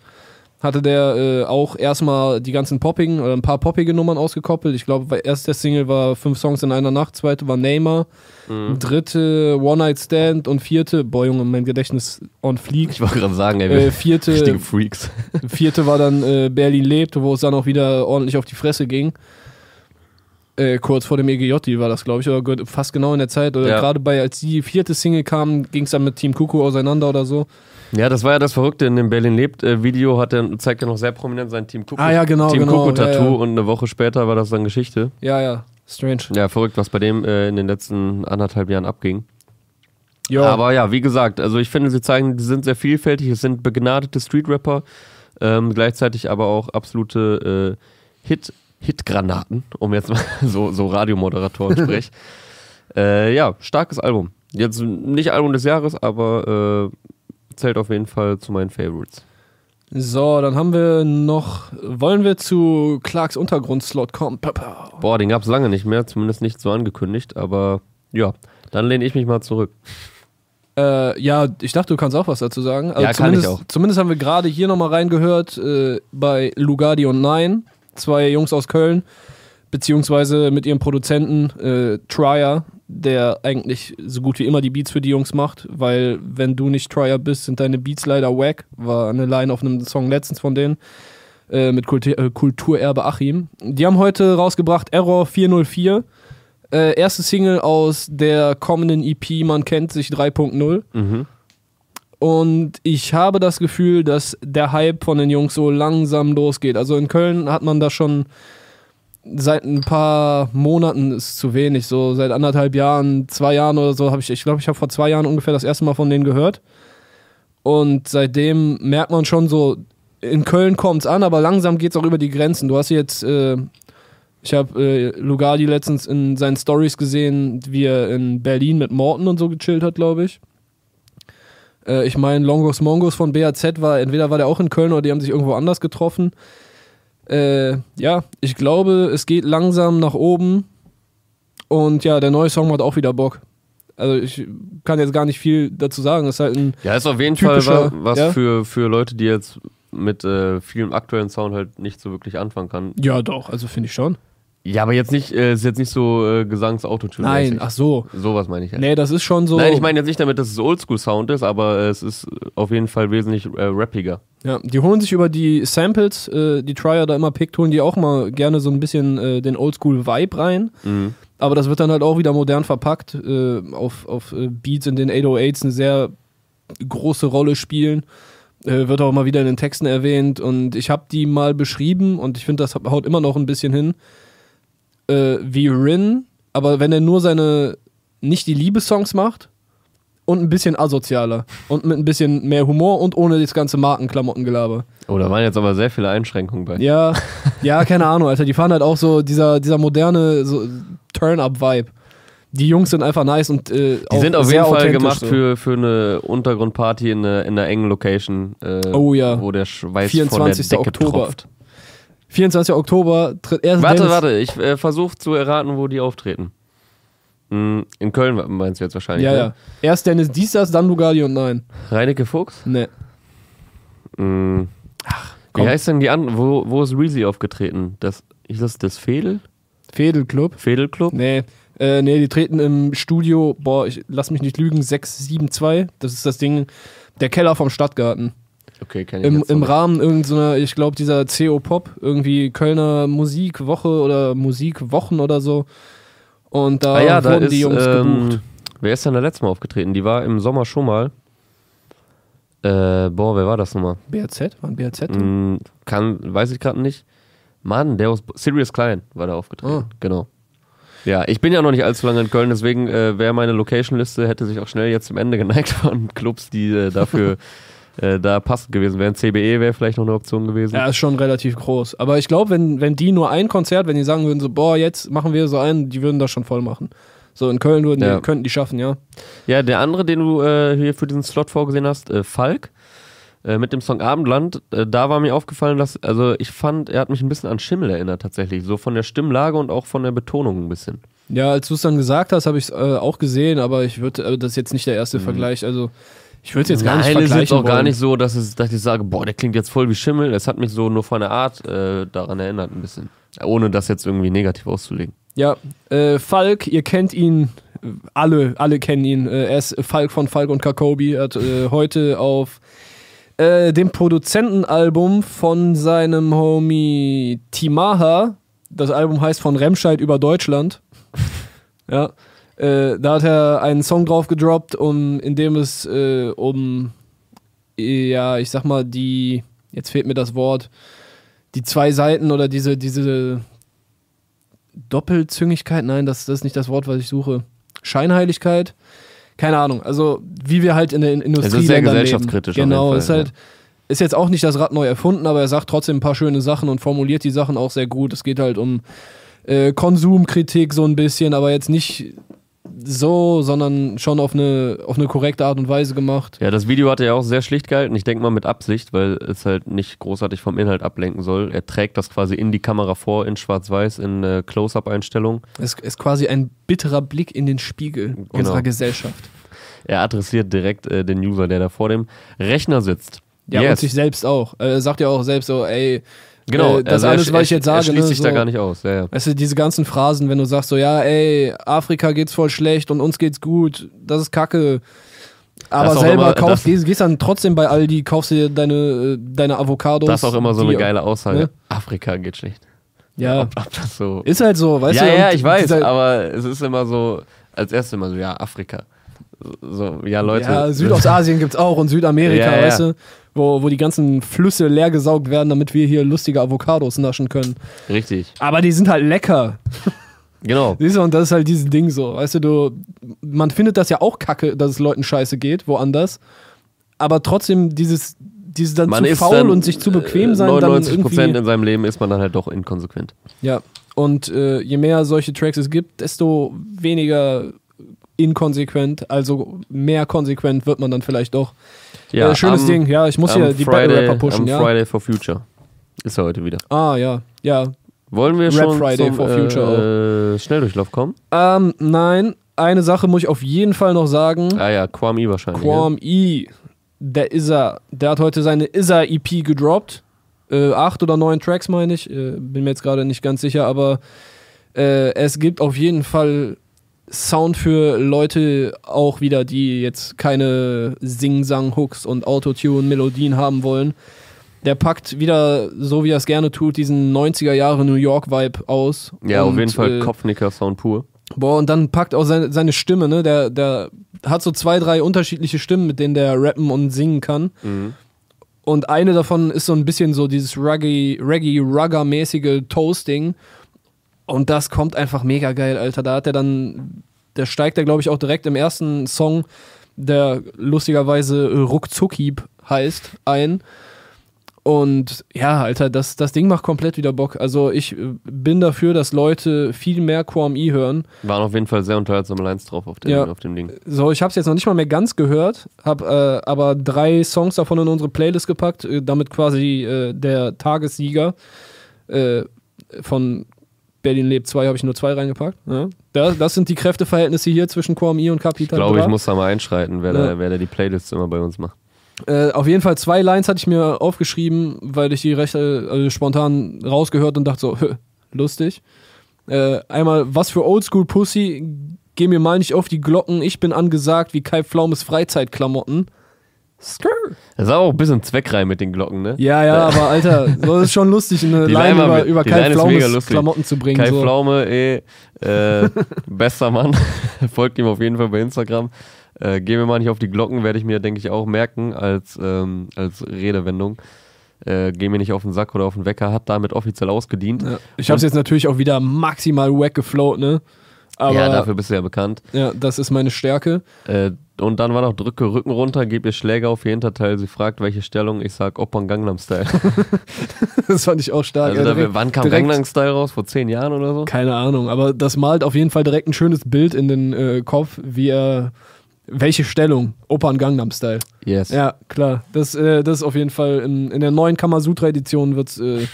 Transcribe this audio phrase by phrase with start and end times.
[0.63, 4.73] hatte der äh, auch erstmal die ganzen poppigen oder ein paar poppige Nummern ausgekoppelt.
[4.75, 8.07] Ich glaube, erst der Single war fünf Songs in einer Nacht, zweite war Neymar,
[8.49, 8.77] Mhm.
[8.79, 12.89] dritte One Night Stand und vierte, boah Junge, mein Gedächtnis on fleek.
[12.91, 15.09] Ich wollte gerade sagen, ey, Äh, wir vierte, richtige Freaks.
[15.47, 18.85] Vierte war dann äh, Berlin lebt, wo es dann auch wieder ordentlich auf die Fresse
[18.87, 19.13] ging.
[20.55, 23.57] Äh, kurz vor dem EGJ war das, glaube ich, oder fast genau in der Zeit.
[23.57, 23.79] Oder Ja.
[23.79, 27.25] gerade bei, als die vierte Single kam, ging es dann mit Team Kuku auseinander oder
[27.25, 27.47] so.
[27.91, 30.81] Ja, das war ja das Verrückte in dem Berlin lebt äh, Video, hat er zeigt
[30.83, 32.01] er noch sehr prominent sein Team Kuku.
[32.01, 33.35] Ah, ja, genau, Team genau, Kuku Tattoo ja, ja.
[33.35, 35.11] und eine Woche später war das dann Geschichte.
[35.21, 36.23] Ja, ja, strange.
[36.35, 39.25] Ja, verrückt, was bei dem äh, in den letzten anderthalb Jahren abging.
[40.29, 43.41] Ja, Aber ja, wie gesagt, also ich finde, sie zeigen, die sind sehr vielfältig, es
[43.41, 44.83] sind begnadete Street-Rapper,
[45.41, 52.11] ähm, gleichzeitig aber auch absolute äh, Hit, Hit-Granaten, um jetzt mal so, so Radiomoderatoren sprech.
[52.95, 54.31] äh, ja, starkes Album.
[54.51, 59.23] Jetzt nicht Album des Jahres, aber äh, zählt auf jeden Fall zu meinen Favorites.
[59.95, 64.39] So, dann haben wir noch, wollen wir zu Clarks Untergrundslot kommen?
[64.99, 68.33] Boah, den gab es lange nicht mehr, zumindest nicht so angekündigt, aber ja,
[68.71, 69.71] dann lehne ich mich mal zurück.
[70.75, 72.89] Äh, ja, ich dachte, du kannst auch was dazu sagen.
[72.89, 73.67] Also Ja, kann ich zumindest, auch.
[73.67, 77.61] Zumindest haben wir gerade hier nochmal reingehört äh, bei Lugardi und Nine,
[77.95, 79.03] zwei Jungs aus Köln,
[79.71, 85.01] beziehungsweise mit ihrem Produzenten äh, Trier, der eigentlich so gut wie immer die Beats für
[85.01, 88.65] die Jungs macht, weil wenn du nicht Trier bist, sind deine Beats leider wack.
[88.77, 90.77] War eine Line auf einem Song letztens von denen
[91.49, 93.47] äh, mit Kultur, äh, Kulturerbe Achim.
[93.61, 96.03] Die haben heute rausgebracht Error 404.
[96.71, 100.83] Äh, erste Single aus der kommenden EP Man kennt sich 3.0.
[100.93, 101.25] Mhm.
[102.23, 106.77] Und ich habe das Gefühl, dass der Hype von den Jungs so langsam losgeht.
[106.77, 108.27] Also in Köln hat man da schon
[109.25, 111.85] seit ein paar Monaten ist zu wenig.
[111.85, 114.87] So seit anderthalb Jahren, zwei Jahren oder so habe ich, ich glaube, ich habe vor
[114.87, 116.61] zwei Jahren ungefähr das erste Mal von denen gehört.
[117.61, 119.75] Und seitdem merkt man schon so,
[120.21, 122.69] in Köln kommt es an, aber langsam geht es auch über die Grenzen.
[122.69, 123.57] Du hast jetzt, äh,
[124.41, 129.27] ich habe äh, Lugardi letztens in seinen Stories gesehen, wie er in Berlin mit Morten
[129.27, 130.39] und so gechillt hat, glaube ich.
[131.87, 135.01] Äh, ich meine, Longos Mongos von BAZ war, entweder war der auch in Köln oder
[135.01, 136.31] die haben sich irgendwo anders getroffen.
[137.29, 140.65] Äh, ja, ich glaube, es geht langsam nach oben.
[141.67, 143.39] Und ja, der neue Song hat auch wieder Bock.
[143.95, 144.47] Also ich
[144.83, 146.25] kann jetzt gar nicht viel dazu sagen.
[146.25, 148.31] Das ist halt ein Ja, ist auf jeden Typischer, Fall wa- was ja?
[148.31, 149.59] für, für Leute, die jetzt
[149.91, 152.93] mit äh, vielem aktuellen Sound halt nicht so wirklich anfangen kann.
[153.01, 154.17] ja doch, also finde ich schon.
[154.65, 157.27] Ja, aber jetzt nicht, äh, ist jetzt nicht so äh, Gesangs-Autotune.
[157.27, 158.05] Nein, ach so.
[158.13, 158.79] Sowas meine ich halt.
[158.79, 159.57] Nee, das ist schon so.
[159.57, 162.87] Nein, ich meine jetzt nicht damit, dass es Oldschool-Sound ist, aber es ist auf jeden
[162.87, 164.21] Fall wesentlich äh, rappiger.
[164.45, 167.81] Ja, die holen sich über die Samples, äh, die Trier da immer pickt, holen die
[167.81, 170.71] auch mal gerne so ein bisschen äh, den Oldschool-Vibe rein.
[170.83, 171.13] Mhm.
[171.39, 174.95] Aber das wird dann halt auch wieder modern verpackt, äh, auf, auf äh, Beats, in
[174.95, 176.09] den 808s eine sehr
[176.87, 178.05] große Rolle spielen.
[178.63, 180.39] Äh, wird auch immer wieder in den Texten erwähnt.
[180.39, 183.73] Und ich habe die mal beschrieben und ich finde, das haut immer noch ein bisschen
[183.73, 183.93] hin.
[185.07, 187.77] Äh, wie Rin, aber wenn er nur seine,
[188.21, 189.49] nicht die Liebessongs macht
[190.25, 194.85] und ein bisschen asozialer und mit ein bisschen mehr Humor und ohne das ganze Markenklamottengelaber.
[195.09, 196.77] Oh, da waren jetzt aber sehr viele Einschränkungen bei.
[196.77, 197.13] Ja,
[197.61, 198.45] ja, keine Ahnung, Alter.
[198.45, 200.63] Die fahren halt auch so dieser, dieser moderne so
[201.13, 201.89] Turn-Up-Vibe.
[202.55, 205.25] Die Jungs sind einfach nice und äh, Die sind auf jeden Fall gemacht so.
[205.25, 209.41] für, für eine Untergrundparty in, einer- in einer engen Location, äh, Oh ja.
[209.41, 210.67] wo der Schweiß 24.
[210.67, 211.23] von der Decke Oktober.
[211.25, 211.47] tropft.
[212.33, 212.73] 24.
[212.75, 216.51] Oktober tritt erst Warte, Dennis- warte, ich äh, versuche zu erraten, wo die auftreten.
[217.49, 219.37] Hm, in Köln meinst du jetzt wahrscheinlich, Ja, ne?
[219.37, 219.53] ja.
[219.81, 221.63] Erst Dennis Diestas, dann Lugardi und nein.
[221.89, 222.65] Reinecke Fuchs?
[222.65, 222.89] Ne.
[224.17, 224.67] Hm.
[225.53, 225.65] komm.
[225.65, 226.37] Wie heißt denn die andere?
[226.37, 227.97] Wo, wo ist Reezy aufgetreten?
[227.99, 229.39] Das, ist das das Fedel?
[229.91, 230.59] Fädelclub?
[230.59, 231.13] Fedelclub?
[231.13, 231.43] Nee.
[231.79, 235.87] Äh, nee, die treten im Studio, boah, ich lass mich nicht lügen, 672.
[235.99, 236.67] Das ist das Ding,
[237.19, 238.33] der Keller vom Stadtgarten.
[238.83, 239.63] Okay, kenn ich Im, im.
[239.63, 245.65] Rahmen irgendeiner, ich glaube, dieser CO Pop, irgendwie Kölner Musikwoche oder Musikwochen oder so.
[246.49, 248.39] Und da Ah ja, da wurden ist, die Jungs ähm, gebucht.
[248.81, 249.93] wer ist denn da letztes Mal aufgetreten?
[249.93, 251.11] Die war im Sommer schon mal.
[252.61, 253.95] Äh, boah, wer war das nochmal?
[254.09, 254.57] BRZ?
[254.61, 255.15] War ein BRZ?
[255.15, 257.05] Hm, kann, weiß ich gerade nicht.
[257.61, 259.85] Mann, der aus Sirius Klein war da aufgetreten.
[259.85, 259.89] Ah.
[260.01, 260.27] Genau.
[261.05, 264.27] Ja, ich bin ja noch nicht allzu lange in Köln, deswegen äh, wäre meine Location-Liste,
[264.27, 267.37] hätte sich auch schnell jetzt zum Ende geneigt von Clubs, die äh, dafür
[267.97, 269.15] äh, da passend gewesen wären.
[269.15, 270.75] CBE wäre vielleicht noch eine Option gewesen.
[270.75, 271.95] Ja, ist schon relativ groß.
[271.99, 274.77] Aber ich glaube, wenn, wenn die nur ein Konzert, wenn die sagen würden, so, boah,
[274.77, 276.89] jetzt machen wir so einen, die würden das schon voll machen.
[277.35, 278.15] So in Köln würden Ja.
[278.17, 278.97] die, könnten die schaffen, ja.
[279.47, 282.69] Ja, der andere, den du äh, hier für diesen Slot vorgesehen hast, äh, Falk,
[283.43, 287.01] äh, mit dem Song Abendland, äh, da war mir aufgefallen, dass, also ich fand, er
[287.01, 290.03] hat mich ein bisschen an Schimmel erinnert tatsächlich, so von der Stimmlage und auch von
[290.03, 291.01] der Betonung ein bisschen.
[291.29, 293.99] Ja, als du es dann gesagt hast, habe ich es äh, auch gesehen, aber ich
[294.01, 295.65] würde, das ist jetzt nicht der erste Vergleich.
[295.65, 295.89] Also,
[296.43, 297.05] ich würde es jetzt gar nicht.
[297.05, 297.37] Nein, vergleichen.
[297.37, 299.55] es ist jetzt auch gar nicht so, dass, es, dass ich sage, boah, der klingt
[299.55, 300.33] jetzt voll wie Schimmel.
[300.33, 303.09] Es hat mich so nur von der Art äh, daran erinnert ein bisschen.
[303.41, 305.13] Ohne das jetzt irgendwie negativ auszulegen.
[305.35, 305.55] Ja,
[305.89, 307.49] äh, Falk, ihr kennt ihn,
[308.13, 309.27] alle, alle kennen ihn.
[309.27, 311.13] Äh, er ist Falk von Falk und Kakobi.
[311.13, 312.59] Er hat äh, heute auf
[313.37, 318.35] äh, dem Produzentenalbum von seinem Homie Timaha,
[318.69, 320.81] das Album heißt von Remscheid über Deutschland.
[321.89, 322.11] ja,
[322.57, 326.91] äh, da hat er einen Song drauf gedroppt, um, in dem es äh, um,
[327.77, 330.69] ja, ich sag mal, die, jetzt fehlt mir das Wort,
[331.55, 333.41] die zwei Seiten oder diese, diese
[334.89, 337.43] Doppelzüngigkeit, nein, das, das ist nicht das Wort, was ich suche.
[337.81, 338.73] Scheinheiligkeit,
[339.37, 339.81] keine Ahnung.
[339.83, 341.85] Also wie wir halt in der Industrie sehr leben.
[341.85, 343.33] gesellschaftskritisch auf Genau, jeden ist Fall, halt
[343.89, 346.41] ist jetzt auch nicht das Rad neu erfunden, aber er sagt trotzdem ein paar schöne
[346.41, 348.13] Sachen und formuliert die Sachen auch sehr gut.
[348.13, 348.81] Es geht halt um
[349.43, 352.13] äh, Konsumkritik so ein bisschen, aber jetzt nicht
[352.77, 356.37] so, sondern schon auf eine, auf eine korrekte Art und Weise gemacht.
[356.41, 357.95] Ja, das Video hat er ja auch sehr schlicht gehalten.
[357.95, 361.51] Ich denke mal mit Absicht, weil es halt nicht großartig vom Inhalt ablenken soll.
[361.51, 365.41] Er trägt das quasi in die Kamera vor, in schwarz-weiß, in äh, Close-Up-Einstellung.
[365.59, 368.27] Es ist quasi ein bitterer Blick in den Spiegel Genau.
[368.31, 369.29] unserer Gesellschaft.
[369.85, 372.07] Er adressiert direkt äh, den User, der da vor dem
[372.39, 373.19] Rechner sitzt.
[373.47, 373.81] Ja, und Yes.
[373.81, 374.53] sich selbst auch.
[374.57, 376.01] Er sagt ja auch selbst so, ey,
[376.49, 378.17] Genau, äh, das also er alles, sch- was ich jetzt er sage, schließt ne, sich
[378.17, 378.83] so, da gar nicht aus.
[378.83, 379.11] Ja, ja.
[379.11, 382.91] Weißt du, diese ganzen Phrasen, wenn du sagst so, ja, ey, Afrika geht's voll schlecht
[382.91, 384.81] und uns geht's gut, das ist kacke.
[385.69, 389.57] Aber selber immer- kaufst, gehst, gehst dann trotzdem bei Aldi, kaufst dir deine, äh, deine
[389.57, 390.07] Avocados.
[390.07, 391.37] Das ist auch immer so eine die- geile Aussage.
[391.39, 391.49] ne?
[391.69, 392.61] Afrika geht schlecht.
[393.15, 394.21] Ja, Ob, ob das so.
[394.25, 395.17] ist halt so, weißt ja, du?
[395.17, 397.21] ja, und ich weiß, aber es ist immer so,
[397.55, 398.83] als erstes immer so, ja, Afrika.
[399.61, 400.49] So, ja, Leute.
[400.49, 402.63] ja, Südostasien gibt's auch und Südamerika, Ja, ja.
[402.63, 402.93] weißt du?
[403.35, 407.55] Wo, wo die ganzen Flüsse leer gesaugt werden, damit wir hier lustige Avocados naschen können.
[407.89, 408.33] Richtig.
[408.39, 409.59] Aber die sind halt lecker.
[410.45, 410.75] Genau.
[410.77, 412.15] Siehst du, und das ist halt dieses Ding so.
[412.15, 412.71] Weißt du, du,
[413.21, 416.19] man findet das ja auch kacke, dass es Leuten scheiße geht, woanders.
[416.97, 420.59] Aber trotzdem dieses, dieses dann Man zu faul dann, und sich zu bequem sein, dann
[420.59, 423.13] 99 Prozent in seinem Leben ist man dann halt doch inkonsequent.
[423.41, 423.61] Ja.
[423.95, 427.53] Und äh, je mehr solche Tracks es gibt, desto weniger
[428.17, 431.53] inkonsequent, also mehr konsequent wird man dann vielleicht doch.
[432.11, 432.85] Ja, äh, schönes am- Ding.
[432.87, 434.59] Ja, ich muss hier die Friday, Battle Rapper pushen, am ja.
[434.59, 435.41] Friday for Future.
[436.03, 436.57] Ist er heute wieder.
[436.69, 437.21] Ah, ja.
[437.41, 437.65] Ja.
[438.11, 441.15] Wollen wir Rap schon Friday zum for Future äh, Schnelldurchlauf kommen?
[441.31, 444.59] Ähm, nein, eine Sache muss ich auf jeden Fall noch sagen.
[444.59, 445.63] Ah ja, Quam E wahrscheinlich.
[445.63, 446.45] Quam E,
[446.99, 450.03] der Isa, der hat heute seine Isa EP gedroppt.
[450.51, 452.07] Äh, acht oder neun Tracks, meine ich.
[452.09, 453.99] Äh, bin mir jetzt gerade nicht ganz sicher, aber
[454.75, 456.57] äh, es gibt auf jeden Fall
[457.13, 463.93] Sound für Leute auch wieder, die jetzt keine Sing-Sang-Hooks und Autotune-Melodien haben wollen.
[464.65, 469.11] Der packt wieder, so wie er es gerne tut, diesen 90er Jahre New York-Vibe aus.
[469.25, 471.05] Ja, auf Und, jeden Fall äh, Kopfnicker-Sound pur.
[471.35, 473.23] Boah, und dann packt auch seine, seine Stimme, ne?
[473.23, 473.89] Der, der
[474.25, 477.51] hat so zwei, drei unterschiedliche Stimmen, mit denen der rappen und singen kann.
[477.61, 477.93] Mhm.
[478.63, 483.35] Und eine davon ist so ein bisschen so dieses Reggae, Reggae Rugger-mäßige Toasting.
[484.25, 486.03] Und das kommt einfach mega geil, Alter.
[486.03, 487.03] Da hat er dann,
[487.35, 489.45] der steigt er, glaube ich, auch direkt im ersten Song,
[489.95, 493.61] der lustigerweise Ruckzuckhieb heißt, ein.
[494.63, 497.35] Und ja, Alter, das, das Ding macht komplett wieder Bock.
[497.39, 501.03] Also ich äh, bin dafür, dass Leute viel mehr E hören.
[501.23, 503.25] Waren auf jeden Fall sehr unterhaltsame Lines drauf auf dem, Ja.
[503.25, 503.73] auf dem Ding.
[503.85, 507.25] So, ich habe es jetzt noch nicht mal mehr ganz gehört, habe äh, aber drei
[507.25, 511.35] Songs davon in unsere Playlist gepackt, äh, damit quasi äh, der Tagessieger
[512.07, 512.43] äh,
[513.01, 513.45] von
[514.03, 515.57] Berlin lebt 2 habe ich nur zwei reingepackt.
[515.65, 515.89] Ja.
[516.11, 519.33] Das, das sind die Kräfteverhältnisse hier zwischen QMI und Ich Capital glaube, ich muss da
[519.33, 520.25] mal einschreiten, wer, Ja.
[520.27, 521.75] da, wer da die Playlists immer bei uns macht.
[522.27, 526.09] Äh, auf jeden Fall zwei Lines hatte ich mir aufgeschrieben, weil ich die recht äh,
[526.11, 527.77] spontan rausgehört und dachte so,
[528.31, 528.83] lustig.
[529.47, 531.65] Äh, einmal, was für Oldschool Pussy,
[532.15, 536.05] geh mir mal nicht auf die Glocken, ich bin angesagt wie Kai Pflaumes Freizeitklamotten.
[536.83, 537.09] Skrr.
[537.55, 539.35] Das ist aber auch ein bisschen Zweckreim mit den Glocken, ne?
[539.37, 542.71] Ja, ja, aber Alter, so ist schon lustig, eine Die war- über, über die Kai
[542.71, 543.25] Pflaumes.
[543.25, 543.97] Klamotten zu bringen.
[543.97, 544.21] Kai so.
[544.21, 545.01] Pflaume, eh,
[545.41, 545.89] äh,
[546.27, 546.95] bester Mann.
[547.53, 548.89] Folgt ihm auf jeden Fall bei Instagram.
[549.39, 551.93] Äh, gehen wir mal nicht auf die Glocken, werde ich mir, denke ich, auch merken
[551.93, 553.97] als, ähm, als Redewendung.
[554.65, 557.63] Äh, geh mir nicht auf den Sack oder auf den Wecker, hat damit offiziell ausgedient.
[557.63, 557.79] Ja.
[557.97, 560.61] Ich hab's jetzt natürlich auch wieder maximal wack gefloat, ne?
[561.17, 562.41] Aber ja, dafür bist du ja bekannt.
[562.53, 563.81] ja, das ist meine Stärke.
[564.07, 567.37] Äh, und dann war noch drücke Rücken runter, gib ihr Schläger auf ihr Hinterteil.
[567.39, 568.41] Sie fragt, welche Stellung.
[568.41, 569.65] Ich sag Opern Gangnam Style.
[570.87, 571.69] Das fand ich auch stark.
[571.71, 573.31] Also ja, da, direkt- wann kam direkt- Gangnam Style raus?
[573.31, 574.25] Vor zehn Jahren oder so?
[574.25, 577.61] Keine Ahnung, aber das malt auf jeden Fall direkt ein schönes Bild in den äh,
[577.63, 578.71] Kopf, wie er.
[579.25, 580.15] Welche Stellung?
[580.27, 581.19] Opern Gangnam Style.
[581.45, 581.69] Yes.
[581.69, 582.43] Ja, klar.
[582.51, 586.07] Das, äh, das ist auf jeden Fall in, in der neuen Kamasutra-Edition wird es äh,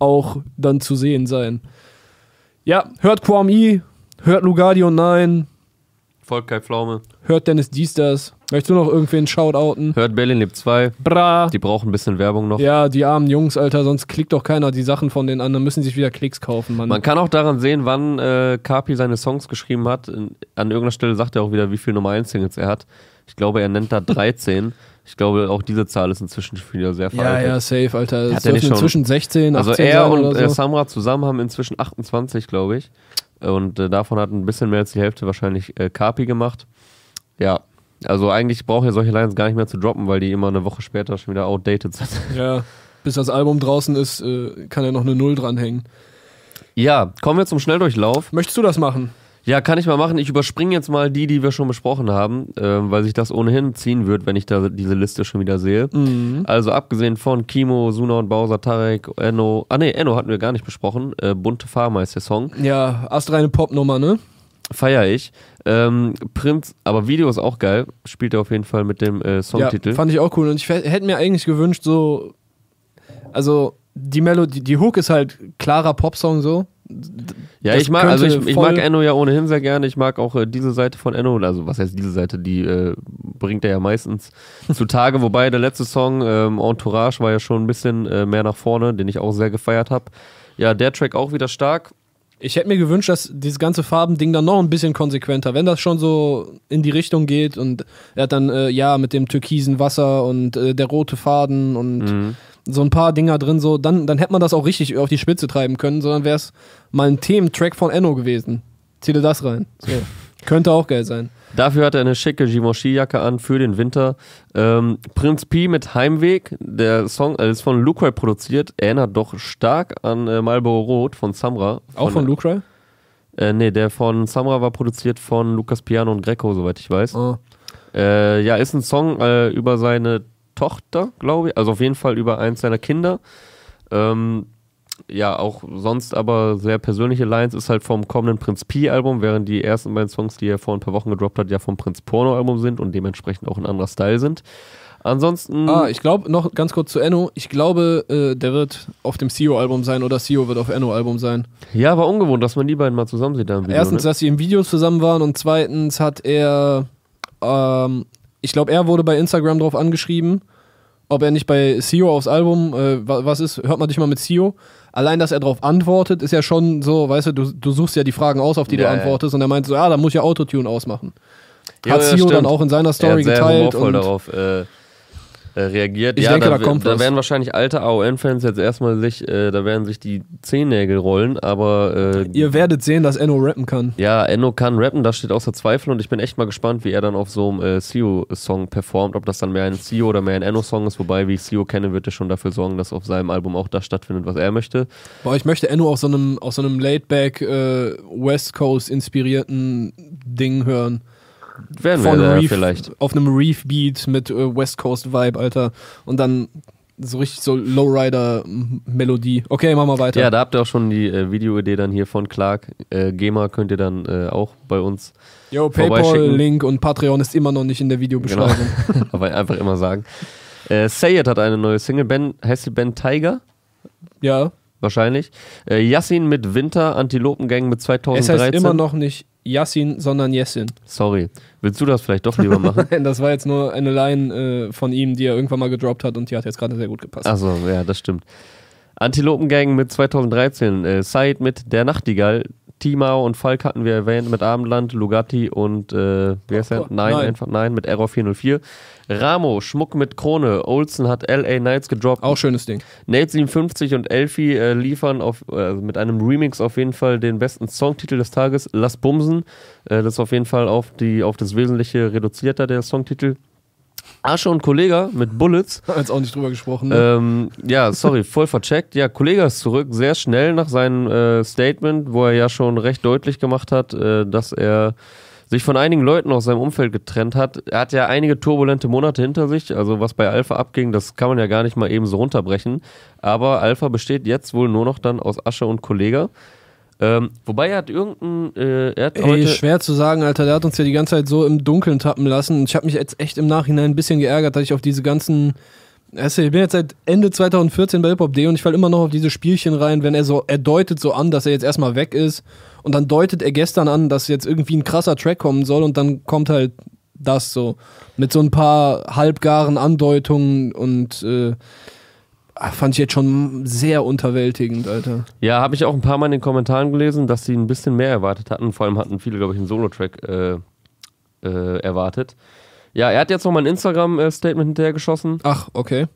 [0.00, 1.60] auch dann zu sehen sein.
[2.64, 3.80] Ja, hört Quam E,
[4.24, 5.46] hört Lugardio 9,
[6.22, 7.00] Folgt Kai Pflaume.
[7.22, 8.34] hört Dennis Diesters.
[8.50, 9.94] Möchtest du noch irgendwen shoutouten?
[9.94, 10.92] Hört Berlin lebt 2.
[11.02, 11.48] Bra.
[11.50, 12.58] Die brauchen ein bisschen Werbung noch.
[12.60, 15.82] Ja, die armen Jungs, Alter, sonst klickt doch keiner die Sachen von den anderen, müssen
[15.82, 16.88] sich wieder Klicks kaufen, Mann.
[16.88, 20.08] Man kann auch daran sehen, wann äh, Kapi seine Songs geschrieben hat.
[20.08, 22.86] An irgendeiner Stelle sagt er auch wieder, wie viele Nummer 1 Singles er hat.
[23.26, 24.72] Ich glaube, er nennt da 13.
[25.06, 27.48] ich glaube, auch diese Zahl ist inzwischen schon wieder sehr ja, veraltet.
[27.48, 28.22] ja, safe, Alter.
[28.24, 30.48] Es Hat er nicht dürfen schon- inzwischen 16, 18 Also er sein und oder äh,
[30.48, 30.54] so.
[30.54, 32.90] Samra zusammen haben inzwischen 28, glaube ich.
[33.40, 36.66] Und äh, davon hat ein bisschen mehr als die Hälfte wahrscheinlich äh, Kapi gemacht.
[37.38, 37.60] Ja,
[38.04, 40.64] also eigentlich braucht er solche Lines gar nicht mehr zu droppen, weil die immer eine
[40.64, 42.08] Woche später schon wieder outdated sind.
[42.36, 42.64] Ja,
[43.04, 45.84] bis das Album draußen ist, äh, kann ja noch eine Null dranhängen.
[46.74, 48.32] Ja, kommen wir zum Schnelldurchlauf.
[48.32, 49.10] Möchtest du das machen?
[49.44, 50.18] Ja, kann ich mal machen.
[50.18, 53.74] Ich überspringe jetzt mal die, die wir schon besprochen haben, ähm, weil sich das ohnehin
[53.74, 55.88] ziehen wird, wenn ich da diese Liste schon wieder sehe.
[55.92, 56.42] Mhm.
[56.46, 59.66] Also abgesehen von Kimo, Suna und Bowser, Tarek, Enno.
[59.68, 61.14] Ah ne, Enno hatten wir gar nicht besprochen.
[61.20, 62.52] Äh, Bunte Farmer ist der Song.
[62.62, 64.18] Ja, astreine Popnummer, ne?
[64.70, 65.32] Feier ich.
[65.64, 67.86] Ähm, Prinz, aber Video ist auch geil.
[68.04, 69.90] Spielt er auf jeden Fall mit dem äh, Songtitel.
[69.90, 70.48] Ja, fand ich auch cool.
[70.48, 72.34] Und ich hätte mir eigentlich gewünscht, so.
[73.32, 76.66] Also, die Melodie, die Hook ist halt klarer Popsong so.
[77.60, 79.86] Ja, ich mag, also ich, ich mag Enno ja ohnehin sehr gerne.
[79.86, 81.36] Ich mag auch äh, diese Seite von Enno.
[81.38, 82.38] Also was heißt diese Seite?
[82.38, 82.94] Die äh,
[83.38, 84.30] bringt er ja meistens
[84.72, 85.20] zutage.
[85.20, 88.94] Wobei der letzte Song ähm, Entourage war ja schon ein bisschen äh, mehr nach vorne,
[88.94, 90.06] den ich auch sehr gefeiert habe.
[90.56, 91.92] Ja, der Track auch wieder stark.
[92.40, 95.80] Ich hätte mir gewünscht, dass dieses ganze Farbending dann noch ein bisschen konsequenter, wenn das
[95.80, 97.84] schon so in die Richtung geht und
[98.14, 101.98] er hat dann, äh, ja, mit dem türkisen Wasser und äh, der rote Faden und
[101.98, 102.36] Mhm.
[102.68, 105.18] So ein paar Dinger drin, so, dann, dann hätte man das auch richtig auf die
[105.18, 106.52] Spitze treiben können, sondern wäre es
[106.90, 108.62] mal ein Thementrack von Enno gewesen.
[109.00, 109.66] Zieh dir das rein.
[109.78, 109.92] So.
[110.44, 111.30] Könnte auch geil sein.
[111.56, 114.16] Dafür hat er eine schicke Givenchy-Jacke an für den Winter.
[114.54, 119.94] Ähm, Prinz P mit Heimweg, der Song äh, ist von Lucray produziert, erinnert doch stark
[120.02, 121.80] an äh, Marlboro Rot von Samra.
[121.94, 122.60] Auch von Lucray?
[123.36, 127.14] Äh, nee, der von Samra war produziert von Lukas Piano und Greco, soweit ich weiß.
[127.14, 127.38] Oh.
[127.94, 130.24] Äh, ja, ist ein Song äh, über seine
[130.58, 131.56] Tochter, glaube ich.
[131.56, 133.20] Also auf jeden Fall über eins seiner Kinder.
[133.90, 134.46] Ähm,
[135.08, 139.62] ja, auch sonst aber sehr persönliche Lines ist halt vom kommenden Prinz P-Album, während die
[139.62, 142.58] ersten beiden Songs, die er vor ein paar Wochen gedroppt hat, ja vom Prinz Porno-Album
[142.58, 144.42] sind und dementsprechend auch ein anderer Style sind.
[145.04, 145.68] Ansonsten.
[145.68, 147.30] Ah, ich glaube, noch ganz kurz zu Enno.
[147.34, 151.46] Ich glaube, äh, der wird auf dem CEO-Album sein oder CEO wird auf Enno-Album sein.
[151.72, 153.48] Ja, war ungewohnt, dass man die beiden mal zusammen sieht.
[153.48, 154.10] Da Video, Erstens, ne?
[154.10, 156.86] dass sie im Video zusammen waren und zweitens hat er,
[157.40, 158.06] ähm,
[158.40, 160.42] ich glaube, er wurde bei Instagram drauf angeschrieben,
[161.08, 164.06] ob er nicht bei CEO aufs Album, äh, wa- was ist, hört man dich mal
[164.06, 164.54] mit CEO.
[164.92, 168.04] Allein, dass er darauf antwortet, ist ja schon so, weißt du, du, du suchst ja
[168.04, 168.92] die Fragen aus, auf die Ja, du ja.
[168.92, 171.12] antwortest und er meint so, ja, da muss ich ja Autotune ausmachen.
[171.86, 174.64] Ja, hat CEO dann auch in seiner er Story geteilt und darauf äh,
[175.58, 176.18] äh, reagiert.
[176.18, 177.00] Ich ja, denke, da, da kommt da was.
[177.00, 182.14] werden wahrscheinlich alte AON-Fans jetzt erstmal sich, äh, da werden sich die Zehennägel rollen, aber
[182.14, 183.92] äh, ihr werdet sehen, dass Enno rappen kann.
[183.96, 186.92] Ja, Enno kann rappen, das steht außer Zweifel und ich bin echt mal gespannt, wie
[186.92, 190.22] er dann auf so einem äh, CEO-Song performt, ob das dann mehr ein CEO oder
[190.22, 192.92] mehr ein Enno-Song ist, wobei, wie ich CEO kenne, wird er schon dafür sorgen, dass
[192.92, 194.86] auf seinem Album auch das stattfindet, was er möchte.
[195.24, 199.92] Boah, ich möchte Enno auf so einem, auf so einem Laidback äh, West Coast inspirierten
[200.24, 201.02] Ding hören.
[201.80, 202.90] Werden wir Von da Reef, vielleicht.
[203.00, 205.72] auf einem Reef Beat mit äh, West Coast Vibe, Alter.
[206.04, 206.48] Und dann
[207.00, 209.44] so richtig so Lowrider M- Melodie.
[209.48, 210.20] Okay, machen wir weiter.
[210.20, 212.68] Ja, da habt ihr auch schon die äh, Videoidee dann hier von Clark.
[212.90, 215.12] Äh, GEMA könnt ihr dann äh, auch bei uns,
[215.50, 216.28] Yo, PayPal.
[216.30, 218.66] Link und Patreon ist immer noch nicht in der Videobeschreibung.
[219.12, 220.04] aber einfach immer sagen.
[220.68, 223.40] Äh, Say It hat eine neue Single, Ben, heißt sie Ben Tiger?
[224.20, 225.32] Ja, Wahrscheinlich.
[225.68, 228.40] Äh, Yassin mit Winter, Antilopengang mit es 2013.
[228.40, 230.66] heißt immer noch nicht Yassin, sondern Yessin.
[230.84, 231.30] Sorry.
[231.60, 232.86] Willst du das vielleicht doch lieber machen?
[232.90, 236.04] Nein, das war jetzt nur eine Line äh, von ihm, die er irgendwann mal gedroppt
[236.04, 237.26] hat und die hat jetzt gerade sehr gut gepasst.
[237.26, 238.24] Achso, ja, das stimmt.
[238.96, 242.44] Antilopengang mit 2013, äh, Said mit Der Nachtigall,
[242.78, 246.82] Timao und Falk hatten wir erwähnt mit Abendland, Lugatti und äh, wie heißt der?
[246.82, 247.26] Oh, Nein, nein.
[247.26, 248.60] einfach nein, mit Error 404.
[249.08, 252.22] Ramo, Schmuck mit Krone, Olsen hat LA Knights gedroppt.
[252.22, 252.82] Auch schönes Ding.
[253.06, 257.38] Nate 57 und Elfie äh, liefern auf, äh, mit einem Remix auf jeden Fall den
[257.38, 259.44] besten Songtitel des Tages, Lass Bumsen.
[259.86, 263.36] Äh, das ist auf jeden Fall auf, die, auf das Wesentliche reduzierter, der Songtitel.
[264.22, 265.82] Asche und Kollega mit Bullets.
[265.96, 266.88] Jetzt auch nicht drüber gesprochen.
[266.88, 266.96] Ne?
[266.96, 268.94] Ähm, ja, sorry, voll vercheckt.
[268.94, 273.04] Ja, Kollege ist zurück, sehr schnell nach seinem äh, Statement, wo er ja schon recht
[273.04, 274.94] deutlich gemacht hat, äh, dass er
[275.48, 277.62] sich von einigen Leuten aus seinem Umfeld getrennt hat.
[277.68, 281.28] Er hat ja einige turbulente Monate hinter sich, also was bei Alpha abging, das kann
[281.28, 282.82] man ja gar nicht mal eben so runterbrechen.
[283.18, 286.28] Aber Alpha besteht jetzt wohl nur noch dann aus Asche und Kollege.
[287.00, 290.44] Ähm, wobei er hat irgendein, äh, er hat Ey, schwer zu sagen, Alter.
[290.44, 292.60] Der hat uns ja die ganze Zeit so im Dunkeln tappen lassen.
[292.60, 295.02] Und ich habe mich jetzt echt im Nachhinein ein bisschen geärgert, dass ich auf diese
[295.02, 295.54] ganzen.
[296.10, 299.00] Weißt du, ich bin jetzt seit Ende 2014 bei Hip-Hop.de und ich falle immer noch
[299.00, 301.94] auf diese Spielchen rein, wenn er so, er deutet so an, dass er jetzt erstmal
[301.96, 302.42] weg ist
[302.88, 305.98] und dann deutet er gestern an, dass jetzt irgendwie ein krasser Track kommen soll und
[305.98, 306.72] dann kommt halt
[307.12, 307.76] das so.
[308.16, 311.54] Mit so ein paar halbgaren Andeutungen und äh,
[312.54, 315.26] ah, fand ich jetzt schon sehr unterwältigend, Alter.
[315.42, 317.94] Ja, habe ich auch ein paar Mal in den Kommentaren gelesen, dass sie ein bisschen
[317.94, 318.72] mehr erwartet hatten.
[318.72, 320.56] Vor allem hatten viele, glaube ich, einen Solo-Track äh,
[321.42, 322.36] äh, erwartet.
[322.94, 325.40] Ja, er hat jetzt nochmal ein Instagram-Statement hinterhergeschossen.
[325.42, 326.06] Ach, okay.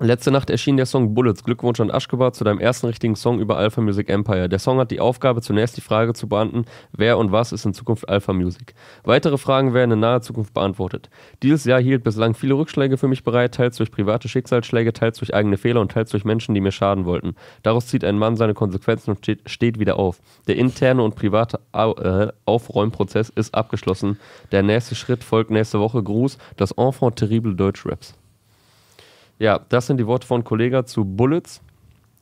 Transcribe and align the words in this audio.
Letzte 0.00 0.30
Nacht 0.30 0.50
erschien 0.50 0.76
der 0.76 0.86
Song 0.86 1.14
Bullets. 1.14 1.44
Glückwunsch 1.44 1.80
an 1.80 1.90
Aschgebar 1.90 2.32
zu 2.32 2.44
deinem 2.44 2.60
ersten 2.60 2.86
richtigen 2.86 3.16
Song 3.16 3.40
über 3.40 3.56
Alpha 3.58 3.80
Music 3.80 4.08
Empire. 4.08 4.48
Der 4.48 4.58
Song 4.58 4.78
hat 4.78 4.90
die 4.90 5.00
Aufgabe, 5.00 5.42
zunächst 5.42 5.76
die 5.76 5.80
Frage 5.80 6.14
zu 6.14 6.28
beantworten, 6.28 6.64
wer 6.92 7.18
und 7.18 7.32
was 7.32 7.52
ist 7.52 7.64
in 7.64 7.74
Zukunft 7.74 8.08
Alpha 8.08 8.32
Music. 8.32 8.74
Weitere 9.04 9.38
Fragen 9.38 9.74
werden 9.74 9.92
in 9.92 10.00
naher 10.00 10.22
Zukunft 10.22 10.54
beantwortet. 10.54 11.10
Dieses 11.42 11.64
Jahr 11.64 11.80
hielt 11.80 12.04
bislang 12.04 12.34
viele 12.34 12.54
Rückschläge 12.54 12.96
für 12.96 13.08
mich 13.08 13.24
bereit, 13.24 13.54
teils 13.54 13.76
durch 13.76 13.90
private 13.90 14.28
Schicksalsschläge, 14.28 14.92
teils 14.92 15.18
durch 15.18 15.34
eigene 15.34 15.56
Fehler 15.56 15.80
und 15.80 15.92
teils 15.92 16.10
durch 16.10 16.24
Menschen, 16.24 16.54
die 16.54 16.60
mir 16.60 16.72
schaden 16.72 17.04
wollten. 17.04 17.34
Daraus 17.62 17.86
zieht 17.86 18.04
ein 18.04 18.18
Mann 18.18 18.36
seine 18.36 18.54
Konsequenzen 18.54 19.10
und 19.10 19.26
steht, 19.46 19.78
wieder 19.78 19.98
auf. 19.98 20.20
Der 20.46 20.56
interne 20.56 21.02
und 21.02 21.14
private 21.14 21.60
äh, 21.72 22.28
Aufräumprozess 22.44 23.28
ist 23.30 23.54
abgeschlossen. 23.54 24.18
Der 24.52 24.62
nächste 24.62 24.94
Schritt 24.94 25.24
folgt 25.24 25.50
nächste 25.50 25.80
Woche. 25.80 26.02
Gruß, 26.02 26.38
das 26.56 26.72
Enfant 26.72 27.16
terrible 27.16 27.54
Deutschraps. 27.54 28.17
Ja, 29.38 29.60
das 29.68 29.86
sind 29.86 29.98
die 29.98 30.06
Worte 30.06 30.26
von 30.26 30.44
Kollega 30.44 30.84
zu 30.84 31.04
Bullets. 31.04 31.60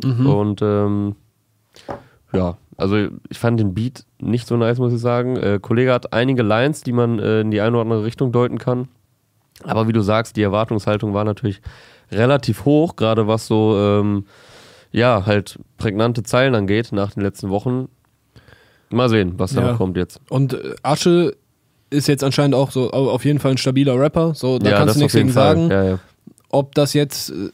Und 0.04 0.60
ähm, 0.60 1.16
ja, 2.32 2.58
also 2.76 2.96
ich 3.30 3.38
fand 3.38 3.58
den 3.58 3.72
Beat 3.72 4.04
nicht 4.20 4.46
so 4.46 4.56
nice, 4.56 4.78
muss 4.78 4.92
ich 4.92 5.00
sagen. 5.00 5.36
Äh, 5.36 5.58
Kollege 5.60 5.92
hat 5.92 6.12
einige 6.12 6.42
Lines, 6.42 6.82
die 6.82 6.92
man 6.92 7.18
äh, 7.18 7.40
in 7.40 7.50
die 7.50 7.60
eine 7.62 7.72
oder 7.76 7.80
andere 7.82 8.04
Richtung 8.04 8.30
deuten 8.32 8.58
kann. 8.58 8.88
Aber 9.64 9.88
wie 9.88 9.92
du 9.94 10.02
sagst, 10.02 10.36
die 10.36 10.42
Erwartungshaltung 10.42 11.14
war 11.14 11.24
natürlich 11.24 11.62
relativ 12.12 12.66
hoch, 12.66 12.96
gerade 12.96 13.26
was 13.26 13.46
so, 13.46 13.74
ähm, 13.78 14.26
ja, 14.92 15.24
halt 15.24 15.58
prägnante 15.78 16.22
Zeilen 16.22 16.54
angeht 16.54 16.92
nach 16.92 17.12
den 17.12 17.22
letzten 17.22 17.48
Wochen. 17.48 17.88
Mal 18.90 19.08
sehen, 19.08 19.34
was 19.38 19.54
da 19.54 19.62
Ja. 19.62 19.70
noch 19.72 19.78
kommt 19.78 19.96
jetzt. 19.96 20.20
Und 20.28 20.52
äh, 20.52 20.74
Asche 20.82 21.34
ist 21.88 22.06
jetzt 22.06 22.22
anscheinend 22.22 22.54
auch 22.54 22.70
so 22.70 22.92
au- 22.92 23.08
auf 23.10 23.24
jeden 23.24 23.38
Fall 23.38 23.52
ein 23.52 23.58
stabiler 23.58 23.98
Rapper. 23.98 24.34
So, 24.34 24.58
da 24.58 24.70
ja, 24.70 24.76
kannst 24.78 24.96
du 24.96 25.00
nichts 25.00 25.14
gegen 25.14 25.30
sagen. 25.30 25.70
Ja, 25.70 25.82
ja. 25.84 25.98
Ob 26.50 26.74
das 26.74 26.92
jetzt, 26.94 27.30
äh, 27.30 27.50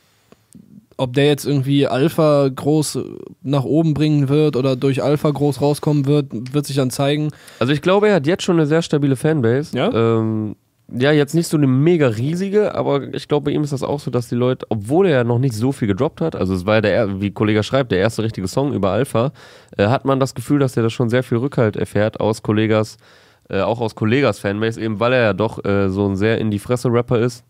ob 0.96 1.14
der 1.14 1.26
jetzt 1.26 1.46
irgendwie 1.46 1.86
Alpha 1.86 2.48
groß 2.48 2.98
nach 3.42 3.64
oben 3.64 3.94
bringen 3.94 4.28
wird 4.28 4.56
oder 4.56 4.76
durch 4.76 5.02
Alpha 5.02 5.30
groß 5.30 5.60
rauskommen 5.60 6.06
wird, 6.06 6.26
wird 6.54 6.66
sich 6.66 6.76
dann 6.76 6.90
zeigen. 6.90 7.30
Also 7.58 7.72
ich 7.72 7.82
glaube, 7.82 8.08
er 8.08 8.16
hat 8.16 8.26
jetzt 8.26 8.42
schon 8.44 8.56
eine 8.56 8.66
sehr 8.66 8.82
stabile 8.82 9.16
Fanbase. 9.16 9.76
Ja? 9.76 9.90
Ähm, 9.92 10.54
ja, 10.94 11.10
jetzt 11.10 11.34
nicht 11.34 11.46
so 11.48 11.56
eine 11.56 11.66
mega 11.66 12.06
riesige, 12.08 12.74
aber 12.74 13.14
ich 13.14 13.26
glaube, 13.26 13.44
bei 13.46 13.50
ihm 13.52 13.62
ist 13.64 13.72
das 13.72 13.82
auch 13.82 13.98
so, 13.98 14.10
dass 14.10 14.28
die 14.28 14.34
Leute, 14.34 14.66
obwohl 14.68 15.06
er 15.06 15.12
ja 15.18 15.24
noch 15.24 15.38
nicht 15.38 15.54
so 15.54 15.72
viel 15.72 15.88
gedroppt 15.88 16.20
hat, 16.20 16.36
also 16.36 16.52
es 16.54 16.66
war 16.66 16.74
ja 16.76 16.80
der, 16.82 16.94
er- 16.94 17.20
wie 17.22 17.30
Kollege 17.30 17.62
schreibt, 17.62 17.92
der 17.92 17.98
erste 18.00 18.22
richtige 18.22 18.46
Song 18.46 18.74
über 18.74 18.90
Alpha, 18.90 19.32
äh, 19.78 19.86
hat 19.86 20.04
man 20.04 20.20
das 20.20 20.34
Gefühl, 20.34 20.58
dass 20.58 20.76
er 20.76 20.82
da 20.82 20.90
schon 20.90 21.08
sehr 21.08 21.22
viel 21.22 21.38
Rückhalt 21.38 21.76
erfährt 21.76 22.20
aus 22.20 22.42
Kollegas 22.42 22.98
äh, 23.48 23.60
auch 23.60 23.80
aus 23.80 23.94
Kollegas 23.94 24.38
Fanbase, 24.38 24.80
eben 24.80 25.00
weil 25.00 25.14
er 25.14 25.22
ja 25.22 25.32
doch 25.32 25.64
äh, 25.64 25.88
so 25.88 26.06
ein 26.06 26.16
sehr 26.16 26.38
in 26.38 26.50
die 26.50 26.58
Fresse-Rapper 26.58 27.18
ist. 27.20 27.42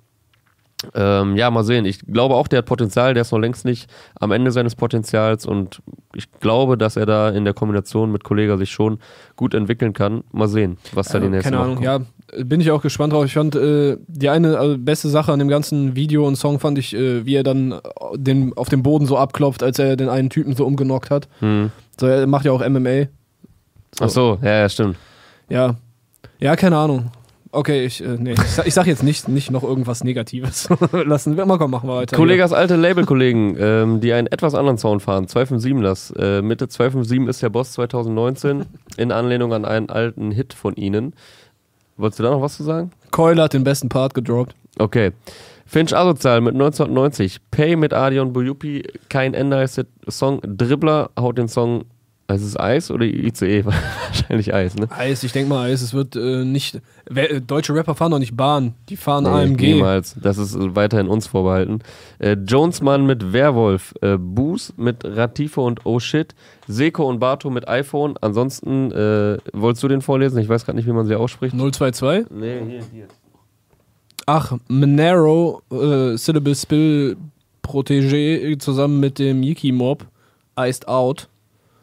Ähm, 0.95 1.37
ja, 1.37 1.51
mal 1.51 1.65
sehen. 1.65 1.85
Ich 1.85 2.01
glaube 2.01 2.35
auch, 2.35 2.49
der 2.49 2.59
hat 2.59 2.67
Potenzial, 2.67 3.15
der 3.15 3.23
ist 3.23 3.33
noch 3.33 3.39
längst 3.39 3.65
nicht 3.65 3.91
am 4.19 4.33
Ende 4.33 4.51
seines 4.51 4.75
Potenzials 4.75 5.47
und 5.47 5.83
ich 6.15 6.31
glaube, 6.41 6.77
dass 6.77 6.97
er 6.97 7.07
da 7.07 7.31
in 7.31 7.45
der 7.45 7.55
Kombination 7.55 8.13
mit 8.13 8.25
Kollega 8.25 8.57
sich 8.57 8.71
schon 8.71 8.99
gut 9.37 9.55
entwickeln 9.55 9.93
kann. 9.93 10.25
Mal 10.33 10.49
sehen, 10.49 10.79
was 10.93 11.09
da 11.09 11.19
die 11.21 11.27
Äh, 11.27 11.31
nächsten 11.31 11.53
keine 11.53 11.63
Ahnung, 11.63 11.83
ja. 11.83 12.01
Bin 12.45 12.61
ich 12.61 12.71
auch 12.71 12.81
gespannt 12.81 13.13
drauf. 13.13 13.27
Ich 13.27 13.35
fand, 13.35 13.55
äh, 13.55 13.99
die 14.07 14.29
eine 14.31 14.59
also 14.59 14.77
beste 14.79 15.09
Sache 15.09 15.33
an 15.33 15.39
dem 15.39 15.49
ganzen 15.49 15.95
Video 15.97 16.27
und 16.27 16.37
Song 16.37 16.61
fand 16.61 16.79
ich, 16.79 16.95
äh, 16.95 17.27
wie 17.27 17.35
er 17.35 17.43
dann 17.43 17.79
den, 18.15 18.53
auf 18.57 18.69
dem 18.71 18.83
Boden 18.83 19.05
so 19.07 19.19
abklopft, 19.19 19.63
als 19.63 19.79
er 19.79 19.97
den 19.97 20.09
einen 20.09 20.31
Typen 20.31 20.57
so 20.57 20.65
umgenockt 20.65 21.11
hat. 21.11 21.29
Hm. 21.41 21.71
So, 22.01 22.07
er 22.07 22.27
macht 22.27 22.47
ja 22.47 22.53
auch 22.53 22.67
MMA. 22.67 23.09
Ach 24.01 24.09
so, 24.09 24.39
ja, 24.43 24.61
ja, 24.61 24.69
stimmt. 24.69 24.97
Ja. 25.51 25.77
Ja, 26.39 26.57
keine 26.57 26.77
Ahnung. 26.79 27.11
Okay, 27.55 27.85
ich, 27.85 28.03
äh, 28.03 28.17
nee, 28.19 28.33
ich, 28.33 28.41
sag, 28.41 28.67
ich 28.67 28.73
sag 28.73 28.87
jetzt 28.87 29.03
nicht, 29.03 29.29
nicht 29.29 29.51
noch 29.51 29.63
irgendwas 29.63 30.05
Negatives. 30.05 30.71
Lassen 30.93 31.37
wir 31.37 31.45
mal 31.45 31.59
komm, 31.59 31.71
machen 31.71 31.87
wir 31.87 31.97
weiter. 31.97 32.17
Kollegas 32.17 32.55
alte 32.55 32.77
Labelkollegen, 32.77 33.57
ähm, 33.61 34.01
die 34.01 34.15
einen 34.15 34.27
etwas 34.27 34.55
anderen 34.55 34.79
Sound 34.79 35.03
fahren, 35.03 35.29
257 35.29 35.83
das. 35.83 36.11
Äh, 36.13 36.41
Mitte 36.41 36.69
257 36.69 37.29
ist 37.29 37.43
der 37.43 37.51
Boss 37.51 37.73
2019 37.73 38.65
in 38.97 39.13
Anlehnung 39.13 39.53
an 39.53 39.67
einen 39.67 39.91
alten 39.91 40.31
Hit 40.31 40.55
von 40.55 40.75
ihnen. 40.77 41.15
Wolltest 41.99 42.21
du 42.21 42.23
da 42.23 42.31
noch 42.31 42.41
was 42.41 42.57
zu 42.57 42.63
sagen? 42.63 42.91
Keule 43.11 43.43
hat 43.43 43.53
den 43.53 43.65
besten 43.65 43.91
Part 43.91 44.15
gedroppt. 44.15 44.55
Okay. 44.79 45.13
Finch 45.67 45.95
Asozial 45.95 46.41
mit 46.41 46.55
1990. 46.55 47.39
Pay 47.51 47.77
mit 47.77 47.93
Adion 47.93 48.33
Buyupi. 48.33 48.83
Kein 49.11 49.35
Ende 49.35 49.59
heißt 49.59 49.77
der 49.77 49.87
Song. 50.09 50.41
Dribbler 50.43 51.11
haut 51.19 51.37
den 51.37 51.49
Song. 51.49 51.85
Heißt 52.33 52.45
es 52.45 52.59
Eis 52.59 52.91
oder 52.91 53.05
ICE? 53.05 53.65
Wahrscheinlich 54.09 54.55
Eis, 54.55 54.75
ne? 54.75 54.89
Eis, 54.91 55.23
ich 55.23 55.33
denke 55.33 55.51
mal 55.51 55.71
Eis, 55.71 55.83
es 55.83 55.93
wird 55.93 56.17
äh, 56.17 56.47
nicht. 56.47 56.81
Äh, 57.15 57.43
deutsche 57.43 57.75
Rapper 57.75 57.95
fahren 57.95 58.13
doch 58.13 58.19
nicht 58.19 58.35
Bahn, 58.35 58.75
die 58.89 58.97
fahren 58.97 59.27
AMG. 59.27 59.75
Niemals. 59.75 60.17
Das 60.21 60.39
ist 60.39 60.55
äh, 60.55 60.75
weiterhin 60.75 61.09
uns 61.09 61.27
vorbehalten. 61.27 61.81
Äh, 62.21 62.39
Jonesmann 62.47 63.05
mit 63.05 63.35
Werwolf. 63.35 63.93
Äh, 64.01 64.17
Boos 64.17 64.73
mit 64.79 65.05
Ratifo 65.05 65.67
und 65.67 65.85
Oh 65.85 66.01
Shit. 66.01 66.35
Seko 66.67 67.07
und 67.07 67.19
Bato 67.19 67.51
mit 67.51 67.69
iPhone. 67.69 68.15
Ansonsten, 68.23 68.91
äh, 68.93 69.37
wolltest 69.53 69.83
du 69.83 69.89
den 69.89 70.01
vorlesen? 70.01 70.39
Ich 70.39 70.49
weiß 70.49 70.65
gerade 70.65 70.77
nicht, 70.77 70.87
wie 70.87 70.93
man 70.93 71.07
sie 71.07 71.15
ausspricht. 71.15 71.55
022. 71.55 72.31
Nee, 72.31 72.61
hier, 72.67 72.81
hier. 72.91 73.09
Ach, 74.25 74.57
Monero, 74.69 75.61
äh, 75.71 76.17
Syllable 76.17 76.55
Spill 76.55 77.19
Protégé 77.63 78.59
zusammen 78.59 79.01
mit 79.01 79.19
dem 79.19 79.43
Yiki 79.43 79.71
Mob. 79.71 80.07
Iced 80.59 80.89
Out. 80.89 81.29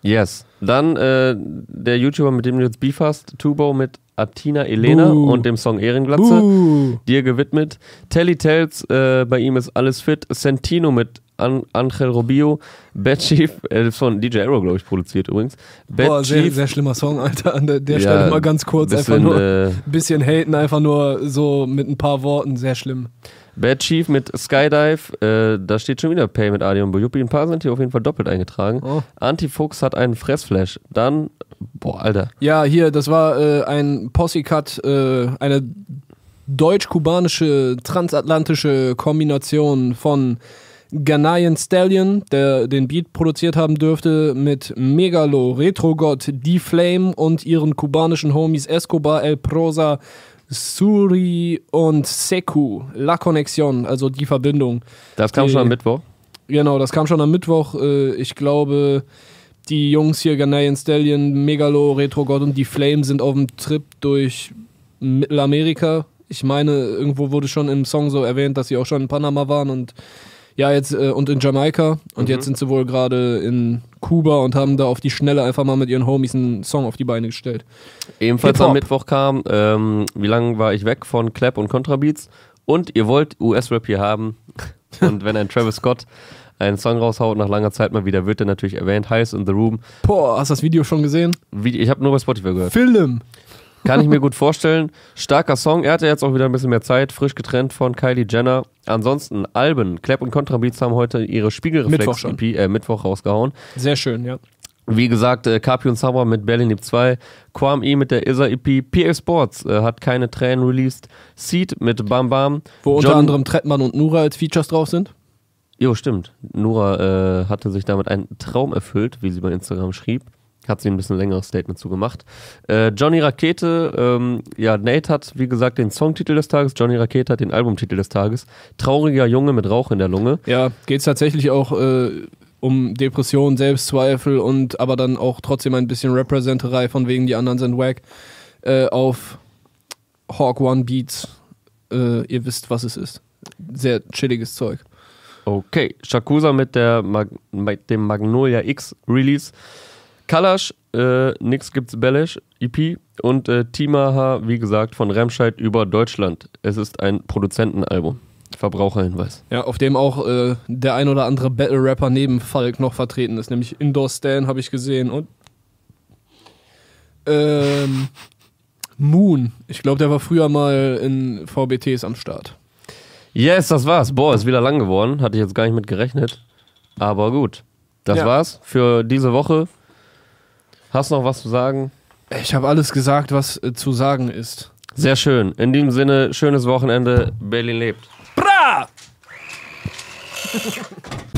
Yes. 0.02 0.46
Dann 0.62 0.96
äh, 0.96 1.36
der 1.38 1.98
YouTuber, 1.98 2.32
mit 2.32 2.46
dem 2.46 2.58
du 2.58 2.66
jetzt 2.66 2.80
Beef 2.80 3.00
hast, 3.00 3.36
Tubo 3.38 3.74
mit 3.74 4.00
Atina 4.16 4.66
Elena 4.66 5.10
Buh. 5.10 5.32
und 5.32 5.46
dem 5.46 5.58
Song 5.58 5.80
Ehrenglatze. 5.80 6.42
Uh. 6.42 6.98
dir 7.08 7.24
gewidmet. 7.24 7.80
Telly 8.10 8.36
Tells, 8.36 8.84
äh, 8.90 9.26
bei 9.26 9.40
ihm 9.40 9.56
ist 9.56 9.70
alles 9.76 10.02
fit. 10.02 10.26
Sentino 10.30 10.92
mit 10.92 11.22
An 11.38 11.64
Angel 11.72 12.10
Robio. 12.10 12.60
Bad 12.94 13.20
Chief, 13.20 13.52
äh, 13.70 13.92
von 13.92 14.20
DJ 14.20 14.42
Arrow, 14.42 14.62
glaube 14.62 14.78
ich, 14.78 14.86
produziert 14.86 15.30
übrigens. 15.30 15.56
Bad 15.88 16.08
Boah, 16.08 16.24
sehr, 16.24 16.44
Chief, 16.44 16.54
sehr 16.56 16.68
schlimmer 16.68 16.94
Song, 16.94 17.20
Alter. 17.20 17.56
An 17.56 17.66
der, 17.66 17.80
der 17.80 18.00
Ja, 18.00 18.02
Stelle 18.02 18.30
mal 18.30 18.42
ganz 18.42 18.66
kurz 18.66 18.92
bisschen, 18.92 19.14
einfach 19.14 19.24
nur 19.24 19.40
äh, 19.42 19.68
ein 19.68 19.84
bisschen 19.86 20.22
haten, 20.22 20.54
einfach 20.56 20.82
nur 20.82 21.30
so 21.30 21.66
mit 21.66 21.88
ein 21.88 21.98
paar 21.98 22.22
Worten. 22.24 22.58
Sehr 22.58 22.76
schlimm. 22.76 23.08
Bad 23.60 23.80
Chief 23.80 24.08
mit 24.08 24.32
Skydive, 24.38 25.14
äh, 25.22 25.60
da 25.62 25.80
steht 25.80 26.02
schon 26.02 26.12
wieder 26.12 26.28
Pay 26.28 26.52
mit 26.52 26.64
Adi 26.64 26.82
und 26.82 26.92
Boyupi. 26.92 27.20
Ein 27.20 27.30
paar 27.30 27.48
sind 27.48 27.64
hier 27.64 27.74
auf 27.74 27.80
jeden 27.80 27.92
Fall 27.92 28.02
doppelt 28.02 28.28
eingetragen. 28.28 28.82
Oh. 28.84 29.02
Antifuchs 29.20 29.82
hat 29.82 29.96
einen 29.96 30.16
Fressflash. 30.16 30.80
Dann, 30.90 31.30
boah, 31.74 32.02
Alter. 32.02 32.30
Ja, 32.40 32.64
hier, 32.64 32.92
das 32.92 33.10
war 33.10 33.40
äh, 33.40 33.64
ein 33.64 34.12
Posse-Cut, 34.14 34.84
äh, 34.84 35.28
eine 35.40 35.64
deutsch-kubanische 36.48 37.78
transatlantische 37.84 38.96
Kombination 38.96 39.94
von 39.94 40.38
Ghanaian 40.92 41.56
Stallion, 41.56 42.24
der 42.32 42.68
den 42.68 42.88
Beat 42.88 43.14
produziert 43.14 43.56
haben 43.56 43.76
dürfte, 43.76 44.34
mit 44.34 44.74
Megalo, 44.76 45.52
Retrogott, 45.52 46.30
D-Flame 46.32 47.14
und 47.16 47.46
ihren 47.46 47.76
kubanischen 47.76 48.34
Homies 48.34 48.66
Escobar, 48.66 49.24
El 49.24 49.38
Prosa, 49.38 50.00
Suri 50.50 51.62
und 51.72 52.08
Seku. 52.08 52.82
La 52.96 53.16
Conexión, 53.18 53.86
also 53.86 54.10
die 54.10 54.26
Verbindung. 54.26 54.82
Das 55.16 55.32
kam 55.32 55.48
Die- 55.48 55.54
schon 55.54 55.62
am 55.62 55.68
Mittwoch. 55.68 56.02
Genau, 56.48 56.80
das 56.80 56.92
kam 56.92 57.06
schon 57.06 57.22
am 57.22 57.30
Mittwoch. 57.32 57.76
Äh, 57.76 58.16
ich 58.16 58.34
glaube, 58.36 59.04
die 59.70 59.92
Jungs 59.92 60.20
hier, 60.22 60.36
Ghanaian 60.36 60.76
Stallion, 60.76 61.46
Megalo, 61.46 61.92
Retro 61.94 62.26
God 62.26 62.42
und 62.42 62.58
die 62.58 62.66
Flame 62.66 63.04
sind 63.04 63.22
auf 63.22 63.36
dem 63.36 63.46
Trip 63.56 63.84
durch 64.02 64.52
Mittelamerika. 65.00 66.06
Ich 66.28 66.44
meine, 66.44 66.72
irgendwo 66.72 67.32
wurde 67.32 67.48
schon 67.48 67.70
im 67.70 67.86
Song 67.86 68.10
so 68.10 68.24
erwähnt, 68.24 68.58
dass 68.58 68.68
sie 68.70 68.78
auch 68.78 68.86
schon 68.86 69.04
in 69.04 69.08
Panama 69.08 69.48
waren 69.48 69.70
und 69.70 69.94
ja, 70.60 70.72
jetzt 70.74 70.92
äh, 70.94 71.10
und 71.12 71.30
in 71.30 71.40
Jamaika. 71.40 72.00
Und 72.16 72.26
Mhm. 72.26 72.32
jetzt 72.36 72.44
sind 72.46 72.58
sie 72.58 72.68
wohl 72.68 72.86
gerade 72.86 73.38
in 73.38 73.82
Kuba 74.02 74.40
und 74.40 74.56
haben 74.56 74.76
da 74.76 74.86
auf 74.86 75.00
die 75.00 75.10
Schnelle 75.10 75.42
einfach 75.44 75.64
mal 75.64 75.78
mit 75.78 75.90
ihren 75.90 76.06
Homies 76.06 76.36
einen 76.36 76.64
Song 76.66 76.86
auf 76.86 76.98
die 76.98 77.06
Beine 77.06 77.28
gestellt. 77.28 77.64
Ebenfalls 78.20 78.60
am 78.60 78.74
Mittwoch 78.74 79.06
kam, 79.06 79.42
ähm, 79.50 80.06
wie 80.16 80.28
lange 80.28 80.58
war 80.58 80.74
ich 80.74 80.84
weg 80.84 81.06
von 81.06 81.32
Clap 81.34 81.58
und 81.58 81.70
Contrabeats? 81.70 82.30
Und 82.66 82.92
ihr 82.96 83.08
wollt 83.08 83.38
US-Rap 83.40 83.86
hier 83.86 84.00
haben. 84.00 84.36
Und 85.02 85.24
wenn 85.24 85.38
ein 85.38 85.48
Travis 85.48 85.76
Scott 85.78 86.04
einen 86.60 86.78
Song 86.78 86.98
raushaut, 86.98 87.38
nach 87.38 87.48
langer 87.48 87.72
Zeit 87.72 87.94
mal 87.94 88.04
wieder, 88.06 88.26
wird 88.26 88.42
er 88.42 88.46
natürlich 88.46 88.76
erwähnt. 88.76 89.10
Heiß 89.10 89.32
in 89.34 89.46
the 89.46 89.52
Room. 89.54 89.80
Boah, 90.04 90.40
hast 90.40 90.50
du 90.50 90.54
das 90.54 90.62
Video 90.62 90.84
schon 90.84 91.02
gesehen? 91.04 91.38
Wie, 91.52 91.78
ich 91.78 91.90
habe 91.90 92.04
nur 92.04 92.12
bei 92.12 92.20
Spotify 92.20 92.54
gehört. 92.54 92.74
Film! 92.74 93.22
Kann 93.86 94.02
ich 94.02 94.08
mir 94.08 94.20
gut 94.20 94.36
vorstellen. 94.36 94.92
Starker 95.16 95.56
Song. 95.56 95.84
Er 95.84 95.94
hatte 95.94 96.06
jetzt 96.06 96.24
auch 96.24 96.34
wieder 96.34 96.46
ein 96.46 96.52
bisschen 96.52 96.70
mehr 96.70 96.82
Zeit. 96.82 97.12
Frisch 97.12 97.36
getrennt 97.36 97.74
von 97.74 97.96
Kylie 97.96 98.26
Jenner. 98.30 98.64
Ansonsten 98.86 99.46
Alben. 99.54 100.02
Clap 100.02 100.22
und 100.22 100.32
Contrabeats 100.32 100.82
haben 100.82 100.94
heute 100.94 101.24
ihre 101.24 101.46
Mittwoch 101.48 101.52
Spiegelreflex. 101.52 102.24
EP, 102.26 102.42
äh, 102.56 102.68
Mittwoch 102.68 103.06
rausgehauen. 103.06 103.54
Sehr 103.76 103.96
schön, 103.96 104.24
ja. 104.26 104.38
Wie 104.92 105.08
gesagt, 105.08 105.46
äh, 105.46 105.60
Kapi 105.60 105.88
und 105.88 105.96
Sabra 105.98 106.26
mit 106.26 106.46
Berlin 106.48 106.70
Deep 106.70 106.84
2, 106.84 107.18
Quam 107.54 107.84
E 107.84 107.96
mit 107.96 108.10
der 108.10 108.26
ISA 108.28 108.48
EP, 108.48 108.82
PA 108.82 109.14
Sports 109.14 109.64
äh, 109.66 109.82
hat 109.84 110.02
keine 110.02 110.32
Tränen 110.32 110.66
released, 110.66 111.08
Seed 111.36 111.80
mit 111.80 112.04
Bam 112.10 112.30
Bam. 112.30 112.64
Wo 112.84 112.96
unter 112.96 113.10
John- 113.10 113.18
anderem 113.20 113.44
Trettmann 113.46 113.82
und 113.82 113.94
Nura 113.96 114.22
als 114.22 114.36
Features 114.36 114.68
drauf 114.70 114.90
sind. 114.90 115.14
Jo, 115.78 115.94
stimmt. 115.94 116.34
Nura 116.54 117.42
äh, 117.42 117.46
hatte 117.46 117.70
sich 117.72 117.86
damit 117.86 118.08
einen 118.10 118.28
Traum 118.40 118.74
erfüllt, 118.74 119.20
wie 119.22 119.30
sie 119.30 119.42
bei 119.42 119.52
Instagram 119.52 119.94
schrieb. 119.94 120.24
Hat 120.70 120.82
sie 120.82 120.90
ein 120.90 120.98
bisschen 120.98 121.18
längeres 121.18 121.48
Statement 121.48 121.80
zu 121.80 121.90
gemacht. 121.90 122.24
Äh, 122.70 122.90
Johnny 122.90 123.20
Rakete, 123.20 123.94
ähm, 123.98 124.44
ja, 124.56 124.78
Nate 124.78 125.12
hat, 125.12 125.32
wie 125.36 125.48
gesagt, 125.48 125.80
den 125.80 125.92
Songtitel 125.92 126.36
des 126.36 126.48
Tages, 126.48 126.74
Johnny 126.76 126.96
Rakete 126.96 127.34
hat 127.34 127.40
den 127.40 127.52
Albumtitel 127.52 127.96
des 127.96 128.10
Tages. 128.10 128.46
Trauriger 128.78 129.26
Junge 129.26 129.52
mit 129.52 129.70
Rauch 129.70 129.92
in 129.92 130.00
der 130.00 130.08
Lunge. 130.08 130.40
Ja, 130.46 130.72
geht 130.86 131.00
es 131.00 131.06
tatsächlich 131.06 131.50
auch 131.50 131.72
äh, 131.72 132.28
um 132.60 132.94
Depression, 132.94 133.58
Selbstzweifel 133.58 134.38
und 134.40 134.80
aber 134.80 134.96
dann 134.96 135.18
auch 135.18 135.42
trotzdem 135.42 135.74
ein 135.74 135.88
bisschen 135.88 136.14
Representerei 136.14 136.90
von 136.90 137.08
wegen 137.08 137.26
die 137.26 137.36
anderen 137.36 137.58
sind 137.58 137.78
wack 137.78 138.02
äh, 138.62 138.86
auf 138.88 139.38
Hawk 140.32 140.62
One 140.62 140.84
Beats. 140.84 141.28
Äh, 141.92 142.26
ihr 142.26 142.46
wisst, 142.46 142.70
was 142.70 142.84
es 142.84 142.98
ist. 142.98 143.22
Sehr 143.74 144.08
chilliges 144.10 144.56
Zeug. 144.56 144.80
Okay, 145.46 145.96
Shakusa 146.04 146.54
mit, 146.54 146.76
der 146.76 147.02
Mag 147.02 147.30
mit 147.52 147.90
dem 147.90 148.06
Magnolia 148.06 148.62
X 148.64 148.96
Release. 149.08 149.52
Kalash, 150.30 150.74
äh, 150.94 151.32
nix 151.44 151.72
gibt's 151.74 152.00
Bellish, 152.00 152.40
EP. 152.60 153.00
Und 153.24 153.50
äh, 153.50 153.66
Timaha, 153.66 154.42
wie 154.48 154.60
gesagt, 154.60 154.94
von 154.96 155.10
Remscheid 155.10 155.60
über 155.60 155.86
Deutschland. 155.88 156.48
Es 156.62 156.78
ist 156.78 157.00
ein 157.02 157.24
Produzentenalbum. 157.26 158.20
Verbraucherhinweis. 158.56 159.44
Ja, 159.50 159.64
auf 159.64 159.78
dem 159.80 159.96
auch 159.96 160.26
äh, 160.28 160.56
der 160.68 160.94
ein 160.94 161.08
oder 161.08 161.26
andere 161.26 161.50
Battle-Rapper 161.50 162.10
neben 162.12 162.40
Falk 162.42 162.80
noch 162.80 162.94
vertreten 162.94 163.38
ist, 163.38 163.50
nämlich 163.50 163.80
Indoor 163.82 164.08
Stan 164.10 164.46
habe 164.48 164.60
ich 164.60 164.70
gesehen 164.70 165.10
und 165.10 165.28
ähm, 167.26 168.08
Moon. 168.98 169.52
Ich 169.68 169.82
glaube, 169.82 169.98
der 169.98 170.10
war 170.12 170.20
früher 170.20 170.48
mal 170.48 171.00
in 171.02 171.48
VBTs 171.48 172.04
am 172.04 172.16
Start. 172.16 172.56
Yes, 173.34 173.68
das 173.70 173.86
war's. 173.86 174.14
Boah, 174.14 174.36
ist 174.36 174.46
wieder 174.46 174.62
lang 174.62 174.78
geworden. 174.80 175.22
Hatte 175.22 175.38
ich 175.38 175.42
jetzt 175.42 175.56
gar 175.56 175.64
nicht 175.66 175.76
mit 175.76 175.88
gerechnet. 175.88 176.44
Aber 177.00 177.32
gut. 177.32 177.64
Das 178.04 178.18
Ja. 178.20 178.26
war's 178.26 178.60
für 178.64 179.04
diese 179.04 179.34
Woche. 179.34 179.68
Hast 180.92 181.12
du 181.12 181.16
noch 181.16 181.24
was 181.24 181.42
zu 181.42 181.50
sagen? 181.50 181.92
Ich 182.42 182.56
habe 182.56 182.68
alles 182.68 182.92
gesagt, 182.92 183.32
was 183.32 183.62
äh, 183.62 183.74
zu 183.74 183.92
sagen 183.92 184.30
ist. 184.30 184.72
Sehr 184.96 185.16
schön. 185.16 185.52
In 185.54 185.72
diesem 185.72 185.92
Sinne, 185.92 186.34
schönes 186.34 186.66
Wochenende. 186.66 187.32
Berlin 187.40 187.78
lebt. 187.78 188.10
Bra! 188.36 188.88